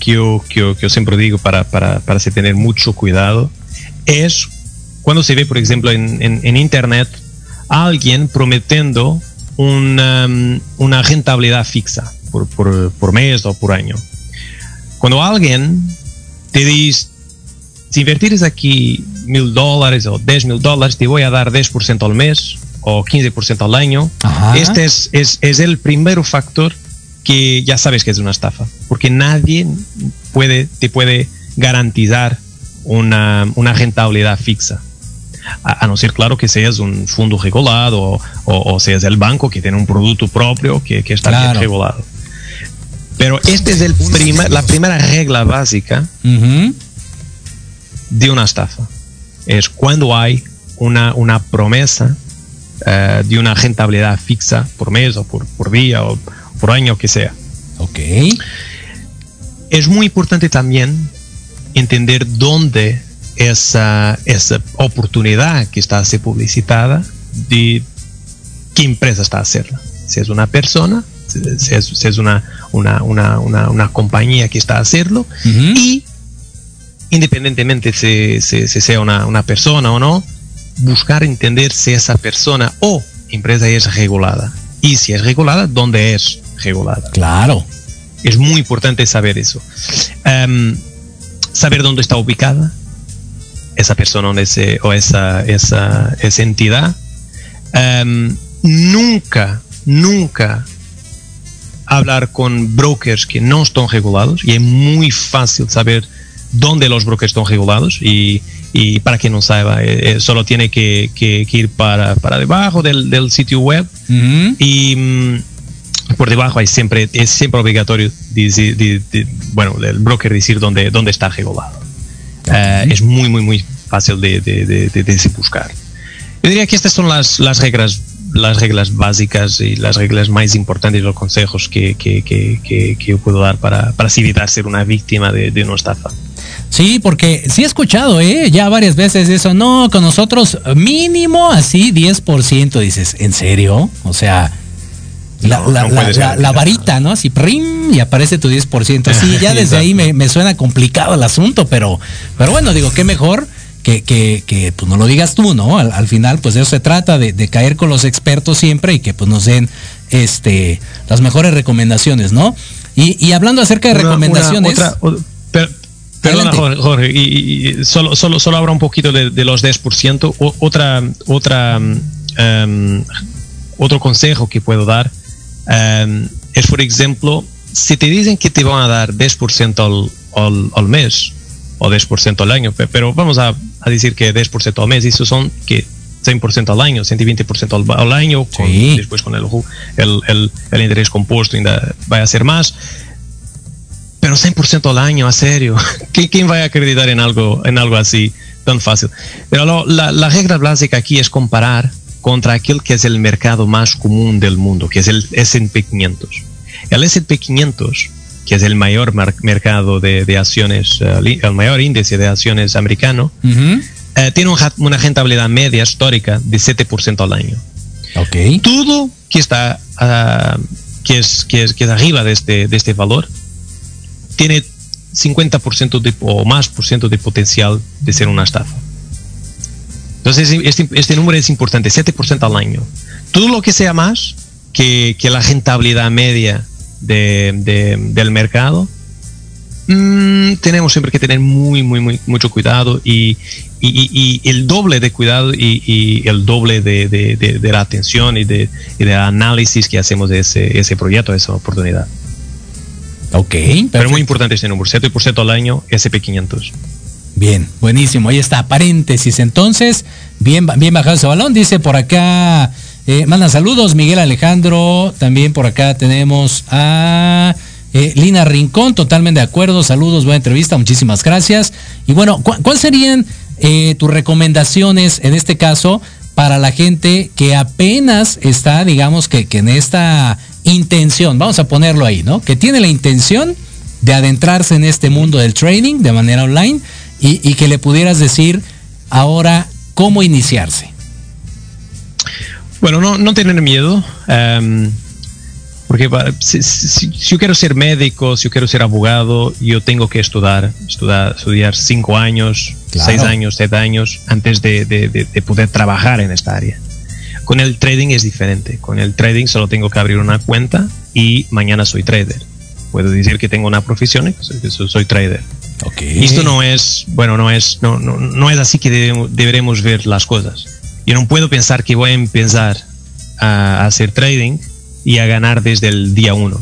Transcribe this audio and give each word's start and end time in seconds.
que 0.00 0.12
yo, 0.12 0.42
que 0.48 0.58
yo, 0.60 0.74
que 0.74 0.82
yo 0.82 0.90
siempre 0.90 1.16
digo 1.16 1.38
para, 1.38 1.62
para, 1.64 2.00
para 2.00 2.18
se 2.18 2.32
tener 2.32 2.56
mucho 2.56 2.94
cuidado 2.94 3.48
es 4.06 4.48
cuando 5.02 5.22
se 5.22 5.36
ve, 5.36 5.46
por 5.46 5.58
ejemplo, 5.58 5.92
en, 5.92 6.20
en, 6.20 6.40
en 6.42 6.56
Internet, 6.56 7.08
alguien 7.68 8.26
prometiendo 8.26 9.22
una, 9.56 10.28
una 10.78 11.02
rentabilidad 11.02 11.64
fixa 11.64 12.12
por, 12.32 12.48
por, 12.48 12.90
por 12.90 13.12
mes 13.12 13.46
o 13.46 13.54
por 13.54 13.70
año. 13.70 13.94
Cuando 14.98 15.22
alguien 15.22 15.80
te 16.50 16.64
dice, 16.64 17.08
si 17.96 18.00
invertires 18.00 18.42
aquí 18.42 19.02
mil 19.24 19.54
dólares 19.54 20.04
o 20.04 20.18
10 20.18 20.44
mil 20.44 20.60
dólares, 20.60 20.98
te 20.98 21.06
voy 21.06 21.22
a 21.22 21.30
dar 21.30 21.50
10% 21.50 22.04
al 22.04 22.12
mes 22.12 22.58
o 22.82 23.02
15% 23.02 23.64
al 23.64 23.74
año. 23.74 24.10
Este 24.54 24.84
es, 24.84 25.08
es, 25.12 25.38
es 25.40 25.60
el 25.60 25.78
primer 25.78 26.22
factor 26.22 26.74
que 27.24 27.64
ya 27.64 27.78
sabes 27.78 28.04
que 28.04 28.10
es 28.10 28.18
una 28.18 28.32
estafa, 28.32 28.66
porque 28.88 29.08
nadie 29.08 29.66
puede, 30.34 30.68
te 30.78 30.90
puede 30.90 31.26
garantizar 31.56 32.36
una, 32.84 33.50
una 33.54 33.72
rentabilidad 33.72 34.38
fixa. 34.38 34.82
A, 35.62 35.86
no 35.86 35.96
ser, 35.96 36.12
claro, 36.12 36.36
que 36.36 36.48
seas 36.48 36.80
un 36.80 37.08
fondo 37.08 37.38
regulado 37.38 37.98
o, 38.02 38.20
o, 38.44 38.78
seas 38.78 39.04
el 39.04 39.16
banco 39.16 39.48
que 39.48 39.62
tiene 39.62 39.78
un 39.78 39.86
producto 39.86 40.28
propio 40.28 40.84
que, 40.84 41.02
que 41.02 41.14
está 41.14 41.30
bien 41.30 41.54
regulado. 41.58 42.04
Pero 43.16 43.40
esta 43.44 43.70
es 43.70 43.80
el 43.80 43.94
prima, 43.94 44.48
la 44.48 44.60
primera 44.60 44.98
regla 44.98 45.44
básica 45.44 46.06
de 48.10 48.30
una 48.30 48.44
estafa. 48.44 48.86
Es 49.46 49.68
cuando 49.68 50.16
hay 50.16 50.42
una, 50.76 51.14
una 51.14 51.38
promesa 51.40 52.16
uh, 52.80 53.26
de 53.26 53.38
una 53.38 53.54
rentabilidad 53.54 54.18
fixa 54.18 54.68
por 54.76 54.90
mes 54.90 55.16
o 55.16 55.24
por, 55.24 55.46
por 55.46 55.70
día 55.70 56.04
o 56.04 56.18
por 56.60 56.70
año 56.70 56.96
que 56.96 57.08
sea. 57.08 57.32
Ok. 57.78 57.98
Es 59.70 59.88
muy 59.88 60.06
importante 60.06 60.48
también 60.48 61.10
entender 61.74 62.26
dónde 62.26 63.02
esa, 63.36 64.18
esa 64.24 64.60
oportunidad 64.76 65.66
que 65.68 65.80
está 65.80 65.98
a 65.98 66.04
ser 66.04 66.20
publicitada, 66.20 67.04
de 67.48 67.82
qué 68.74 68.82
empresa 68.84 69.22
está 69.22 69.38
a 69.38 69.42
hacerla. 69.42 69.80
Si 70.06 70.20
es 70.20 70.28
una 70.28 70.46
persona, 70.46 71.04
si 71.26 71.74
es, 71.74 71.84
si 71.86 72.08
es 72.08 72.18
una, 72.18 72.44
una, 72.72 73.02
una, 73.02 73.38
una, 73.38 73.88
compañía 73.88 74.48
que 74.48 74.58
está 74.58 74.78
a 74.78 74.80
hacerlo, 74.80 75.26
y 75.44 76.04
independientemente 77.10 77.92
si, 77.92 78.40
si 78.40 78.66
sea 78.66 79.00
una, 79.00 79.26
una, 79.26 79.42
persona 79.42 79.92
o 79.92 79.98
no, 79.98 80.24
buscar 80.78 81.22
entender 81.22 81.72
si 81.72 81.92
esa 81.92 82.16
persona 82.16 82.72
o 82.80 83.02
empresa 83.30 83.68
es 83.68 83.94
regulada. 83.94 84.52
Y 84.80 84.96
si 84.96 85.12
es 85.12 85.24
regulada, 85.24 85.66
¿dónde 85.66 86.14
es 86.14 86.40
regulada? 86.62 87.10
Claro. 87.12 87.64
Es 88.22 88.38
muy 88.38 88.58
importante 88.58 89.06
saber 89.06 89.38
eso. 89.38 89.60
Um, 90.24 90.76
saber 91.52 91.82
dónde 91.82 92.02
está 92.02 92.16
ubicada 92.16 92.72
esa 93.76 93.94
persona 93.94 94.30
o, 94.30 94.38
ese, 94.38 94.78
o 94.82 94.92
esa, 94.92 95.44
esa, 95.44 96.16
esa 96.20 96.42
entidad. 96.42 96.96
Um, 97.74 98.36
nunca, 98.62 99.60
nunca 99.84 100.64
hablar 101.86 102.32
con 102.32 102.74
brokers 102.74 103.26
que 103.26 103.40
no 103.40 103.62
están 103.62 103.88
regulados 103.88 104.44
y 104.44 104.52
es 104.52 104.60
muy 104.60 105.10
fácil 105.10 105.70
saber 105.70 106.06
dónde 106.52 106.88
los 106.88 107.04
brokers 107.04 107.30
están 107.30 107.46
regulados 107.46 108.00
y, 108.00 108.42
y 108.72 109.00
para 109.00 109.18
quien 109.18 109.32
no 109.32 109.42
sepa, 109.42 109.82
eh, 109.82 110.16
eh, 110.16 110.20
solo 110.20 110.44
tiene 110.44 110.68
que, 110.70 111.10
que, 111.14 111.46
ir 111.50 111.68
para, 111.68 112.14
para 112.16 112.38
debajo 112.38 112.82
del, 112.82 113.10
del, 113.10 113.30
sitio 113.30 113.60
web 113.60 113.86
y 114.08 114.96
mm, 114.96 116.14
por 116.16 116.30
debajo 116.30 116.58
hay 116.58 116.66
siempre, 116.66 117.08
es 117.12 117.30
siempre 117.30 117.60
obligatorio 117.60 118.10
decir, 118.32 119.02
bueno, 119.52 119.76
el 119.82 119.98
broker 119.98 120.32
decir 120.32 120.60
dónde, 120.60 120.90
dónde 120.90 121.10
está 121.10 121.28
regulado. 121.28 121.80
Uh, 122.48 122.88
es 122.88 123.02
muy, 123.02 123.28
muy, 123.28 123.42
muy 123.42 123.64
fácil 123.88 124.20
de, 124.20 124.40
de, 124.40 124.64
de, 124.66 125.30
buscar. 125.36 125.70
Yo 126.42 126.50
diría 126.50 126.66
que 126.66 126.76
estas 126.76 126.92
son 126.92 127.08
las, 127.08 127.40
las 127.40 127.58
reglas 127.60 128.02
las 128.32 128.60
reglas 128.60 128.94
básicas 128.94 129.60
y 129.60 129.76
las 129.76 129.96
reglas 129.96 130.28
más 130.28 130.54
importantes, 130.54 131.02
los 131.02 131.14
consejos 131.14 131.68
que, 131.68 131.94
que, 131.94 132.22
que, 132.22 132.60
que 132.62 132.96
yo 132.98 133.18
puedo 133.18 133.40
dar 133.40 133.56
para, 133.56 133.92
para 133.92 134.10
evitar 134.14 134.48
ser 134.48 134.66
una 134.66 134.84
víctima 134.84 135.32
de, 135.32 135.50
de 135.50 135.64
una 135.64 135.74
estafa. 135.74 136.10
Sí, 136.70 136.98
porque 136.98 137.46
sí 137.52 137.62
he 137.62 137.66
escuchado, 137.66 138.20
¿eh? 138.20 138.50
Ya 138.50 138.68
varias 138.68 138.96
veces 138.96 139.28
eso. 139.28 139.54
No, 139.54 139.88
con 139.90 140.02
nosotros 140.02 140.58
mínimo 140.74 141.50
así 141.50 141.92
10%. 141.92 142.80
Dices, 142.80 143.16
¿en 143.18 143.32
serio? 143.32 143.90
O 144.04 144.12
sea, 144.12 144.52
la, 145.42 145.60
la, 146.36 146.52
varita, 146.52 147.00
¿no? 147.00 147.12
Así, 147.12 147.30
prim, 147.30 147.92
y 147.92 148.00
aparece 148.00 148.38
tu 148.38 148.48
10%. 148.50 149.12
Sí, 149.12 149.38
ya 149.40 149.54
desde 149.54 149.76
ahí 149.76 149.94
me, 149.94 150.12
me, 150.12 150.28
suena 150.28 150.56
complicado 150.56 151.14
el 151.14 151.22
asunto, 151.22 151.66
pero, 151.66 152.00
pero 152.36 152.52
bueno, 152.52 152.72
digo, 152.72 152.90
qué 152.92 153.04
mejor 153.04 153.46
que, 153.82 154.02
que, 154.02 154.42
que 154.46 154.72
pues 154.72 154.88
no 154.88 154.96
lo 154.96 155.06
digas 155.06 155.34
tú, 155.34 155.54
¿no? 155.54 155.78
Al, 155.78 156.08
final, 156.08 156.38
pues 156.38 156.54
de 156.54 156.62
eso 156.62 156.70
se 156.70 156.80
trata, 156.80 157.18
de, 157.18 157.32
de, 157.32 157.48
caer 157.48 157.76
con 157.76 157.88
los 157.88 158.04
expertos 158.04 158.58
siempre 158.58 158.94
y 158.94 159.00
que 159.00 159.14
pues 159.14 159.30
nos 159.30 159.44
den 159.44 159.68
este 160.10 160.80
las 161.08 161.20
mejores 161.20 161.54
recomendaciones, 161.54 162.32
¿no? 162.32 162.56
Y, 162.96 163.24
y 163.24 163.32
hablando 163.32 163.62
acerca 163.62 163.88
de 163.88 163.94
recomendaciones. 163.94 164.80
Perdona, 166.26 166.76
Jorge, 166.76 167.10
y, 167.10 167.84
solo, 167.84 168.16
solo, 168.16 168.40
solo 168.40 168.56
habla 168.56 168.72
un 168.72 168.78
poquito 168.78 169.12
de, 169.12 169.44
los 169.44 169.62
10%. 169.62 170.34
otra, 170.58 171.02
otra, 171.26 171.78
um, 171.78 173.04
otro 173.78 174.00
consejo 174.00 174.48
que 174.48 174.60
puedo 174.60 174.84
dar 174.84 175.10
um, 175.66 176.28
es, 176.52 176.66
por 176.66 176.80
ejemplo, 176.80 177.44
si 177.72 177.96
te 177.96 178.06
dicen 178.06 178.36
que 178.36 178.50
te 178.50 178.64
van 178.64 178.82
a 178.82 178.88
dar 178.88 179.12
10% 179.12 179.78
al, 179.78 180.10
al, 180.42 180.70
al, 180.74 180.88
mes 180.88 181.32
o 181.78 181.90
10% 181.90 182.40
al 182.40 182.50
año, 182.50 182.72
pero 182.72 183.12
vamos 183.12 183.38
a, 183.38 183.54
a, 183.80 183.90
decir 183.90 184.14
que 184.14 184.34
10% 184.34 184.82
al 184.82 184.88
mes, 184.88 185.04
eso 185.04 185.26
son 185.26 185.52
que 185.66 185.84
100% 186.24 186.70
al 186.70 186.80
año, 186.80 187.02
120% 187.02 187.72
al, 187.72 188.00
al 188.00 188.12
año, 188.12 188.46
después 188.96 189.22
con 189.22 189.34
el, 189.34 189.44
el, 189.96 190.20
el, 190.26 190.50
el 190.72 190.82
interés 190.82 191.10
compuesto 191.10 191.56
va 192.10 192.22
a 192.22 192.26
ser 192.26 192.44
más 192.44 192.74
pero 194.26 194.34
100% 194.34 194.90
al 194.90 194.98
año, 194.98 195.28
a 195.28 195.30
serio. 195.32 195.76
¿Quién 196.12 196.50
va 196.50 196.56
a 196.56 196.64
acreditar 196.64 197.08
en 197.08 197.20
algo, 197.20 197.64
en 197.64 197.78
algo 197.78 197.94
así 197.94 198.32
tan 198.64 198.80
fácil? 198.80 199.08
Pero 199.50 199.86
la, 199.86 200.10
la, 200.10 200.28
regla 200.28 200.58
básica 200.58 200.96
aquí 200.96 201.20
es 201.20 201.30
comparar 201.30 201.92
contra 202.22 202.54
aquel 202.54 202.82
que 202.82 202.94
es 202.94 203.04
el 203.04 203.20
mercado 203.20 203.68
más 203.68 203.94
común 203.94 204.40
del 204.40 204.56
mundo, 204.56 204.88
que 204.88 204.98
es 204.98 205.06
el 205.06 205.28
S&P 205.30 205.80
500. 205.84 206.42
El 206.90 207.04
S&P 207.04 207.38
500, 207.38 208.10
que 208.46 208.56
es 208.56 208.64
el 208.64 208.74
mayor 208.74 209.14
mercado 209.44 210.00
de, 210.00 210.24
de 210.24 210.38
acciones, 210.38 211.00
uh, 211.02 211.24
el 211.24 211.52
mayor 211.52 211.80
índice 211.80 212.18
de 212.18 212.26
acciones 212.26 212.74
americano, 212.74 213.30
uh 213.44 213.48
-huh. 213.48 213.78
uh, 213.78 214.32
tiene 214.32 214.50
un, 214.50 214.58
una 214.78 214.96
rentabilidad 214.96 215.48
media 215.48 215.84
histórica 215.84 216.40
de 216.42 216.56
7% 216.56 217.20
al 217.20 217.32
año. 217.32 217.56
Okay. 218.16 218.58
Todo 218.58 219.08
que 219.28 219.38
está, 219.38 219.78
que 221.04 221.18
es, 221.20 221.44
que, 221.44 221.62
es, 221.62 221.74
que 221.74 221.84
es 221.84 221.90
arriba 221.90 222.24
de 222.24 222.32
este, 222.32 222.66
de 222.66 222.76
este 222.76 222.92
valor, 222.92 223.28
tiene 224.36 224.62
50% 225.14 226.00
de, 226.00 226.14
o 226.20 226.44
más 226.44 226.68
por 226.68 226.84
ciento 226.84 227.08
de 227.08 227.18
potencial 227.18 227.80
de 228.00 228.12
ser 228.12 228.28
una 228.28 228.44
estafa. 228.44 228.76
Entonces, 230.18 230.50
este, 230.64 230.88
este 230.92 231.16
número 231.16 231.38
es 231.38 231.48
importante, 231.50 231.88
7% 231.88 232.42
al 232.42 232.56
año. 232.56 232.82
Todo 233.30 233.48
lo 233.48 233.62
que 233.62 233.72
sea 233.72 233.92
más 233.92 234.34
que, 234.72 235.16
que 235.18 235.30
la 235.30 235.40
rentabilidad 235.40 236.10
media 236.10 236.64
de, 237.00 237.52
de, 237.54 237.96
del 237.96 238.30
mercado, 238.30 238.88
mmm, 239.86 240.54
tenemos 240.54 240.92
siempre 240.92 241.12
que 241.12 241.18
tener 241.18 241.38
muy, 241.38 241.82
muy, 241.82 242.00
muy 242.00 242.20
mucho 242.26 242.50
cuidado 242.50 243.00
y, 243.04 243.36
y, 243.80 243.88
y, 243.88 244.40
y 244.42 244.48
el 244.50 244.66
doble 244.66 245.00
de 245.00 245.12
cuidado 245.12 245.52
y, 245.54 246.22
el 246.26 246.44
doble 246.44 246.80
de, 246.80 247.08
de, 247.08 247.72
la 247.72 247.80
atención 247.80 248.36
y 248.36 248.44
de, 248.44 248.68
de 248.98 249.14
análisis 249.14 249.88
que 249.88 249.98
hacemos 249.98 250.28
de 250.28 250.40
ese, 250.40 250.78
ese 250.78 250.96
proyecto, 250.96 251.32
de 251.32 251.38
esa 251.38 251.52
oportunidad. 251.52 252.06
Ok. 253.36 253.50
Perfecto. 253.50 253.88
Pero 253.92 254.10
muy 254.10 254.20
importante 254.20 254.54
este 254.54 254.68
número, 254.68 254.88
7% 254.88 255.38
al 255.40 255.50
año, 255.50 255.82
SP500. 255.90 256.72
Bien, 257.34 257.68
buenísimo. 257.82 258.30
Ahí 258.30 258.38
está, 258.38 258.66
paréntesis. 258.66 259.38
Entonces, 259.40 260.06
bien, 260.38 260.66
bien 260.78 260.94
bajado 260.94 261.16
ese 261.16 261.26
balón. 261.26 261.52
Dice 261.52 261.78
por 261.78 261.94
acá, 261.94 262.72
eh, 263.06 263.26
mandan 263.26 263.50
saludos, 263.50 263.94
Miguel 263.94 264.18
Alejandro. 264.18 265.14
También 265.18 265.52
por 265.52 265.66
acá 265.66 265.98
tenemos 265.98 266.64
a 266.70 267.54
eh, 267.92 268.12
Lina 268.16 268.46
Rincón, 268.46 268.94
totalmente 268.94 269.40
de 269.40 269.44
acuerdo. 269.44 269.82
Saludos, 269.82 270.24
buena 270.24 270.36
entrevista, 270.36 270.78
muchísimas 270.78 271.22
gracias. 271.22 271.74
Y 272.06 272.14
bueno, 272.14 272.42
¿cu 272.42 272.54
¿cuáles 272.62 272.80
serían 272.80 273.26
eh, 273.58 273.94
tus 273.98 274.10
recomendaciones 274.10 275.20
en 275.22 275.34
este 275.34 275.58
caso 275.58 276.00
para 276.34 276.58
la 276.58 276.72
gente 276.72 277.30
que 277.36 277.54
apenas 277.54 278.38
está, 278.42 278.84
digamos 278.84 279.28
que, 279.28 279.46
que 279.46 279.58
en 279.58 279.68
esta 279.68 280.38
intención, 280.72 281.38
vamos 281.38 281.58
a 281.58 281.68
ponerlo 281.68 282.04
ahí, 282.04 282.22
¿no? 282.22 282.40
Que 282.40 282.56
tiene 282.56 282.80
la 282.80 282.88
intención 282.88 283.56
de 284.02 284.14
adentrarse 284.14 284.74
en 284.74 284.84
este 284.84 285.10
mundo 285.10 285.38
del 285.38 285.54
trading 285.54 286.02
de 286.02 286.12
manera 286.12 286.44
online 286.44 286.80
y, 287.20 287.40
y 287.48 287.54
que 287.54 287.68
le 287.68 287.78
pudieras 287.78 288.18
decir 288.18 288.60
ahora 289.10 289.66
cómo 289.94 290.22
iniciarse. 290.22 290.90
Bueno, 292.80 293.00
no, 293.00 293.18
no 293.18 293.34
tener 293.34 293.60
miedo. 293.62 294.04
Um, 294.28 294.90
porque 295.88 296.10
si, 296.40 296.62
si, 296.62 296.88
si, 296.88 297.10
yo 297.10 297.38
quiero 297.38 297.54
ser 297.54 297.74
médico, 297.74 298.36
si 298.36 298.44
yo 298.44 298.50
quiero 298.50 298.66
ser 298.66 298.82
abogado, 298.82 299.54
yo 299.60 299.80
tengo 299.80 300.08
que 300.08 300.18
estudiar, 300.18 300.72
estudiar, 300.88 301.36
estudiar 301.36 301.76
cinco 301.76 302.18
años, 302.18 302.74
claro. 302.90 303.10
seis 303.10 303.22
años, 303.22 303.56
siete 303.56 303.76
años 303.76 304.20
antes 304.26 304.62
de, 304.62 304.84
de, 304.84 305.08
de, 305.08 305.24
de 305.24 305.42
poder 305.42 305.68
trabajar 305.68 306.20
en 306.20 306.32
esta 306.32 306.56
área. 306.56 306.78
Con 307.46 307.60
el 307.60 307.78
trading 307.78 308.08
es 308.08 308.24
diferente. 308.24 308.78
Con 308.80 308.98
el 308.98 309.14
trading 309.14 309.46
solo 309.46 309.68
tengo 309.68 309.88
que 309.88 310.00
abrir 310.00 310.18
una 310.18 310.40
cuenta 310.40 310.88
y 311.14 311.46
mañana 311.50 311.86
soy 311.86 312.02
trader. 312.02 312.42
Puedo 312.90 313.08
decir 313.08 313.38
que 313.38 313.48
tengo 313.48 313.68
una 313.68 313.82
profesión 313.82 314.26
y 314.26 314.32
pues 314.32 314.52
soy 314.72 315.04
trader. 315.04 315.42
Esto 316.00 316.42
no 316.42 316.64
es, 316.64 317.04
bueno, 317.06 317.36
no 317.36 317.52
es, 317.52 317.78
no, 317.82 318.00
no, 318.00 318.18
no 318.18 318.50
es 318.50 318.58
así 318.58 318.80
que 318.80 318.90
deberemos 319.30 319.82
ver 319.82 320.08
las 320.08 320.26
cosas. 320.26 320.66
Yo 321.06 321.14
no 321.14 321.28
puedo 321.28 321.48
pensar 321.48 321.84
que 321.84 321.94
voy 321.94 322.10
a 322.10 322.14
empezar 322.14 322.76
a 323.38 323.86
hacer 323.86 324.10
trading 324.10 324.58
y 325.04 325.18
a 325.18 325.26
ganar 325.26 325.62
desde 325.62 325.86
el 325.86 326.16
día 326.16 326.34
uno 326.34 326.60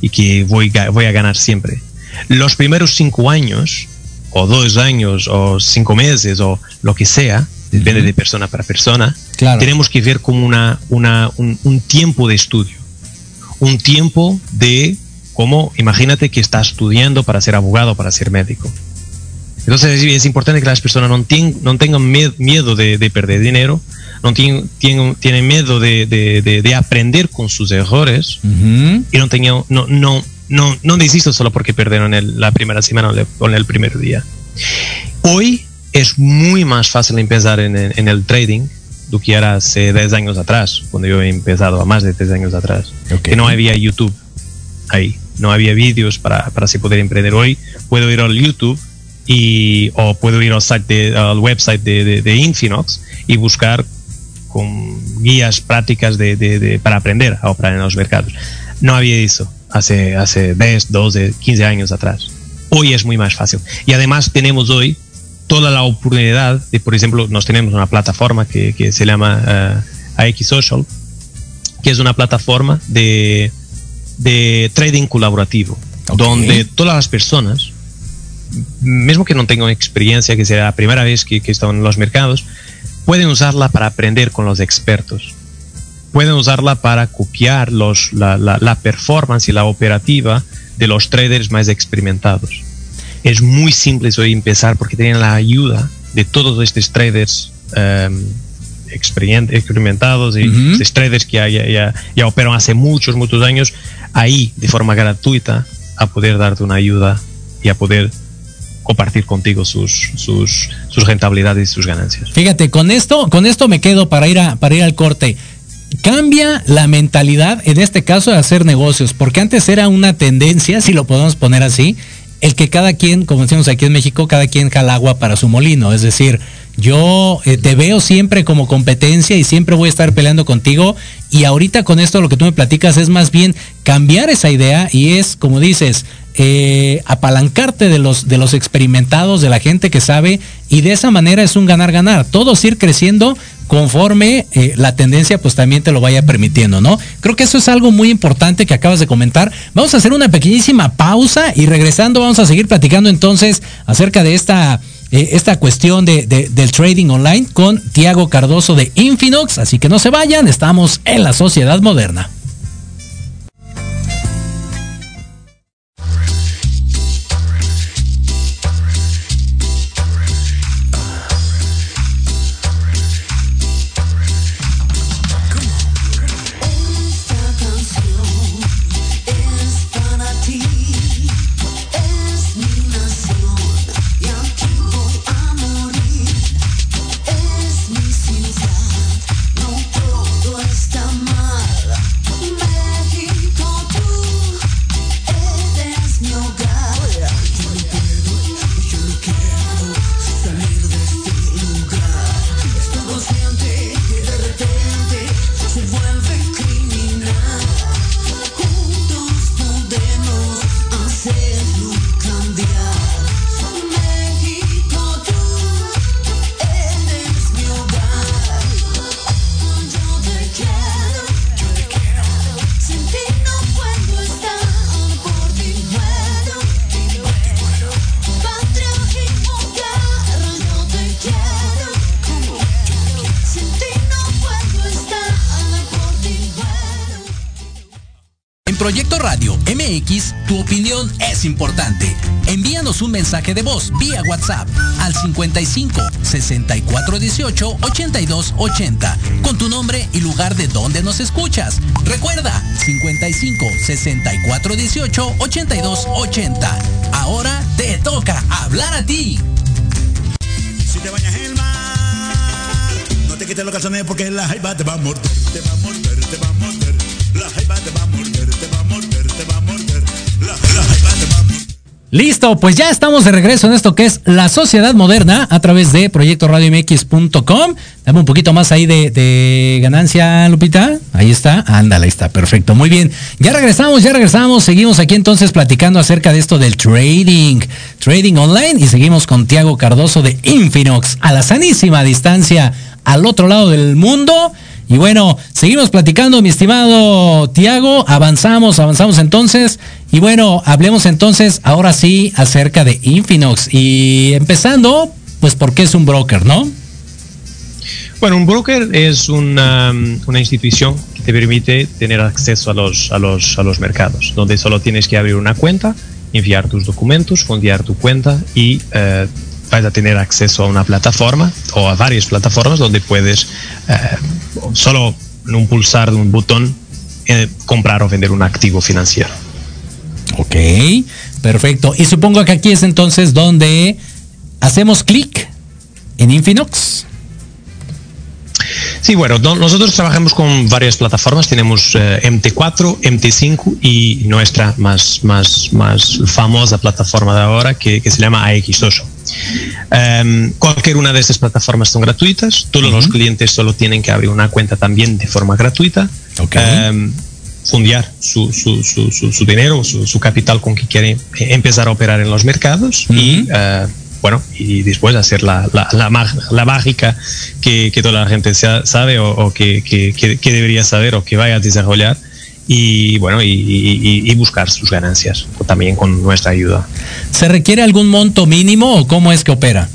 y 0.00 0.10
que 0.10 0.44
voy, 0.44 0.72
voy 0.92 1.06
a 1.06 1.10
ganar 1.10 1.36
siempre. 1.36 1.82
Los 2.28 2.54
primeros 2.54 2.94
cinco 2.94 3.28
años, 3.28 3.88
o 4.30 4.46
dos 4.46 4.76
años, 4.76 5.26
o 5.26 5.58
cinco 5.58 5.96
meses, 5.96 6.38
o 6.38 6.60
lo 6.82 6.94
que 6.94 7.06
sea, 7.06 7.48
depende 7.72 8.02
de 8.02 8.14
persona 8.14 8.46
para 8.46 8.62
persona, 8.62 9.16
tenemos 9.36 9.88
que 9.88 10.00
ver 10.00 10.20
como 10.20 10.46
una, 10.46 10.78
una, 10.88 11.30
un, 11.36 11.58
un 11.64 11.80
tiempo 11.80 12.28
de 12.28 12.36
estudio, 12.36 12.76
un 13.58 13.78
tiempo 13.78 14.40
de 14.52 14.96
como 15.32 15.72
imagínate 15.78 16.28
que 16.28 16.40
estás 16.40 16.68
estudiando 16.68 17.22
para 17.22 17.40
ser 17.40 17.54
abogado, 17.54 17.94
para 17.94 18.10
ser 18.10 18.30
médico. 18.30 18.70
Entonces 19.58 20.02
es 20.02 20.26
importante 20.26 20.60
que 20.60 20.66
las 20.66 20.80
personas 20.80 21.08
no, 21.08 21.24
no 21.62 21.78
tengan 21.78 22.10
miedo 22.10 22.74
de, 22.74 23.10
perder 23.12 23.40
dinero, 23.40 23.80
no 24.22 24.34
tienen, 24.34 24.68
tienen, 24.78 25.46
miedo 25.46 25.78
de, 25.78 26.74
aprender 26.76 27.28
con 27.28 27.48
sus 27.48 27.70
errores 27.70 28.40
y 28.42 29.18
no, 29.18 29.28
tengan, 29.28 29.62
no, 29.68 29.86
no, 29.86 30.24
no, 30.48 30.76
no 30.82 30.96
desistan 30.96 31.32
solo 31.32 31.52
porque 31.52 31.74
perdieron 31.74 32.12
la 32.40 32.50
primera 32.50 32.82
semana 32.82 33.12
o 33.38 33.46
el 33.46 33.64
primer 33.64 33.98
día. 33.98 34.24
Hoy 35.22 35.64
es 35.92 36.18
muy 36.18 36.64
más 36.64 36.90
fácil 36.90 37.18
empezar 37.18 37.60
en, 37.60 37.76
el 37.76 38.24
trading 38.24 38.62
do 39.10 39.20
que 39.20 39.34
era 39.34 39.56
hace 39.56 39.92
10 39.92 40.12
años 40.14 40.38
atrás, 40.38 40.84
cuando 40.90 41.06
yo 41.06 41.20
he 41.20 41.28
empezado, 41.28 41.80
a 41.80 41.84
más 41.84 42.02
de 42.02 42.14
10 42.14 42.30
años 42.32 42.54
atrás, 42.54 42.92
que 43.22 43.36
no 43.36 43.46
había 43.46 43.76
YouTube 43.76 44.12
ahí, 44.88 45.16
no 45.38 45.52
había 45.52 45.74
vídeos 45.74 46.18
para, 46.18 46.48
para 46.50 46.64
así 46.64 46.78
poder 46.78 46.98
emprender. 46.98 47.34
Hoy 47.34 47.58
puedo 47.90 48.10
ir 48.10 48.20
al 48.20 48.32
YouTube 48.32 48.78
y, 49.26 49.90
o 49.94 50.14
puedo 50.14 50.40
ir 50.40 50.52
al, 50.52 50.62
site 50.62 51.14
al 51.14 51.38
website 51.38 51.82
de, 51.82 52.22
de, 52.22 52.36
Infinox 52.36 53.02
y 53.26 53.36
buscar 53.36 53.84
con 54.48 55.22
guías 55.22 55.60
prácticas 55.60 56.16
de, 56.16 56.36
de, 56.36 56.78
para 56.78 56.96
aprender 56.96 57.38
a 57.42 57.50
operar 57.50 57.74
en 57.74 57.80
los 57.80 57.96
mercados. 57.96 58.32
No 58.80 58.94
había 58.94 59.16
eso 59.16 59.50
hace, 59.70 60.16
hace 60.16 60.54
10, 60.54 60.90
12, 60.90 61.34
15 61.38 61.64
años 61.64 61.92
atrás. 61.92 62.28
Hoy 62.70 62.94
es 62.94 63.04
muy 63.04 63.18
más 63.18 63.34
fácil. 63.34 63.60
Y 63.84 63.92
además 63.92 64.30
tenemos 64.32 64.70
hoy 64.70 64.96
toda 65.46 65.70
la 65.70 65.82
oportunidad 65.82 66.60
de, 66.70 66.80
por 66.80 66.94
ejemplo, 66.94 67.26
nos 67.28 67.44
tenemos 67.44 67.74
una 67.74 67.86
plataforma 67.86 68.46
que, 68.46 68.72
que 68.72 68.92
se 68.92 69.04
llama 69.04 69.42
uh, 70.16 70.22
eh, 70.22 70.30
AX 70.30 70.46
Social, 70.46 70.84
que 71.82 71.90
es 71.90 71.98
una 71.98 72.14
plataforma 72.14 72.80
de, 72.88 73.52
de 74.18 74.70
trading 74.74 75.06
colaborativo, 75.06 75.78
donde 76.16 76.64
todas 76.64 76.94
las 76.94 77.08
personas, 77.08 77.70
mismo 78.80 79.24
que 79.24 79.34
no 79.34 79.46
tengan 79.46 79.70
experiencia, 79.70 80.36
que 80.36 80.44
sea 80.44 80.64
la 80.64 80.76
primera 80.76 81.04
vez 81.04 81.24
que, 81.24 81.40
que 81.40 81.52
están 81.52 81.70
en 81.70 81.82
los 81.82 81.98
mercados, 81.98 82.44
pueden 83.04 83.28
usarla 83.28 83.68
para 83.68 83.86
aprender 83.86 84.30
con 84.30 84.44
los 84.44 84.60
expertos. 84.60 85.34
Pueden 86.12 86.34
usarla 86.34 86.74
para 86.74 87.06
copiar 87.06 87.72
los, 87.72 88.12
la, 88.12 88.36
la, 88.36 88.58
la 88.60 88.74
performance 88.74 89.48
y 89.48 89.52
la 89.52 89.64
operativa 89.64 90.44
de 90.76 90.86
los 90.86 91.08
traders 91.08 91.50
más 91.50 91.68
experimentados 91.68 92.62
es 93.22 93.42
muy 93.42 93.72
simple 93.72 94.10
hoy 94.18 94.32
empezar 94.32 94.76
porque 94.76 94.96
tienen 94.96 95.20
la 95.20 95.34
ayuda 95.34 95.88
de 96.14 96.24
todos 96.24 96.62
estos 96.62 96.90
traders 96.90 97.52
um, 97.76 98.22
experimentados 98.92 100.36
y 100.36 100.50
estos 100.72 100.92
traders 100.92 101.24
que 101.24 101.36
ya, 101.50 101.92
ya, 102.14 102.26
operan 102.26 102.54
hace 102.54 102.74
muchos, 102.74 103.16
muchos 103.16 103.42
años, 103.42 103.72
ahí 104.12 104.52
de 104.56 104.68
forma 104.68 104.94
gratuita 104.94 105.66
a 105.96 106.06
poder 106.06 106.36
darte 106.38 106.62
una 106.62 106.74
ayuda 106.74 107.20
y 107.62 107.68
a 107.68 107.74
poder 107.74 108.10
compartir 108.82 109.24
contigo 109.24 109.64
sus, 109.64 110.10
sus, 110.16 110.68
sus 110.88 111.06
rentabilidades 111.06 111.70
y 111.70 111.72
sus 111.72 111.86
ganancias. 111.86 112.30
Fíjate, 112.32 112.70
con 112.70 112.90
esto, 112.90 113.30
con 113.30 113.46
esto 113.46 113.68
me 113.68 113.80
quedo 113.80 114.08
para 114.08 114.26
ir, 114.28 114.38
a, 114.38 114.56
para 114.56 114.74
ir 114.74 114.82
al 114.82 114.94
corte. 114.94 115.36
Cambia 116.02 116.62
la 116.66 116.86
mentalidad, 116.86 117.62
en 117.64 117.78
este 117.78 118.02
caso, 118.02 118.30
de 118.30 118.38
hacer 118.38 118.64
negocios, 118.64 119.12
porque 119.12 119.40
antes 119.40 119.68
era 119.68 119.88
una 119.88 120.14
tendencia, 120.14 120.80
si 120.80 120.92
lo 120.92 121.04
podemos 121.04 121.36
poner 121.36 121.62
así, 121.62 121.96
el 122.42 122.56
que 122.56 122.68
cada 122.68 122.92
quien, 122.92 123.24
como 123.24 123.42
decimos 123.42 123.68
aquí 123.68 123.86
en 123.86 123.92
México, 123.92 124.26
cada 124.26 124.48
quien 124.48 124.68
jala 124.68 124.94
agua 124.94 125.18
para 125.18 125.36
su 125.36 125.48
molino. 125.48 125.92
Es 125.92 126.02
decir, 126.02 126.40
yo 126.76 127.40
eh, 127.44 127.56
te 127.56 127.76
veo 127.76 128.00
siempre 128.00 128.44
como 128.44 128.66
competencia 128.66 129.36
y 129.36 129.44
siempre 129.44 129.76
voy 129.76 129.86
a 129.86 129.90
estar 129.90 130.12
peleando 130.12 130.44
contigo. 130.44 130.96
Y 131.30 131.44
ahorita 131.44 131.84
con 131.84 132.00
esto 132.00 132.20
lo 132.20 132.28
que 132.28 132.36
tú 132.36 132.44
me 132.44 132.52
platicas 132.52 132.96
es 132.96 133.08
más 133.08 133.30
bien 133.30 133.54
cambiar 133.84 134.28
esa 134.28 134.50
idea 134.50 134.88
y 134.92 135.12
es, 135.12 135.36
como 135.36 135.60
dices, 135.60 136.04
eh, 136.34 137.02
apalancarte 137.04 137.88
de 137.88 138.00
los, 138.00 138.26
de 138.26 138.38
los 138.38 138.54
experimentados, 138.54 139.40
de 139.40 139.48
la 139.48 139.60
gente 139.60 139.88
que 139.88 140.00
sabe, 140.00 140.40
y 140.68 140.80
de 140.80 140.92
esa 140.92 141.12
manera 141.12 141.44
es 141.44 141.54
un 141.54 141.66
ganar-ganar. 141.66 142.24
Todos 142.24 142.64
ir 142.64 142.76
creciendo 142.76 143.38
conforme 143.72 144.46
eh, 144.52 144.74
la 144.76 144.96
tendencia 144.96 145.40
pues 145.40 145.54
también 145.54 145.82
te 145.82 145.92
lo 145.92 146.02
vaya 146.02 146.26
permitiendo, 146.26 146.82
¿no? 146.82 146.98
Creo 147.20 147.36
que 147.36 147.44
eso 147.44 147.56
es 147.56 147.68
algo 147.68 147.90
muy 147.90 148.10
importante 148.10 148.66
que 148.66 148.74
acabas 148.74 149.00
de 149.00 149.06
comentar. 149.06 149.50
Vamos 149.72 149.94
a 149.94 149.96
hacer 149.96 150.12
una 150.12 150.28
pequeñísima 150.28 150.92
pausa 150.92 151.54
y 151.56 151.64
regresando 151.64 152.20
vamos 152.20 152.38
a 152.38 152.44
seguir 152.44 152.68
platicando 152.68 153.08
entonces 153.08 153.62
acerca 153.86 154.22
de 154.22 154.34
esta, 154.34 154.78
eh, 155.10 155.30
esta 155.32 155.58
cuestión 155.58 156.04
de, 156.04 156.26
del 156.26 156.70
trading 156.70 157.08
online 157.08 157.46
con 157.50 157.82
Tiago 157.92 158.28
Cardoso 158.28 158.74
de 158.74 158.92
Infinox. 158.94 159.56
Así 159.56 159.78
que 159.78 159.88
no 159.88 159.98
se 159.98 160.10
vayan, 160.10 160.48
estamos 160.48 161.00
en 161.06 161.22
la 161.22 161.32
sociedad 161.32 161.80
moderna. 161.80 162.28
Importante. 241.44 242.16
Envíanos 242.46 243.02
un 243.02 243.10
mensaje 243.10 243.54
de 243.54 243.62
voz 243.62 243.92
vía 243.98 244.22
WhatsApp 244.26 244.68
al 245.00 245.14
55 245.14 246.00
64 246.22 247.18
18 247.18 247.78
82 247.80 248.54
80 248.56 249.18
con 249.42 249.58
tu 249.58 249.68
nombre 249.68 250.08
y 250.12 250.20
lugar 250.20 250.54
de 250.56 250.68
donde 250.68 251.02
nos 251.02 251.20
escuchas. 251.20 251.80
Recuerda 252.04 252.62
55 252.84 253.66
64 253.86 254.76
18 254.76 255.34
82 255.38 256.06
80. 256.14 256.78
Ahora 257.12 257.62
te 257.76 257.98
toca 257.98 258.42
hablar 258.50 258.94
a 258.94 259.04
ti. 259.04 259.38
Si 260.86 260.98
te 260.98 261.10
no 263.28 263.36
te 263.36 263.46
quites 263.46 263.64
los 263.64 263.72
calzones 263.72 264.04
porque 264.04 264.30
la 264.30 264.46
jaiba 264.46 264.76
te 264.76 264.84
va 264.84 264.94
a 264.94 264.96
morder, 264.98 265.22
te 265.52 265.60
va 265.62 265.72
a 265.72 265.76
morder, 265.76 265.81
Listo, 272.12 272.60
pues 272.60 272.76
ya 272.76 272.90
estamos 272.90 273.24
de 273.24 273.32
regreso 273.32 273.66
en 273.68 273.72
esto 273.72 273.94
que 273.94 274.04
es 274.04 274.20
la 274.26 274.50
sociedad 274.50 274.92
moderna 274.92 275.48
a 275.50 275.60
través 275.60 275.92
de 275.92 276.10
proyectoradiomx.com. 276.10 277.74
Dame 278.04 278.18
un 278.18 278.26
poquito 278.26 278.52
más 278.52 278.70
ahí 278.70 278.84
de, 278.84 279.78
ganancia, 279.82 280.46
Lupita. 280.50 280.98
Ahí 281.14 281.30
está. 281.30 281.64
Ándale, 281.66 282.04
ahí 282.04 282.10
está. 282.10 282.28
Perfecto. 282.28 282.74
Muy 282.74 282.90
bien. 282.90 283.10
Ya 283.38 283.54
regresamos, 283.54 284.02
ya 284.02 284.12
regresamos. 284.12 284.62
Seguimos 284.62 284.98
aquí 284.98 285.14
entonces 285.14 285.52
platicando 285.52 285.98
acerca 285.98 286.34
de 286.34 286.38
esto 286.38 286.58
del 286.58 286.76
trading. 286.76 287.60
Trading 287.98 288.34
online. 288.34 288.74
Y 288.76 288.88
seguimos 288.88 289.26
con 289.26 289.46
Tiago 289.46 289.78
Cardoso 289.78 290.20
de 290.20 290.36
Infinox 290.42 291.16
a 291.22 291.32
la 291.32 291.42
sanísima 291.42 292.04
distancia 292.04 292.74
al 293.04 293.24
otro 293.24 293.48
lado 293.48 293.70
del 293.70 293.96
mundo. 293.96 294.52
Y 294.92 294.98
bueno, 294.98 295.38
seguimos 295.54 295.88
platicando, 295.88 296.42
mi 296.42 296.50
estimado 296.50 297.48
Tiago. 297.48 298.04
Avanzamos, 298.06 298.78
avanzamos 298.78 299.16
entonces. 299.16 299.78
Y 300.10 300.20
bueno, 300.20 300.62
hablemos 300.66 301.06
entonces 301.06 301.62
ahora 301.62 301.94
sí 301.94 302.30
acerca 302.36 302.84
de 302.84 303.00
Infinox. 303.00 303.72
Y 303.72 304.34
empezando, 304.34 305.10
pues 305.40 305.54
porque 305.54 305.84
es 305.84 305.94
un 305.94 306.04
broker, 306.04 306.44
¿no? 306.44 306.70
Bueno, 308.20 308.36
un 308.36 308.44
broker 308.44 308.90
es 308.92 309.30
una, 309.30 309.94
una, 310.26 310.38
institución 310.38 310.94
que 311.14 311.22
te 311.22 311.32
permite 311.32 311.86
tener 311.98 312.20
acceso 312.20 312.70
a 312.70 312.74
los, 312.74 313.10
a, 313.12 313.18
los, 313.18 313.58
a 313.58 313.62
los 313.62 313.80
mercados, 313.80 314.34
donde 314.36 314.58
solo 314.58 314.78
tienes 314.78 315.08
que 315.08 315.16
abrir 315.16 315.36
una 315.36 315.54
cuenta, 315.54 315.96
enviar 316.34 316.68
tus 316.68 316.84
documentos, 316.84 317.44
fondear 317.44 317.82
tu 317.82 317.96
cuenta 317.96 318.38
y 318.54 318.78
eh, 318.92 319.26
vas 319.72 319.84
a 319.86 319.90
tener 319.90 320.18
acceso 320.18 320.64
a 320.64 320.66
una 320.66 320.84
plataforma 320.84 321.50
o 321.72 321.88
a 321.88 321.94
varias 321.94 322.26
plataformas 322.26 322.78
donde 322.78 323.00
puedes 323.00 323.48
eh, 323.88 323.96
solo 324.74 325.14
en 325.48 325.54
un 325.54 325.66
pulsar 325.66 326.10
de 326.10 326.16
un 326.16 326.30
botón 326.30 326.74
eh, 327.26 327.48
comprar 327.64 328.02
o 328.02 328.08
vender 328.08 328.30
un 328.30 328.42
activo 328.42 328.82
financiero. 328.82 329.30
Ok, 330.36 330.54
perfecto. 331.40 331.94
Y 331.96 332.04
supongo 332.04 332.44
que 332.44 332.52
aquí 332.52 332.70
es 332.70 332.82
entonces 332.82 333.32
donde 333.32 333.96
hacemos 334.60 335.02
clic 335.02 335.48
en 336.18 336.30
Infinox. 336.30 337.06
Sí, 339.00 339.14
bueno, 339.14 339.38
nosotros 339.38 339.94
trabajamos 339.94 340.34
con 340.34 340.68
varias 340.68 340.96
plataformas. 340.96 341.48
Tenemos 341.48 341.94
eh, 341.94 342.20
MT4, 342.24 343.00
MT5 343.00 343.78
y 343.80 344.22
nuestra 344.26 344.74
más, 344.78 345.20
más, 345.24 345.72
más 345.72 346.20
famosa 346.26 346.78
plataforma 346.78 347.34
de 347.34 347.40
ahora 347.42 347.74
que, 347.74 348.00
se 348.02 348.20
llama 348.20 348.46
AX 348.46 348.76
Social. 348.76 349.06
Em, 349.90 350.52
cualquier 350.58 350.96
una 350.96 351.12
de 351.12 351.20
estas 351.20 351.38
plataformas 351.38 351.88
son 351.88 352.02
gratuitas. 352.02 352.68
Todos 352.70 352.92
los 352.92 353.08
clientes 353.08 353.50
solo 353.50 353.74
tienen 353.74 354.02
que 354.02 354.10
abrir 354.10 354.30
una 354.30 354.48
cuenta 354.48 354.76
también 354.76 355.18
de 355.18 355.26
forma 355.26 355.56
gratuita. 355.56 356.08
Okay. 356.38 356.62
Em, 356.62 357.12
fundear 357.64 358.10
su, 358.18 358.52
su, 358.52 358.82
su, 358.82 359.44
dinero, 359.44 359.84
su, 359.84 360.20
capital 360.20 360.60
con 360.60 360.74
que 360.74 360.86
quieren 360.86 361.18
empezar 361.38 361.88
a 361.88 361.92
operar 361.92 362.20
en 362.20 362.30
los 362.30 362.44
mercados 362.44 363.06
y 363.08 363.46
eh, 363.54 363.86
bueno, 364.22 364.40
y 364.56 364.84
después 364.84 365.16
hacer 365.16 365.42
la, 365.42 365.68
la, 365.72 365.88
la, 365.92 366.64
mágica 366.64 367.16
que, 367.60 367.90
que, 367.92 368.02
toda 368.02 368.20
la 368.20 368.28
gente 368.28 368.54
sabe 368.54 369.18
o, 369.18 369.52
que, 369.52 369.82
que, 369.82 370.52
debería 370.52 370.84
saber 370.84 371.16
o 371.16 371.24
que 371.24 371.36
vaya 371.36 371.56
a 371.56 371.58
desarrollar 371.60 372.16
y 372.68 373.18
bueno, 373.18 373.42
y, 373.42 374.32
buscar 374.36 374.70
sus 374.70 374.90
ganancias 374.90 375.46
también 375.66 375.96
con 375.96 376.22
nuestra 376.22 376.52
ayuda. 376.52 376.86
¿Se 377.32 377.48
requiere 377.48 377.82
algún 377.82 378.06
monto 378.06 378.46
mínimo 378.46 378.94
o 378.94 379.08
cómo 379.08 379.32
es 379.32 379.42
que 379.42 379.50
opera? 379.50 379.88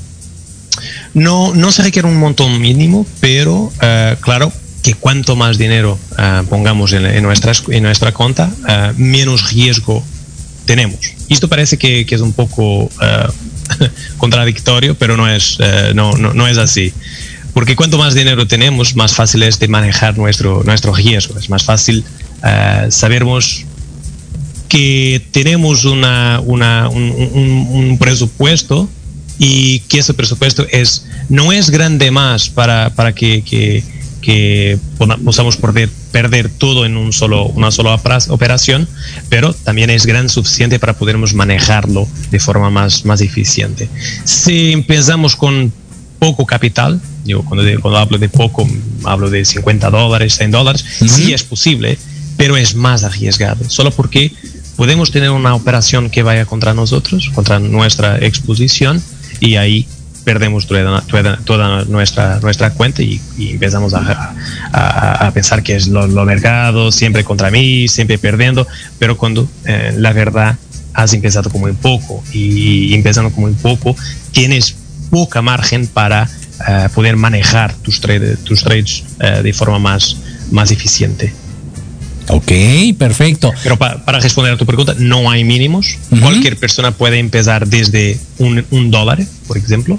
No, 1.14 1.56
no 1.56 1.72
se 1.72 1.84
requiere 1.84 2.08
un 2.10 2.18
monto 2.18 2.50
mínimo, 2.50 3.06
pero 3.22 3.72
eh, 3.82 4.18
claro 4.20 4.52
que 4.84 4.94
cuanto 4.94 5.38
más 5.38 5.58
dinero 5.58 5.98
eh, 6.20 6.44
pongamos 6.50 6.92
en, 6.92 7.06
en, 7.06 7.24
nuestras, 7.24 7.64
en 7.70 7.84
nuestra 7.84 8.12
cuenta, 8.12 8.52
eh, 8.68 8.92
menos 8.98 9.52
riesgo 9.52 10.04
tenemos. 10.66 11.00
Y 11.30 11.34
esto 11.34 11.48
parece 11.48 11.78
que, 11.78 12.06
que 12.06 12.16
es 12.16 12.22
un 12.22 12.34
poco 12.34 12.90
contradictorio, 14.18 14.96
pero 14.96 15.18
no 15.18 15.30
es, 15.30 15.58
eh, 15.60 15.92
no, 15.94 16.14
no, 16.14 16.34
no, 16.34 16.48
es 16.48 16.58
así. 16.58 16.94
Porque 17.54 17.76
cuanto 17.76 17.98
más 17.98 18.14
dinero 18.14 18.48
tenemos, 18.48 18.96
más 18.96 19.14
fácil 19.14 19.44
es 19.44 19.60
de 19.60 19.68
manejar 19.68 20.18
nuestro, 20.18 20.64
nuestro 20.64 20.94
riesgo. 20.94 21.38
Es 21.40 21.50
más 21.50 21.64
fácil 21.64 22.04
uh, 22.44 22.92
sabermos 22.92 23.66
que 24.70 25.26
tenemos 25.32 25.86
una, 25.86 26.40
una, 26.44 26.90
un, 26.90 27.12
un, 27.72 27.98
presupuesto 27.98 28.90
y 29.40 29.80
que 29.82 30.00
ese 30.00 30.14
presupuesto 30.14 30.68
es, 30.72 31.06
no 31.30 31.52
es 31.52 31.70
grande 31.70 32.12
más 32.12 32.50
para, 32.50 32.92
para 32.92 33.14
que, 33.14 33.44
que, 33.44 33.84
que 34.28 34.78
podamos 34.98 35.56
perder 35.56 35.90
perder 36.12 36.50
todo 36.50 36.86
en 36.86 36.98
un 36.98 37.14
solo, 37.14 37.46
una 37.46 37.72
sola 37.72 37.98
operación, 38.28 38.86
pero 39.30 39.54
también 39.54 39.90
es 39.90 40.06
gran 40.06 40.28
suficiente 40.28 40.80
para 40.80 40.98
podermos 40.98 41.34
manejarlo 41.34 42.06
de 42.30 42.40
forma 42.42 42.70
más, 42.70 43.06
más 43.06 43.22
eficiente. 43.22 43.88
Si 44.26 44.74
empezamos 44.74 45.38
con 45.38 45.72
poco 46.20 46.46
capital, 46.46 47.00
yo 47.24 47.42
cuando, 47.46 47.64
cuando 47.82 48.00
hablo 48.00 48.18
de 48.18 48.28
poco, 48.28 48.68
hablo 49.06 49.30
de 49.30 49.46
50 49.46 49.90
dólares, 49.92 50.36
100 50.36 50.52
dólares, 50.52 50.84
sí 51.08 51.32
es 51.32 51.44
posible, 51.44 51.98
pero 52.36 52.58
es 52.58 52.76
más 52.76 53.06
arriesgado, 53.06 53.70
solo 53.70 53.92
porque 53.92 54.34
podemos 54.76 55.10
tener 55.10 55.30
una 55.30 55.56
operación 55.56 56.10
que 56.10 56.22
vaya 56.22 56.46
contra 56.46 56.74
nosotros, 56.74 57.32
contra 57.34 57.60
nuestra 57.60 58.18
exposición, 58.18 59.02
y 59.40 59.56
ahí 59.56 59.88
perdemos 60.28 60.68
toda, 60.68 61.86
nuestra, 61.86 62.42
nuestra 62.42 62.72
cuenta 62.72 63.02
y, 63.02 63.22
empezamos 63.40 63.94
a, 63.94 65.32
pensar 65.34 65.64
que 65.64 65.78
es 65.78 65.88
lo, 65.88 66.26
mercado, 66.26 66.92
siempre 66.92 67.24
contra 67.24 67.50
mí, 67.50 67.88
siempre 67.88 68.18
perdiendo, 68.18 68.68
pero 69.00 69.16
cuando 69.16 69.48
eh, 69.64 69.94
la 69.96 70.12
verdad 70.12 70.58
has 70.94 71.14
empezado 71.14 71.50
como 71.50 71.68
un 71.68 71.78
poco 71.78 72.22
y, 72.34 72.94
empezando 72.94 73.32
como 73.32 73.48
un 73.48 73.56
poco, 73.56 73.96
tienes 74.34 74.76
poca 75.10 75.42
margen 75.42 75.88
para 75.88 76.28
eh, 76.68 76.90
poder 76.94 77.16
manejar 77.16 77.74
tus, 77.76 78.02
tus 78.44 78.64
trades 78.66 79.06
eh, 79.22 79.40
de 79.42 79.54
forma 79.54 79.80
más, 79.80 80.18
más 80.52 80.72
eficiente. 80.72 81.34
Ok, 82.28 82.52
perfecto. 82.98 83.54
Pero 83.64 83.78
para 83.78 84.20
responder 84.20 84.52
a 84.52 84.58
tu 84.58 84.66
pregunta, 84.66 84.94
no 85.00 85.32
hay 85.32 85.46
mínimos. 85.46 85.98
Cualquier 86.22 86.58
persona 86.58 86.92
puede 86.92 87.18
empezar 87.20 87.66
desde 87.66 88.20
un, 88.40 88.66
un 88.72 88.92
dólar, 88.92 89.24
por 89.48 89.58
ejemplo, 89.58 89.98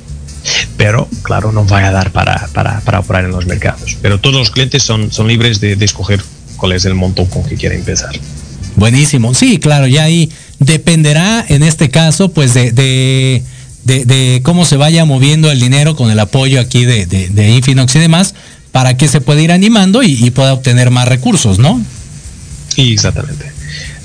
pero 0.79 1.09
claro, 1.22 1.53
no 1.53 1.66
va 1.66 1.87
a 1.87 1.91
dar 1.91 2.12
para, 2.12 2.49
para, 2.55 2.81
para, 2.81 3.01
operar 3.01 3.24
en 3.24 3.33
los 3.33 3.45
mercados. 3.47 3.99
Pero 4.01 4.18
todos 4.18 4.37
los 4.37 4.51
clientes 4.51 4.83
son, 4.83 5.12
son 5.12 5.26
libres 5.26 5.61
de, 5.61 5.72
escoger 5.72 6.22
cuál 6.57 6.72
es 6.72 6.85
el 6.87 6.95
monto 6.95 7.26
con 7.26 7.45
que 7.45 7.57
quieren 7.57 7.81
empezar. 7.81 8.18
Buenísimo, 8.76 9.35
sí, 9.35 9.59
claro, 9.59 9.89
ya 9.89 10.05
ahí 10.05 10.31
dependerá 10.61 11.45
en 11.49 11.64
este 11.64 11.91
caso 11.91 12.29
pues 12.31 12.55
de, 12.55 12.70
de, 12.70 13.43
de, 13.85 14.41
cómo 14.45 14.64
se 14.64 14.76
vaya 14.76 15.05
moviendo 15.05 15.51
el 15.51 15.59
dinero 15.59 15.97
con 15.97 16.12
el 16.12 16.20
apoyo 16.20 16.61
aquí 16.61 16.85
de, 16.85 17.07
de, 17.07 17.49
Infinox 17.51 17.97
y 17.97 17.99
demás 17.99 18.35
para 18.70 18.97
que 18.97 19.09
se 19.09 19.20
pueda 19.20 19.41
ir 19.41 19.51
animando 19.51 20.05
y, 20.05 20.12
y 20.12 20.31
pueda 20.31 20.53
obtener 20.53 20.91
más 20.91 21.09
recursos, 21.09 21.59
¿no? 21.59 21.83
Exactamente. 22.76 23.58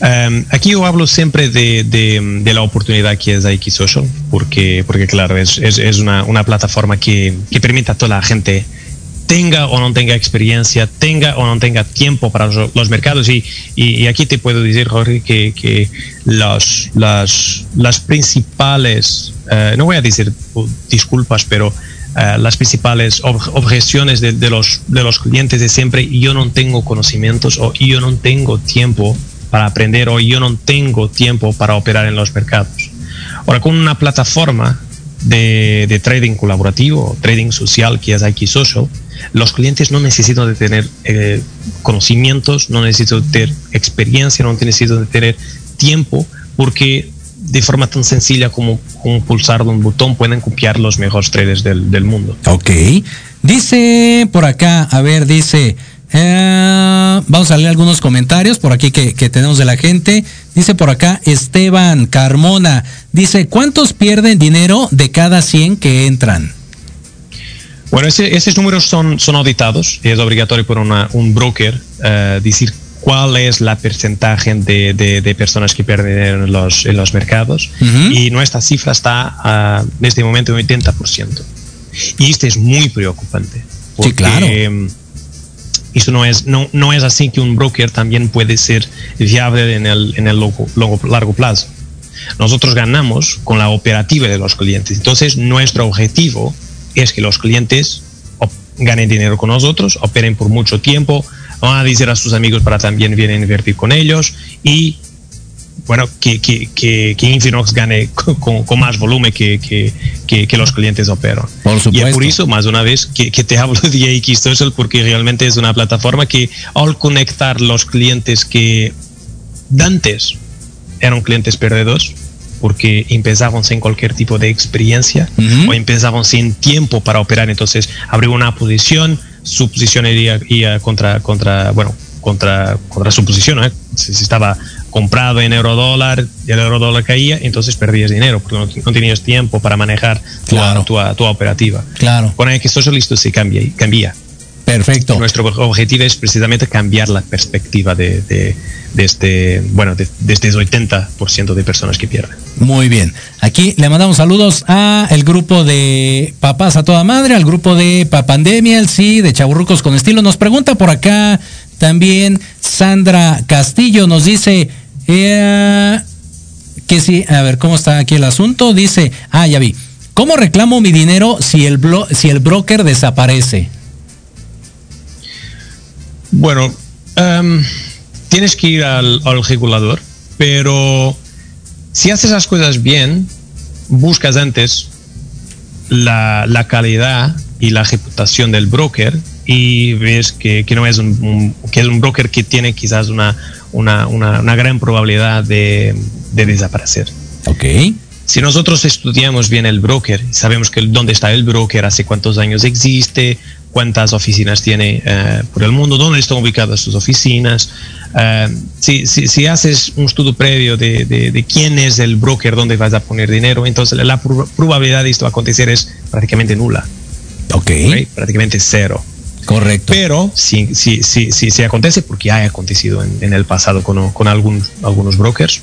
Um, 0.03 0.43
aquí 0.49 0.71
yo 0.71 0.85
hablo 0.85 1.07
siempre 1.07 1.47
de, 1.47 2.51
la 2.53 2.61
oportunidad 2.61 3.17
que 3.17 3.35
es 3.35 3.45
X 3.45 3.73
Social, 3.73 4.03
porque, 4.29 4.83
porque 4.85 5.07
claro, 5.07 5.37
es, 5.37 5.57
una, 5.99 6.43
plataforma 6.43 6.97
que, 6.97 7.33
permite 7.61 7.93
a 7.93 7.95
toda 7.95 8.17
la 8.17 8.21
gente 8.21 8.65
tenga 9.27 9.67
o 9.67 9.79
no 9.79 9.93
tenga 9.93 10.13
experiencia, 10.13 10.87
tenga 10.87 11.37
o 11.37 11.45
no 11.45 11.57
tenga 11.57 11.85
tiempo 11.85 12.33
para 12.33 12.47
los, 12.47 12.89
mercados. 12.89 13.29
Y, 13.29 13.45
y, 13.77 14.07
aquí 14.07 14.25
te 14.25 14.39
puedo 14.39 14.61
decir, 14.61 14.89
Jorge, 14.89 15.21
que, 15.21 15.89
las, 16.25 16.91
principales, 18.05 19.33
uh, 19.49 19.77
no 19.77 19.85
voy 19.85 19.95
a 19.95 20.01
decir 20.01 20.33
disculpas, 20.89 21.45
pero 21.45 21.69
uh, 21.69 22.37
las 22.39 22.57
principales 22.57 23.21
ob 23.23 23.37
objeciones 23.53 24.19
de, 24.19 24.33
de, 24.33 24.49
los, 24.49 24.81
de 24.87 25.01
los 25.01 25.19
clientes 25.19 25.61
de 25.61 25.69
siempre, 25.69 26.05
yo 26.09 26.33
no 26.33 26.51
tengo 26.51 26.83
conocimientos 26.83 27.57
o 27.57 27.71
yo 27.71 28.01
no 28.01 28.13
tengo 28.15 28.57
tiempo 28.57 29.15
para 29.53 29.67
aprender 29.67 30.09
o 30.09 30.19
yo 30.19 30.39
no 30.39 30.55
tengo 30.55 31.11
tiempo 31.11 31.53
para 31.53 31.75
operar 31.75 32.07
en 32.07 32.15
los 32.15 32.33
mercados. 32.33 32.89
Ahora, 33.45 33.59
con 33.61 33.75
una 33.75 33.99
plataforma 33.99 34.79
de, 35.25 35.85
de 35.87 35.99
trading 35.99 36.33
colaborativo, 36.33 37.15
trading 37.21 37.51
social, 37.51 37.99
que 37.99 38.15
es 38.15 38.23
X 38.23 38.49
Social, 38.49 38.87
los 39.31 39.53
clientes 39.53 39.91
no 39.91 39.99
necesitan 39.99 40.47
de 40.47 40.55
tener 40.55 40.89
eh, 41.03 41.39
conocimientos, 41.83 42.71
no 42.71 42.81
necesitan 42.81 43.21
de 43.21 43.29
tener 43.29 43.55
experiencia, 43.73 44.43
no 44.43 44.53
necesitan 44.53 45.01
de 45.01 45.05
tener 45.05 45.37
tiempo, 45.77 46.25
porque 46.55 47.11
de 47.37 47.61
forma 47.61 47.85
tan 47.85 48.03
sencilla 48.03 48.49
como, 48.49 48.79
como 49.03 49.23
pulsar 49.23 49.61
un 49.61 49.83
botón 49.83 50.15
pueden 50.15 50.41
copiar 50.41 50.79
los 50.79 50.97
mejores 50.97 51.29
traders 51.29 51.61
del, 51.63 51.91
del 51.91 52.05
mundo. 52.05 52.35
Ok. 52.47 52.71
Dice 53.43 54.27
por 54.31 54.45
acá, 54.45 54.85
a 54.85 55.01
ver, 55.03 55.27
dice... 55.27 55.75
Eh, 56.13 57.21
vamos 57.27 57.49
a 57.49 57.57
leer 57.57 57.69
algunos 57.69 57.99
comentarios 57.99 58.59
por 58.59 58.71
aquí 58.71 58.91
que, 58.91 59.29
tenemos 59.29 59.57
de 59.57 59.65
la 59.65 59.77
gente. 59.77 60.23
Dice 60.53 60.75
por 60.75 60.89
acá 60.89 61.19
Esteban 61.25 62.05
Carmona. 62.05 62.83
Dice, 63.11 63.47
¿cuántos 63.47 63.93
pierden 63.93 64.37
dinero 64.37 64.87
de 64.91 65.11
cada 65.11 65.41
100 65.41 65.77
que 65.77 66.05
entran? 66.05 66.53
Bueno, 67.89 68.07
esos 68.07 68.57
números 68.57 68.85
son, 68.85 69.19
son 69.19 69.35
auditados 69.35 69.99
y 70.03 70.09
es 70.09 70.19
obligatorio 70.19 70.65
por 70.65 70.77
una, 70.77 71.09
un 71.13 71.35
broker 71.35 71.79
eh, 72.03 72.39
decir 72.43 72.73
cuál 73.01 73.37
es 73.37 73.61
la 73.61 73.75
porcentaje 73.75 74.53
de, 74.55 74.93
de, 74.93 75.35
personas 75.35 75.75
que 75.75 75.83
pierden 75.83 76.43
en 76.43 76.51
los, 76.51 76.85
en 76.85 76.95
los 76.95 77.13
mercados 77.13 77.69
y 78.11 78.31
nuestra 78.31 78.61
cifra 78.61 78.93
está 78.93 79.83
en 79.99 80.05
este 80.05 80.23
momento 80.23 80.57
en 80.57 80.65
80%. 80.65 81.43
Y 82.17 82.31
esto 82.31 82.47
es 82.47 82.57
muy 82.57 82.89
preocupante. 82.89 83.61
sí, 84.01 84.13
claro. 84.13 84.47
Eso 85.93 86.11
no 86.11 86.25
es, 86.25 86.45
no, 86.45 86.67
no 86.73 86.93
es 86.93 87.03
así 87.03 87.29
que 87.29 87.39
un 87.39 87.55
broker 87.55 87.91
también 87.91 88.29
puede 88.29 88.57
ser 88.57 88.87
viable 89.19 89.75
en 89.75 89.85
el, 89.85 90.13
en 90.17 90.27
el 90.27 90.39
largo 90.39 91.33
plazo. 91.33 91.67
Nosotros 92.39 92.73
ganamos 92.73 93.39
con 93.43 93.57
la 93.57 93.69
operativa 93.69 94.27
de 94.27 94.37
los 94.37 94.55
clientes. 94.55 94.97
Entonces, 94.97 95.37
nuestro 95.37 95.85
objetivo 95.85 96.53
es 96.95 97.13
que 97.13 97.21
los 97.21 97.37
clientes 97.37 98.03
ganen 98.77 99.09
dinero 99.09 99.37
con 99.37 99.49
nosotros, 99.49 99.99
operen 100.01 100.35
por 100.35 100.49
mucho 100.49 100.79
tiempo, 100.81 101.25
van 101.59 101.79
a 101.79 101.83
decir 101.83 102.09
a 102.09 102.15
sus 102.15 102.33
amigos 102.33 102.63
para 102.63 102.77
también 102.77 103.15
vienen 103.15 103.39
a 103.39 103.43
invertir 103.43 103.75
con 103.75 103.91
ellos 103.91 104.33
y 104.63 104.97
bueno, 105.85 106.07
que, 106.19 106.39
que, 106.39 106.69
que, 106.73 107.29
Infinox 107.29 107.73
gane 107.73 108.09
con, 108.39 108.79
más 108.79 108.97
volumen 108.97 109.31
que, 109.33 109.59
que, 109.59 110.57
los 110.57 110.71
clientes 110.71 111.09
operan. 111.09 111.45
Por 111.63 111.79
y 111.91 112.01
por 112.11 112.23
eso, 112.23 112.47
más 112.47 112.65
una 112.65 112.83
vez, 112.83 113.05
que, 113.05 113.31
te 113.31 113.57
hablo 113.57 113.79
de 113.81 114.17
AX 114.17 114.39
Social 114.39 114.71
porque 114.73 115.03
realmente 115.03 115.45
es 115.45 115.57
una 115.57 115.73
plataforma 115.73 116.25
que 116.25 116.49
al 116.73 116.97
conectar 116.97 117.59
los 117.59 117.85
clientes 117.85 118.45
que 118.45 118.93
antes 119.79 120.35
eran 120.99 121.21
clientes 121.21 121.57
perdedores, 121.57 122.13
porque 122.61 123.05
empezaban 123.09 123.65
sin 123.65 123.81
cualquier 123.81 124.13
tipo 124.13 124.39
de 124.39 124.47
experiencia 124.47 125.29
o 125.67 125.73
empezaban 125.73 126.23
sin 126.23 126.53
tiempo 126.53 127.01
para 127.01 127.19
operar, 127.19 127.49
entonces 127.49 127.89
abrió 128.07 128.31
una 128.31 128.55
posición, 128.55 129.19
su 129.43 129.69
posición 129.69 130.05
iría, 130.05 130.79
contra, 130.79 131.19
contra, 131.19 131.71
bueno, 131.71 131.93
contra, 132.23 132.77
contra 132.89 133.11
su 133.11 133.23
posición, 133.23 133.63
¿eh? 133.63 133.71
si, 133.95 134.11
estaba 134.11 134.57
comprado 134.89 135.41
en 135.41 135.53
euro 135.53 135.75
dólar 135.75 136.25
y 136.47 136.51
el 136.51 136.59
euro 136.59 136.79
dólar 136.79 137.03
caía, 137.03 137.37
entonces 137.41 137.75
perdías 137.75 138.09
dinero 138.09 138.39
porque 138.39 138.81
no, 138.83 138.91
tenías 138.91 139.21
tiempo 139.21 139.59
para 139.59 139.77
manejar 139.77 140.21
tu, 140.47 140.57
tu, 141.15 141.25
operativa. 141.25 141.83
Claro. 141.97 142.33
Con 142.35 142.49
el 142.49 142.59
que 142.59 142.67
esto 142.67 142.79
listo 142.91 143.15
se 143.15 143.31
cambia, 143.31 143.61
cambia. 143.75 144.15
Perfecto. 144.65 145.19
Nuestro 145.19 145.45
objetivo 145.45 146.03
es 146.03 146.15
precisamente 146.15 146.67
cambiar 146.67 147.09
la 147.09 147.21
perspectiva 147.21 147.95
de, 147.95 148.21
de, 148.21 148.55
este, 149.03 149.61
bueno, 149.71 149.93
de, 149.95 150.07
de 150.19 150.33
este 150.33 150.51
80% 150.51 151.53
de 151.53 151.63
personas 151.63 151.97
que 151.97 152.07
pierden. 152.07 152.37
Muy 152.57 152.87
bien. 152.87 153.13
Aquí 153.41 153.73
le 153.77 153.89
mandamos 153.89 154.17
saludos 154.17 154.63
a 154.67 155.07
el 155.11 155.23
grupo 155.23 155.63
de 155.63 156.33
Papás 156.39 156.77
a 156.77 156.83
toda 156.83 157.03
madre, 157.03 157.35
al 157.35 157.43
grupo 157.43 157.75
de 157.75 158.07
Papandemia, 158.09 158.79
el 158.79 158.87
sí, 158.87 159.21
de 159.21 159.33
Chaburrucos 159.33 159.81
con 159.81 159.95
estilo. 159.95 160.21
Nos 160.21 160.37
pregunta 160.37 160.75
por 160.75 160.89
acá 160.89 161.39
también 161.83 162.39
Sandra 162.61 163.43
Castillo, 163.45 164.07
nos 164.07 164.23
dice 164.23 164.69
eh, 165.05 165.99
que 166.87 167.01
sí, 167.01 167.25
a 167.27 167.41
ver, 167.41 167.57
¿cómo 167.57 167.75
está 167.75 167.97
aquí 167.97 168.15
el 168.15 168.23
asunto? 168.23 168.73
Dice, 168.73 169.11
ah, 169.31 169.47
ya 169.47 169.59
vi. 169.59 169.75
¿Cómo 170.13 170.37
reclamo 170.37 170.79
mi 170.79 170.93
dinero 170.93 171.39
si 171.41 171.65
el, 171.65 171.81
si 172.11 172.29
el 172.29 172.39
broker 172.39 172.85
desaparece? 172.85 173.67
Bueno, 176.31 176.73
em, 177.17 177.61
tienes 178.29 178.55
que 178.55 178.67
ir 178.67 178.85
al, 178.85 179.21
regulador, 179.45 179.99
pero 180.37 181.17
si 181.91 182.11
haces 182.11 182.31
las 182.31 182.47
cosas 182.47 182.81
bien, 182.81 183.27
buscas 183.89 184.37
antes 184.37 184.87
la, 185.89 186.65
calidad 186.69 187.35
y 187.59 187.71
la 187.71 187.83
reputación 187.83 188.53
del 188.53 188.67
broker 188.67 189.19
y 189.45 189.93
ves 189.93 190.31
que, 190.31 190.65
no 190.75 190.85
es 190.85 190.97
un, 190.97 191.53
que 191.71 191.81
es 191.81 191.87
un 191.87 191.99
broker 191.99 192.29
que 192.29 192.43
tiene 192.43 192.73
quizás 192.73 193.09
una, 193.09 193.35
una, 193.71 194.55
gran 194.55 194.79
probabilidad 194.79 195.43
de, 195.43 195.95
de, 196.31 196.45
desaparecer. 196.45 197.07
Ok. 197.45 197.63
Si 198.25 198.41
nosotros 198.41 198.85
estudiamos 198.85 199.49
bien 199.49 199.65
el 199.65 199.79
broker, 199.79 200.23
sabemos 200.31 200.71
que 200.71 200.81
dónde 200.81 201.11
está 201.11 201.33
el 201.33 201.43
broker, 201.43 201.85
hace 201.85 202.05
cuántos 202.05 202.37
años 202.37 202.63
existe, 202.63 203.37
cuántas 203.71 204.13
oficinas 204.13 204.61
tiene 204.61 205.01
eh, 205.03 205.41
por 205.53 205.63
el 205.63 205.71
mundo, 205.71 205.97
dónde 205.97 206.19
están 206.19 206.37
ubicadas 206.37 206.79
sus 206.79 206.95
oficinas. 206.95 207.69
Eh, 208.17 208.47
si, 208.79 209.05
si, 209.07 209.47
haces 209.47 209.93
un 209.97 210.05
estudio 210.05 210.33
previo 210.33 210.77
de, 210.77 211.03
de, 211.05 211.43
quién 211.43 211.79
es 211.79 211.99
el 211.99 212.15
broker 212.15 212.55
donde 212.55 212.77
vas 212.77 212.93
a 212.93 213.01
poner 213.01 213.29
dinero, 213.29 213.65
entonces 213.65 213.97
la 213.97 214.21
probabilidad 214.21 215.03
de 215.03 215.09
esto 215.09 215.27
acontecer 215.27 215.67
es 215.67 215.91
prácticamente 216.09 216.55
nula. 216.55 216.85
Ok. 217.51 217.71
Prácticamente 218.15 218.59
cero. 218.59 219.03
Correcto. 219.45 219.91
Pero 219.93 220.31
si, 220.33 220.73
si, 220.75 221.03
si, 221.03 221.31
si, 221.31 221.63
acontece, 221.63 222.01
porque 222.01 222.31
ha 222.31 222.45
acontecido 222.45 223.03
en, 223.03 223.33
el 223.33 223.45
pasado 223.45 223.83
con, 223.83 224.11
con 224.11 224.27
algún, 224.27 224.63
algunos 224.83 225.17
brokers, 225.17 225.61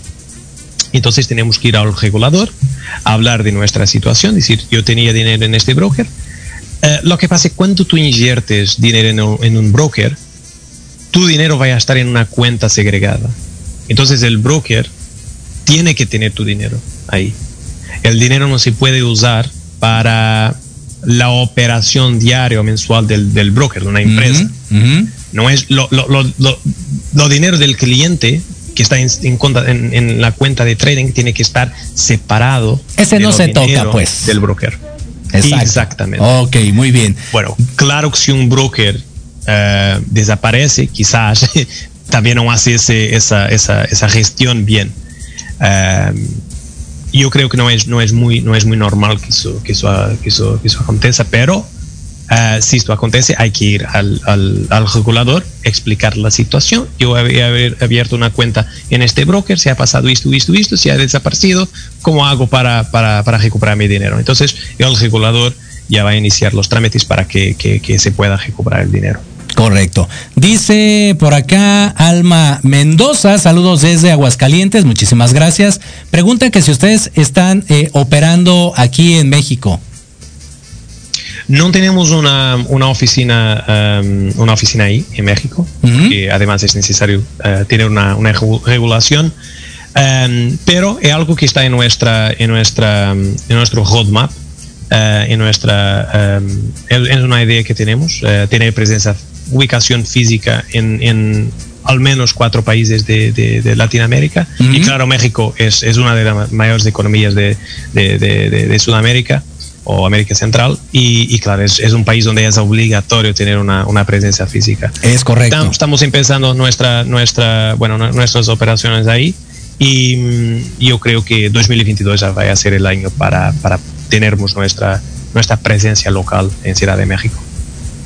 entonces 0.92 1.28
tenemos 1.28 1.58
que 1.58 1.68
ir 1.68 1.76
al 1.76 1.96
regulador, 1.96 2.50
hablar 3.04 3.42
de 3.42 3.52
nuestra 3.52 3.86
situación, 3.86 4.34
decir, 4.34 4.62
yo 4.70 4.84
tenía 4.84 5.12
dinero 5.12 5.44
en 5.44 5.54
este 5.54 5.74
broker, 5.74 6.06
eh, 6.82 7.00
lo 7.02 7.18
que 7.18 7.28
pasa 7.28 7.48
es 7.48 7.54
cuando 7.54 7.84
tú 7.84 7.96
inviertes 7.96 8.80
dinero 8.80 9.38
en 9.42 9.56
un, 9.56 9.72
broker, 9.72 10.16
tu 11.10 11.26
dinero 11.26 11.58
va 11.58 11.66
a 11.66 11.76
estar 11.76 11.96
en 11.96 12.08
una 12.08 12.26
cuenta 12.26 12.68
segregada. 12.68 13.28
Entonces 13.88 14.22
el 14.22 14.38
broker 14.38 14.88
tiene 15.64 15.94
que 15.94 16.06
tener 16.06 16.32
tu 16.32 16.44
dinero 16.44 16.78
ahí. 17.08 17.34
El 18.02 18.18
dinero 18.18 18.48
no 18.48 18.58
se 18.58 18.72
puede 18.72 19.02
usar 19.02 19.50
para 19.78 20.56
la 21.04 21.30
operación 21.30 22.18
diaria 22.18 22.60
o 22.60 22.62
mensual 22.62 23.06
del, 23.06 23.50
broker, 23.50 23.82
de 23.82 23.88
una 23.88 24.02
empresa. 24.02 24.50
No 25.32 25.48
es 25.48 25.70
lo, 25.70 25.88
lo, 25.90 27.28
dinero 27.28 27.58
del 27.58 27.76
cliente 27.76 28.40
que 28.74 28.82
está 28.82 28.98
en, 28.98 29.10
en, 29.92 30.20
la 30.20 30.32
cuenta 30.32 30.64
de 30.64 30.76
trading 30.76 31.12
tiene 31.12 31.32
que 31.32 31.42
estar 31.42 31.72
separado. 31.94 32.80
Ese 32.96 33.18
no 33.18 33.32
se 33.32 33.48
toca, 33.48 33.90
pues. 33.90 34.26
Del 34.26 34.40
broker. 34.40 34.78
Exactamente. 35.32 36.24
Ok, 36.24 36.56
muy 36.72 36.90
bien. 36.90 37.16
Bueno, 37.32 37.56
claro 37.76 38.10
que 38.10 38.18
si 38.18 38.32
un 38.32 38.48
broker 38.48 39.00
eh, 39.46 40.00
desaparece, 40.06 40.88
quizás 40.88 41.50
también 42.10 42.36
no 42.36 42.50
hace 42.50 42.74
esa, 42.74 43.48
esa, 43.48 43.84
esa, 43.84 44.08
gestión 44.08 44.64
bien. 44.64 44.92
Eh, 45.60 46.12
yo 47.12 47.30
creo 47.30 47.48
que 47.48 47.56
no 47.56 47.70
es, 47.70 47.86
no 47.86 48.00
es, 48.00 48.12
muy, 48.12 48.40
no 48.40 48.54
es 48.54 48.64
muy 48.64 48.76
normal 48.76 49.20
que 49.20 49.28
eso, 49.28 49.62
que 49.62 49.72
eso, 49.72 49.90
que 50.22 50.28
eso, 50.28 50.60
que 50.60 50.68
eso 50.68 50.80
acontezca, 50.80 51.24
pero 51.24 51.66
Uh, 52.30 52.62
si 52.62 52.76
esto 52.76 52.92
acontece, 52.92 53.34
hay 53.38 53.50
que 53.50 53.64
ir 53.64 53.86
al, 53.86 54.20
al, 54.24 54.68
al, 54.70 54.86
regulador, 54.92 55.44
explicar 55.64 56.16
la 56.16 56.30
situación. 56.30 56.86
Yo 56.96 57.16
había 57.16 57.48
abierto 57.80 58.14
una 58.14 58.30
cuenta 58.30 58.68
en 58.88 59.02
este 59.02 59.24
broker, 59.24 59.58
se 59.58 59.68
ha 59.68 59.76
pasado 59.76 60.08
esto, 60.08 60.32
esto, 60.32 60.54
esto, 60.54 60.76
se 60.76 60.92
ha 60.92 60.96
desaparecido, 60.96 61.68
¿cómo 62.02 62.24
hago 62.28 62.46
para, 62.46 62.88
para, 62.92 63.24
para 63.24 63.38
recuperar 63.38 63.76
mi 63.76 63.88
dinero? 63.88 64.16
Entonces, 64.16 64.54
el 64.78 64.96
regulador 64.96 65.52
ya 65.88 66.04
va 66.04 66.10
a 66.10 66.16
iniciar 66.16 66.54
los 66.54 66.68
trámites 66.68 67.04
para 67.04 67.26
que, 67.26 67.56
que, 67.56 67.80
que 67.80 67.98
se 67.98 68.12
pueda 68.12 68.36
recuperar 68.36 68.82
el 68.82 68.92
dinero. 68.92 69.18
Correcto. 69.60 70.08
Dice 70.36 71.14
por 71.18 71.34
acá 71.34 71.88
Alma 71.88 72.60
Mendoza, 72.62 73.36
saludos 73.36 73.82
desde 73.82 74.10
Aguascalientes, 74.10 74.86
muchísimas 74.86 75.34
gracias. 75.34 75.82
Pregunta 76.10 76.48
que 76.48 76.62
si 76.62 76.70
ustedes 76.70 77.10
están 77.14 77.62
eh, 77.68 77.90
operando 77.92 78.72
aquí 78.78 79.16
en 79.16 79.28
México. 79.28 79.78
No 81.46 81.70
tenemos 81.72 82.10
una, 82.10 82.56
una 82.68 82.88
oficina 82.88 84.00
um, 84.02 84.40
una 84.40 84.54
oficina 84.54 84.84
ahí 84.84 85.04
en 85.12 85.26
México, 85.26 85.66
que 86.08 86.30
además 86.30 86.62
es 86.62 86.74
necesario 86.74 87.18
uh, 87.18 87.66
tener 87.66 87.86
una, 87.86 88.16
una 88.16 88.32
regulación, 88.64 89.26
um, 89.94 90.56
pero 90.64 90.98
es 91.02 91.12
algo 91.12 91.36
que 91.36 91.44
está 91.44 91.66
en 91.66 91.72
nuestra 91.72 92.32
en 92.32 92.50
nuestra 92.50 93.10
en 93.12 93.36
nuestro 93.50 93.84
roadmap, 93.84 94.30
uh, 94.30 94.94
en 95.28 95.38
nuestra 95.38 96.38
um, 96.40 96.72
es 96.88 97.18
una 97.18 97.42
idea 97.42 97.62
que 97.62 97.74
tenemos, 97.74 98.22
uh, 98.22 98.46
tener 98.48 98.72
presencia 98.72 99.14
ubicación 99.50 100.06
física 100.06 100.64
en, 100.72 101.02
en 101.02 101.50
al 101.84 102.00
menos 102.00 102.34
cuatro 102.34 102.62
países 102.62 103.06
de, 103.06 103.32
de, 103.32 103.76
Latinoamérica. 103.76 104.46
Y 104.58 104.80
claro, 104.82 105.06
México 105.06 105.54
es, 105.56 105.82
es, 105.82 105.96
una 105.96 106.14
de 106.14 106.24
las 106.24 106.52
mayores 106.52 106.86
economías 106.86 107.34
de, 107.34 107.56
de 107.94 108.78
Sudamérica 108.78 109.42
o 109.84 110.06
América 110.06 110.34
Central 110.34 110.78
y, 110.92 111.38
claro, 111.38 111.62
es, 111.62 111.80
es, 111.80 111.92
un 111.92 112.04
país 112.04 112.24
donde 112.24 112.46
es 112.46 112.58
obligatorio 112.58 113.34
tener 113.34 113.58
una, 113.58 113.86
una 113.86 114.04
presencia 114.04 114.46
física. 114.46 114.92
Es 115.02 115.24
correcto. 115.24 115.68
Estamos, 115.70 116.02
empezando 116.02 116.54
nuestra, 116.54 117.04
nuestra, 117.04 117.74
bueno, 117.74 117.98
nuestras 117.98 118.48
operaciones 118.48 119.06
ahí 119.06 119.34
y 119.78 120.16
mm, 120.16 120.80
yo 120.80 120.98
creo 120.98 121.24
que 121.24 121.50
2022 121.50 122.22
va 122.22 122.50
a 122.50 122.56
ser 122.56 122.74
el 122.74 122.86
año 122.86 123.10
para, 123.10 123.52
para 123.62 123.78
tener 124.08 124.38
nuestra, 124.38 125.00
nuestra 125.34 125.56
presencia 125.56 126.10
local 126.10 126.50
en 126.64 126.76
Ciudad 126.76 126.96
de 126.96 127.06
México. 127.06 127.40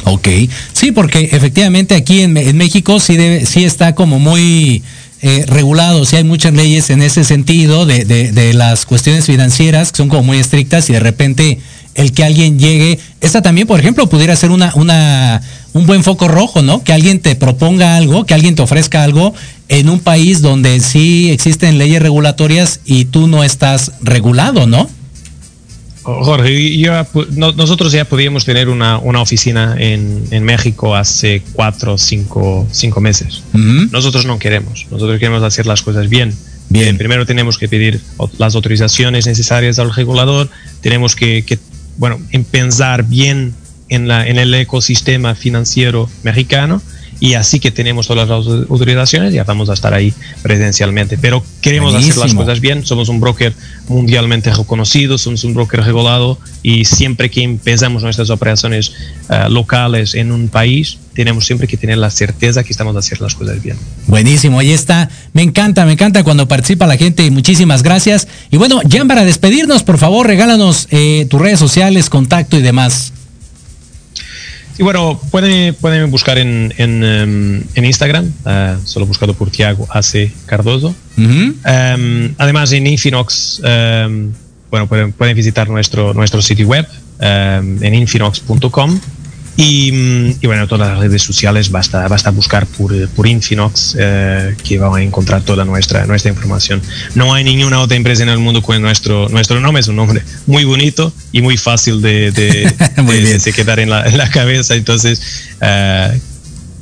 Ok, 0.05 0.28
sí, 0.72 0.92
porque 0.92 1.30
efectivamente 1.32 1.94
aquí 1.94 2.20
en, 2.20 2.32
México 2.57 3.00
sí, 3.00 3.16
debe, 3.16 3.46
sí 3.46 3.64
está 3.64 3.94
como 3.94 4.18
muy 4.18 4.82
eh, 5.22 5.44
regulado, 5.48 6.05
sí 6.05 6.16
hay 6.16 6.24
muchas 6.24 6.52
leyes 6.52 6.90
en 6.90 7.00
ese 7.00 7.24
sentido 7.24 7.86
de, 7.86 8.52
las 8.55 8.84
cuestiones 8.84 9.24
financieras 9.24 9.90
que 9.90 9.96
son 9.96 10.11
como 10.11 10.22
muy 10.22 10.38
estrictas 10.38 10.90
y 10.90 10.92
de 10.92 11.00
repente 11.00 11.59
el 11.94 12.12
que 12.12 12.24
alguien 12.24 12.59
llegue, 12.59 12.98
esta 13.22 13.40
también, 13.40 13.66
por 13.66 13.80
ejemplo, 13.80 14.09
pudiera 14.09 14.36
ser 14.36 14.50
una, 14.50 14.72
un 14.74 15.86
buen 15.86 16.05
foco 16.05 16.28
rojo, 16.28 16.61
¿no? 16.61 16.82
Que 16.82 16.92
alguien 16.92 17.20
te 17.20 17.36
proponga 17.36 17.96
algo, 17.96 18.26
que 18.26 18.34
alguien 18.34 18.57
te 18.57 18.62
ofrezca 18.62 19.05
algo 19.05 19.32
en 19.68 19.88
un 19.88 20.00
país 20.00 20.42
donde 20.42 20.80
sí 20.80 21.30
existen 21.30 21.78
leyes 21.78 22.02
regulatorias 22.02 22.80
y 22.84 23.07
tú 23.07 23.28
no 23.28 23.44
estás 23.44 23.92
regulado, 24.02 24.66
¿no? 24.66 24.90
Jorge, 26.05 26.86
nosotros 27.32 27.90
ya 27.92 28.05
podíamos 28.05 28.44
tener 28.44 28.68
una, 28.68 28.98
oficina 28.98 29.74
en, 29.78 30.44
México 30.44 30.94
hace 30.94 31.42
cuatro 31.52 31.94
o 31.94 31.98
cinco, 31.98 32.66
meses. 33.00 33.42
Nosotros 33.52 34.26
no 34.26 34.38
queremos, 34.38 34.86
nosotros 34.90 35.18
queremos 35.18 35.42
hacer 35.42 35.66
las 35.66 35.82
cosas 35.82 36.09
bien. 36.09 36.34
Bien. 36.70 36.96
primero 36.96 37.26
tenemos 37.26 37.59
que 37.59 37.68
pedir 37.68 38.00
las 38.38 38.55
autorizaciones 38.55 39.26
necesarias 39.26 39.78
al 39.78 39.94
regulador, 39.94 40.48
tenemos 40.80 41.14
que, 41.14 41.44
que 41.44 41.59
bueno, 41.98 42.18
pensar 42.50 43.05
bien 43.05 43.55
en, 43.88 44.09
la, 44.09 44.26
en 44.26 44.38
el 44.38 44.52
ecosistema 44.55 45.34
financiero 45.34 46.09
mexicano 46.22 46.82
y 47.24 47.32
así 47.32 47.58
que 47.58 47.70
tenemos 47.70 48.06
todas 48.06 48.28
las 48.28 48.46
autorizaciones 48.68 49.32
ya 49.32 49.44
vamos 49.44 49.70
a 49.70 49.72
estar 49.72 49.94
ahí 49.94 50.12
presencialmente. 50.42 51.16
Pero 51.16 51.42
queremos 51.62 51.94
hacer 51.94 52.18
las 52.18 52.34
cosas 52.34 52.60
bien, 52.60 52.84
somos 52.84 53.08
un 53.08 53.18
broker 53.18 53.54
mundialmente 53.88 54.52
reconocido, 54.52 55.16
somos 55.16 55.42
un 55.42 55.54
broker 55.54 55.80
regulado 55.80 56.38
y 56.62 56.84
siempre 56.84 57.30
que 57.30 57.42
empezamos 57.42 58.02
nuestras 58.02 58.28
operaciones 58.28 58.92
eh, 59.30 59.46
locales 59.48 60.14
en 60.14 60.32
un 60.32 60.48
país, 60.48 60.98
tenemos 61.14 61.46
siempre 61.46 61.66
que 61.66 61.78
tener 61.78 61.96
la 61.96 62.10
certeza 62.10 62.62
que 62.62 62.72
estamos 62.72 62.94
haciendo 62.94 63.24
las 63.24 63.34
cosas 63.34 63.62
bien. 63.62 63.78
Buenísimo, 64.06 64.58
ahí 64.58 64.72
está. 64.72 65.08
Me 65.32 65.40
encanta, 65.40 65.86
me 65.86 65.92
encanta 65.92 66.24
cuando 66.24 66.46
participa 66.46 66.86
la 66.86 66.98
gente. 66.98 67.30
Muchísimas 67.30 67.82
gracias. 67.82 68.28
Y 68.50 68.58
bueno, 68.58 68.82
ya 68.84 69.02
para 69.06 69.24
despedirnos, 69.24 69.82
por 69.82 69.96
favor, 69.96 70.26
regálanos 70.26 70.88
eh, 70.90 71.26
tus 71.30 71.40
redes 71.40 71.58
sociales, 71.58 72.10
contacto 72.10 72.58
y 72.58 72.60
demás. 72.60 73.13
Y 74.78 74.82
bueno, 74.82 75.20
pueden, 75.30 75.74
pueden 75.74 76.10
buscar 76.10 76.38
en, 76.38 76.74
en, 76.78 77.04
em, 77.04 77.84
Instagram, 77.84 78.26
uh, 78.44 78.84
solo 78.84 79.06
buscado 79.06 79.34
por 79.34 79.50
Tiago 79.50 79.86
AC 79.90 80.32
Cardoso. 80.46 80.94
Em, 81.16 82.34
además, 82.38 82.72
en 82.72 82.86
Infinox, 82.86 83.60
em, 83.62 84.32
bueno, 84.70 84.88
pueden, 84.88 85.12
pueden, 85.12 85.36
visitar 85.36 85.68
nuestro, 85.68 86.12
nuestro 86.12 86.42
sitio 86.42 86.66
web 86.66 86.86
en 87.20 87.94
infinox.com 87.94 88.98
y, 89.57 90.36
y, 90.40 90.46
bueno, 90.46 90.66
todas 90.66 90.90
las 90.90 90.98
redes 90.98 91.22
sociales 91.22 91.70
basta, 91.70 92.09
basta 92.09 92.30
buscar 92.30 92.66
por, 92.66 93.09
por 93.11 93.26
Infinox 93.26 93.96
eh, 93.98 94.57
que 94.64 94.78
van 94.78 94.94
a 94.94 95.02
encontrar 95.02 95.42
toda 95.42 95.64
nuestra, 95.64 96.07
nuestra 96.07 96.30
información. 96.30 96.82
No 97.14 97.32
hay 97.32 97.44
ninguna 97.44 97.80
otra 97.80 97.96
empresa 97.96 98.24
en 98.24 98.30
el 98.30 98.38
mundo 98.38 98.62
con 98.62 98.80
nuestro, 98.82 99.28
nuestro 99.28 99.61
nombre, 99.61 99.80
es 99.80 99.88
un 99.88 99.96
nombre 99.96 100.22
muy 100.46 100.64
bonito 100.64 101.12
y 101.30 101.40
muy 101.40 101.57
fácil 101.57 102.02
de, 102.02 102.32
de, 102.32 103.52
quedar 103.55 103.78
en 103.78 103.90
la, 103.90 104.07
en 104.07 104.18
la, 104.18 104.28
cabeza, 104.28 104.74
entonces 104.74 105.20
eh, 105.61 106.20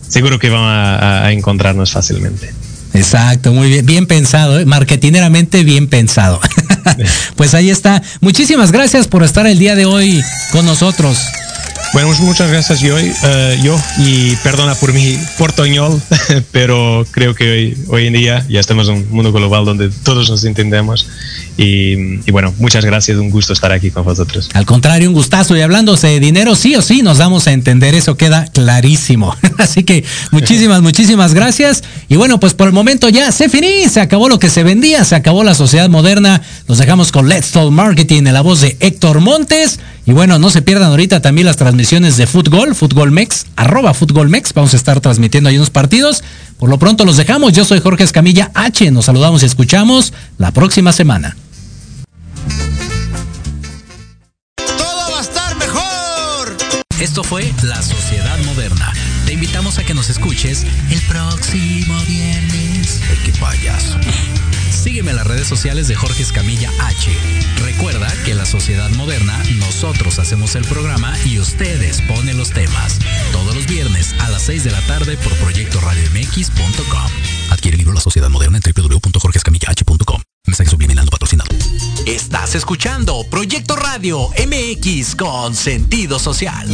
seguro 0.09 0.39
que 0.39 0.49
van 0.49 0.63
a, 0.63 1.27
a, 1.27 1.33
encontrarnos 1.33 1.93
fácilmente. 1.93 2.53
Exacto, 2.95 3.53
muy 3.53 3.69
bien, 3.69 3.87
bien 3.87 4.07
pensado, 4.07 4.59
¿eh? 4.59 4.65
marketineramente 4.65 5.65
bien 5.65 5.89
pensado. 5.89 6.41
pues 7.37 7.55
ahí 7.55 7.71
está. 7.71 8.03
Muchísimas 8.21 8.73
gracias 8.73 9.09
por 9.09 9.23
estar 9.23 9.47
el 9.47 9.59
día 9.59 9.75
de 9.75 9.85
hoy 9.85 10.23
con 10.51 10.67
nosotros. 10.67 11.19
Bueno, 11.93 12.11
muchas 12.21 12.51
gracias 12.51 12.81
yo, 12.81 12.97
uh, 12.97 13.63
yo 13.63 13.79
y 13.99 14.35
perdona 14.37 14.75
por 14.75 14.95
mi 14.95 15.19
portoñol, 15.37 16.01
pero 16.53 17.05
creo 17.11 17.35
que 17.35 17.51
hoy, 17.51 17.77
hoy, 17.89 18.07
en 18.07 18.15
día 18.15 18.47
ya 18.49 18.61
estamos 18.61 18.89
en 18.89 18.95
un 18.95 19.11
mundo 19.11 19.31
global 19.31 19.67
donde 19.67 19.91
todos 20.03 20.31
nos 20.31 20.43
entendemos 20.45 21.07
y, 21.59 22.31
bueno, 22.31 22.55
muchas 22.59 22.85
gracias, 22.85 23.19
un 23.19 23.29
gusto 23.29 23.53
estar 23.53 23.73
aquí 23.73 23.91
con 23.91 24.05
vosotros. 24.05 24.49
Al 24.55 24.65
contrario, 24.65 25.07
un 25.09 25.15
gustazo 25.15 25.55
y 25.55 25.61
hablándose 25.61 26.07
de 26.07 26.19
dinero, 26.19 26.55
sí 26.55 26.75
o 26.77 26.83
sí 26.83 27.03
nos 27.03 27.19
damos 27.19 27.47
a 27.47 27.53
entender, 27.53 27.95
eso 27.95 28.17
queda 28.17 28.47
clarísimo. 28.47 29.37
Así 29.59 29.85
que 29.85 30.03
muchísimas, 30.31 30.81
muchísimas 30.83 31.35
gracias 31.35 31.85
y 32.09 32.17
bueno, 32.17 32.41
pues 32.41 32.55
por 32.55 32.69
el 32.69 32.73
momento 32.73 33.11
ya 33.11 33.31
se 33.33 33.51
finí, 33.51 33.87
se 33.91 34.01
acabó 34.01 34.31
lo 34.31 34.39
que 34.39 34.49
se 34.49 34.63
vendía, 34.63 35.05
se 35.05 35.15
acabó 35.15 35.45
la 35.45 35.55
sociedad 35.55 35.91
moderna, 35.91 36.41
nos 36.69 36.79
dejamos 36.79 37.13
con 37.13 37.29
Let's 37.29 37.51
Talk 37.51 37.71
Marketing 37.71 38.27
en 38.27 38.33
la 38.33 38.41
voz 38.41 38.63
de 38.63 38.79
Héctor 38.81 39.21
Montes. 39.21 39.79
Y 40.05 40.13
bueno, 40.13 40.39
no 40.39 40.51
se 40.51 40.63
pierdan 40.63 40.91
ahorita 40.91 41.23
también 41.23 41.47
las 41.47 41.57
transmisiones 41.57 42.17
de 42.17 42.27
fútbol, 42.27 42.75
fútbol 42.75 43.13
mex, 43.13 43.47
arroba 43.55 43.95
fútbol 43.95 44.29
mex. 44.29 44.53
Vamos 44.53 44.73
a 44.75 44.77
estar 44.77 45.01
transmitiendo 45.01 45.49
ahí 45.49 45.57
unos 45.57 45.71
partidos. 45.71 46.25
Por 46.59 46.69
lo 46.69 46.79
pronto 46.79 47.05
los 47.05 47.17
dejamos. 47.17 47.53
Yo 47.53 47.65
soy 47.65 47.81
Jorge 47.81 48.03
Escamilla 48.03 48.51
H. 48.55 48.91
Nos 48.91 49.05
saludamos 49.05 49.43
y 49.43 49.47
escuchamos 49.47 50.13
la 50.39 50.51
próxima 50.51 50.93
semana. 50.93 51.37
Todo 54.57 55.13
va 55.13 55.19
a 55.19 55.23
estar 55.23 55.57
mejor. 55.57 56.57
Esto 57.01 57.23
fue 57.23 57.53
La 57.63 57.81
Sociedad 57.81 58.39
Moderna. 58.45 58.93
Te 59.25 59.35
invitamos 59.35 59.79
a 59.79 59.85
que 59.85 59.95
nos 59.95 60.11
escuches 60.11 60.67
el 60.91 61.01
próximo 61.03 61.95
viernes. 62.09 63.01
¡Qué 63.25 63.33
payaso! 63.39 63.99
Sígueme 64.83 65.13
en 65.13 65.17
las 65.17 65.29
redes 65.29 65.47
sociales 65.47 65.87
de 65.87 65.95
Jorge 65.95 66.25
Escamilla 66.25 66.69
H. 66.81 67.13
Recuerda 67.63 68.13
que 68.25 68.33
en 68.33 68.39
la 68.39 68.47
sociedad 68.47 68.91
moderna 68.91 69.41
nosotros 69.59 70.19
hacemos 70.19 70.57
el 70.57 70.65
programa 70.65 71.17
y 71.25 71.39
ustedes 71.39 72.03
ponen 72.03 72.37
los 72.37 72.51
temas. 72.51 72.99
Todos 73.31 73.55
los 73.55 73.69
viernes 73.69 74.13
a 74.19 74.29
las 74.29 74.43
6 74.43 74.65
de 74.65 74.73
la 74.73 74.81
tarde 74.81 75.17
por 75.19 75.33
proyectoradiomx.com. 75.37 77.13
Adquiere 77.51 77.77
el 77.77 77.79
libro 77.79 77.95
La 77.95 78.01
Sociedad 78.01 78.29
Moderna 78.29 78.59
en 78.59 78.73
www.jorgescamillah.com. 78.75 80.21
Mensaje 80.49 80.71
subliminal 80.71 81.07
patrocinado. 81.09 81.55
Estás 82.05 82.57
escuchando 82.57 83.25
Proyecto 83.31 83.77
Radio 83.77 84.31
MX 84.31 85.15
con 85.15 85.55
sentido 85.55 86.19
social. 86.19 86.69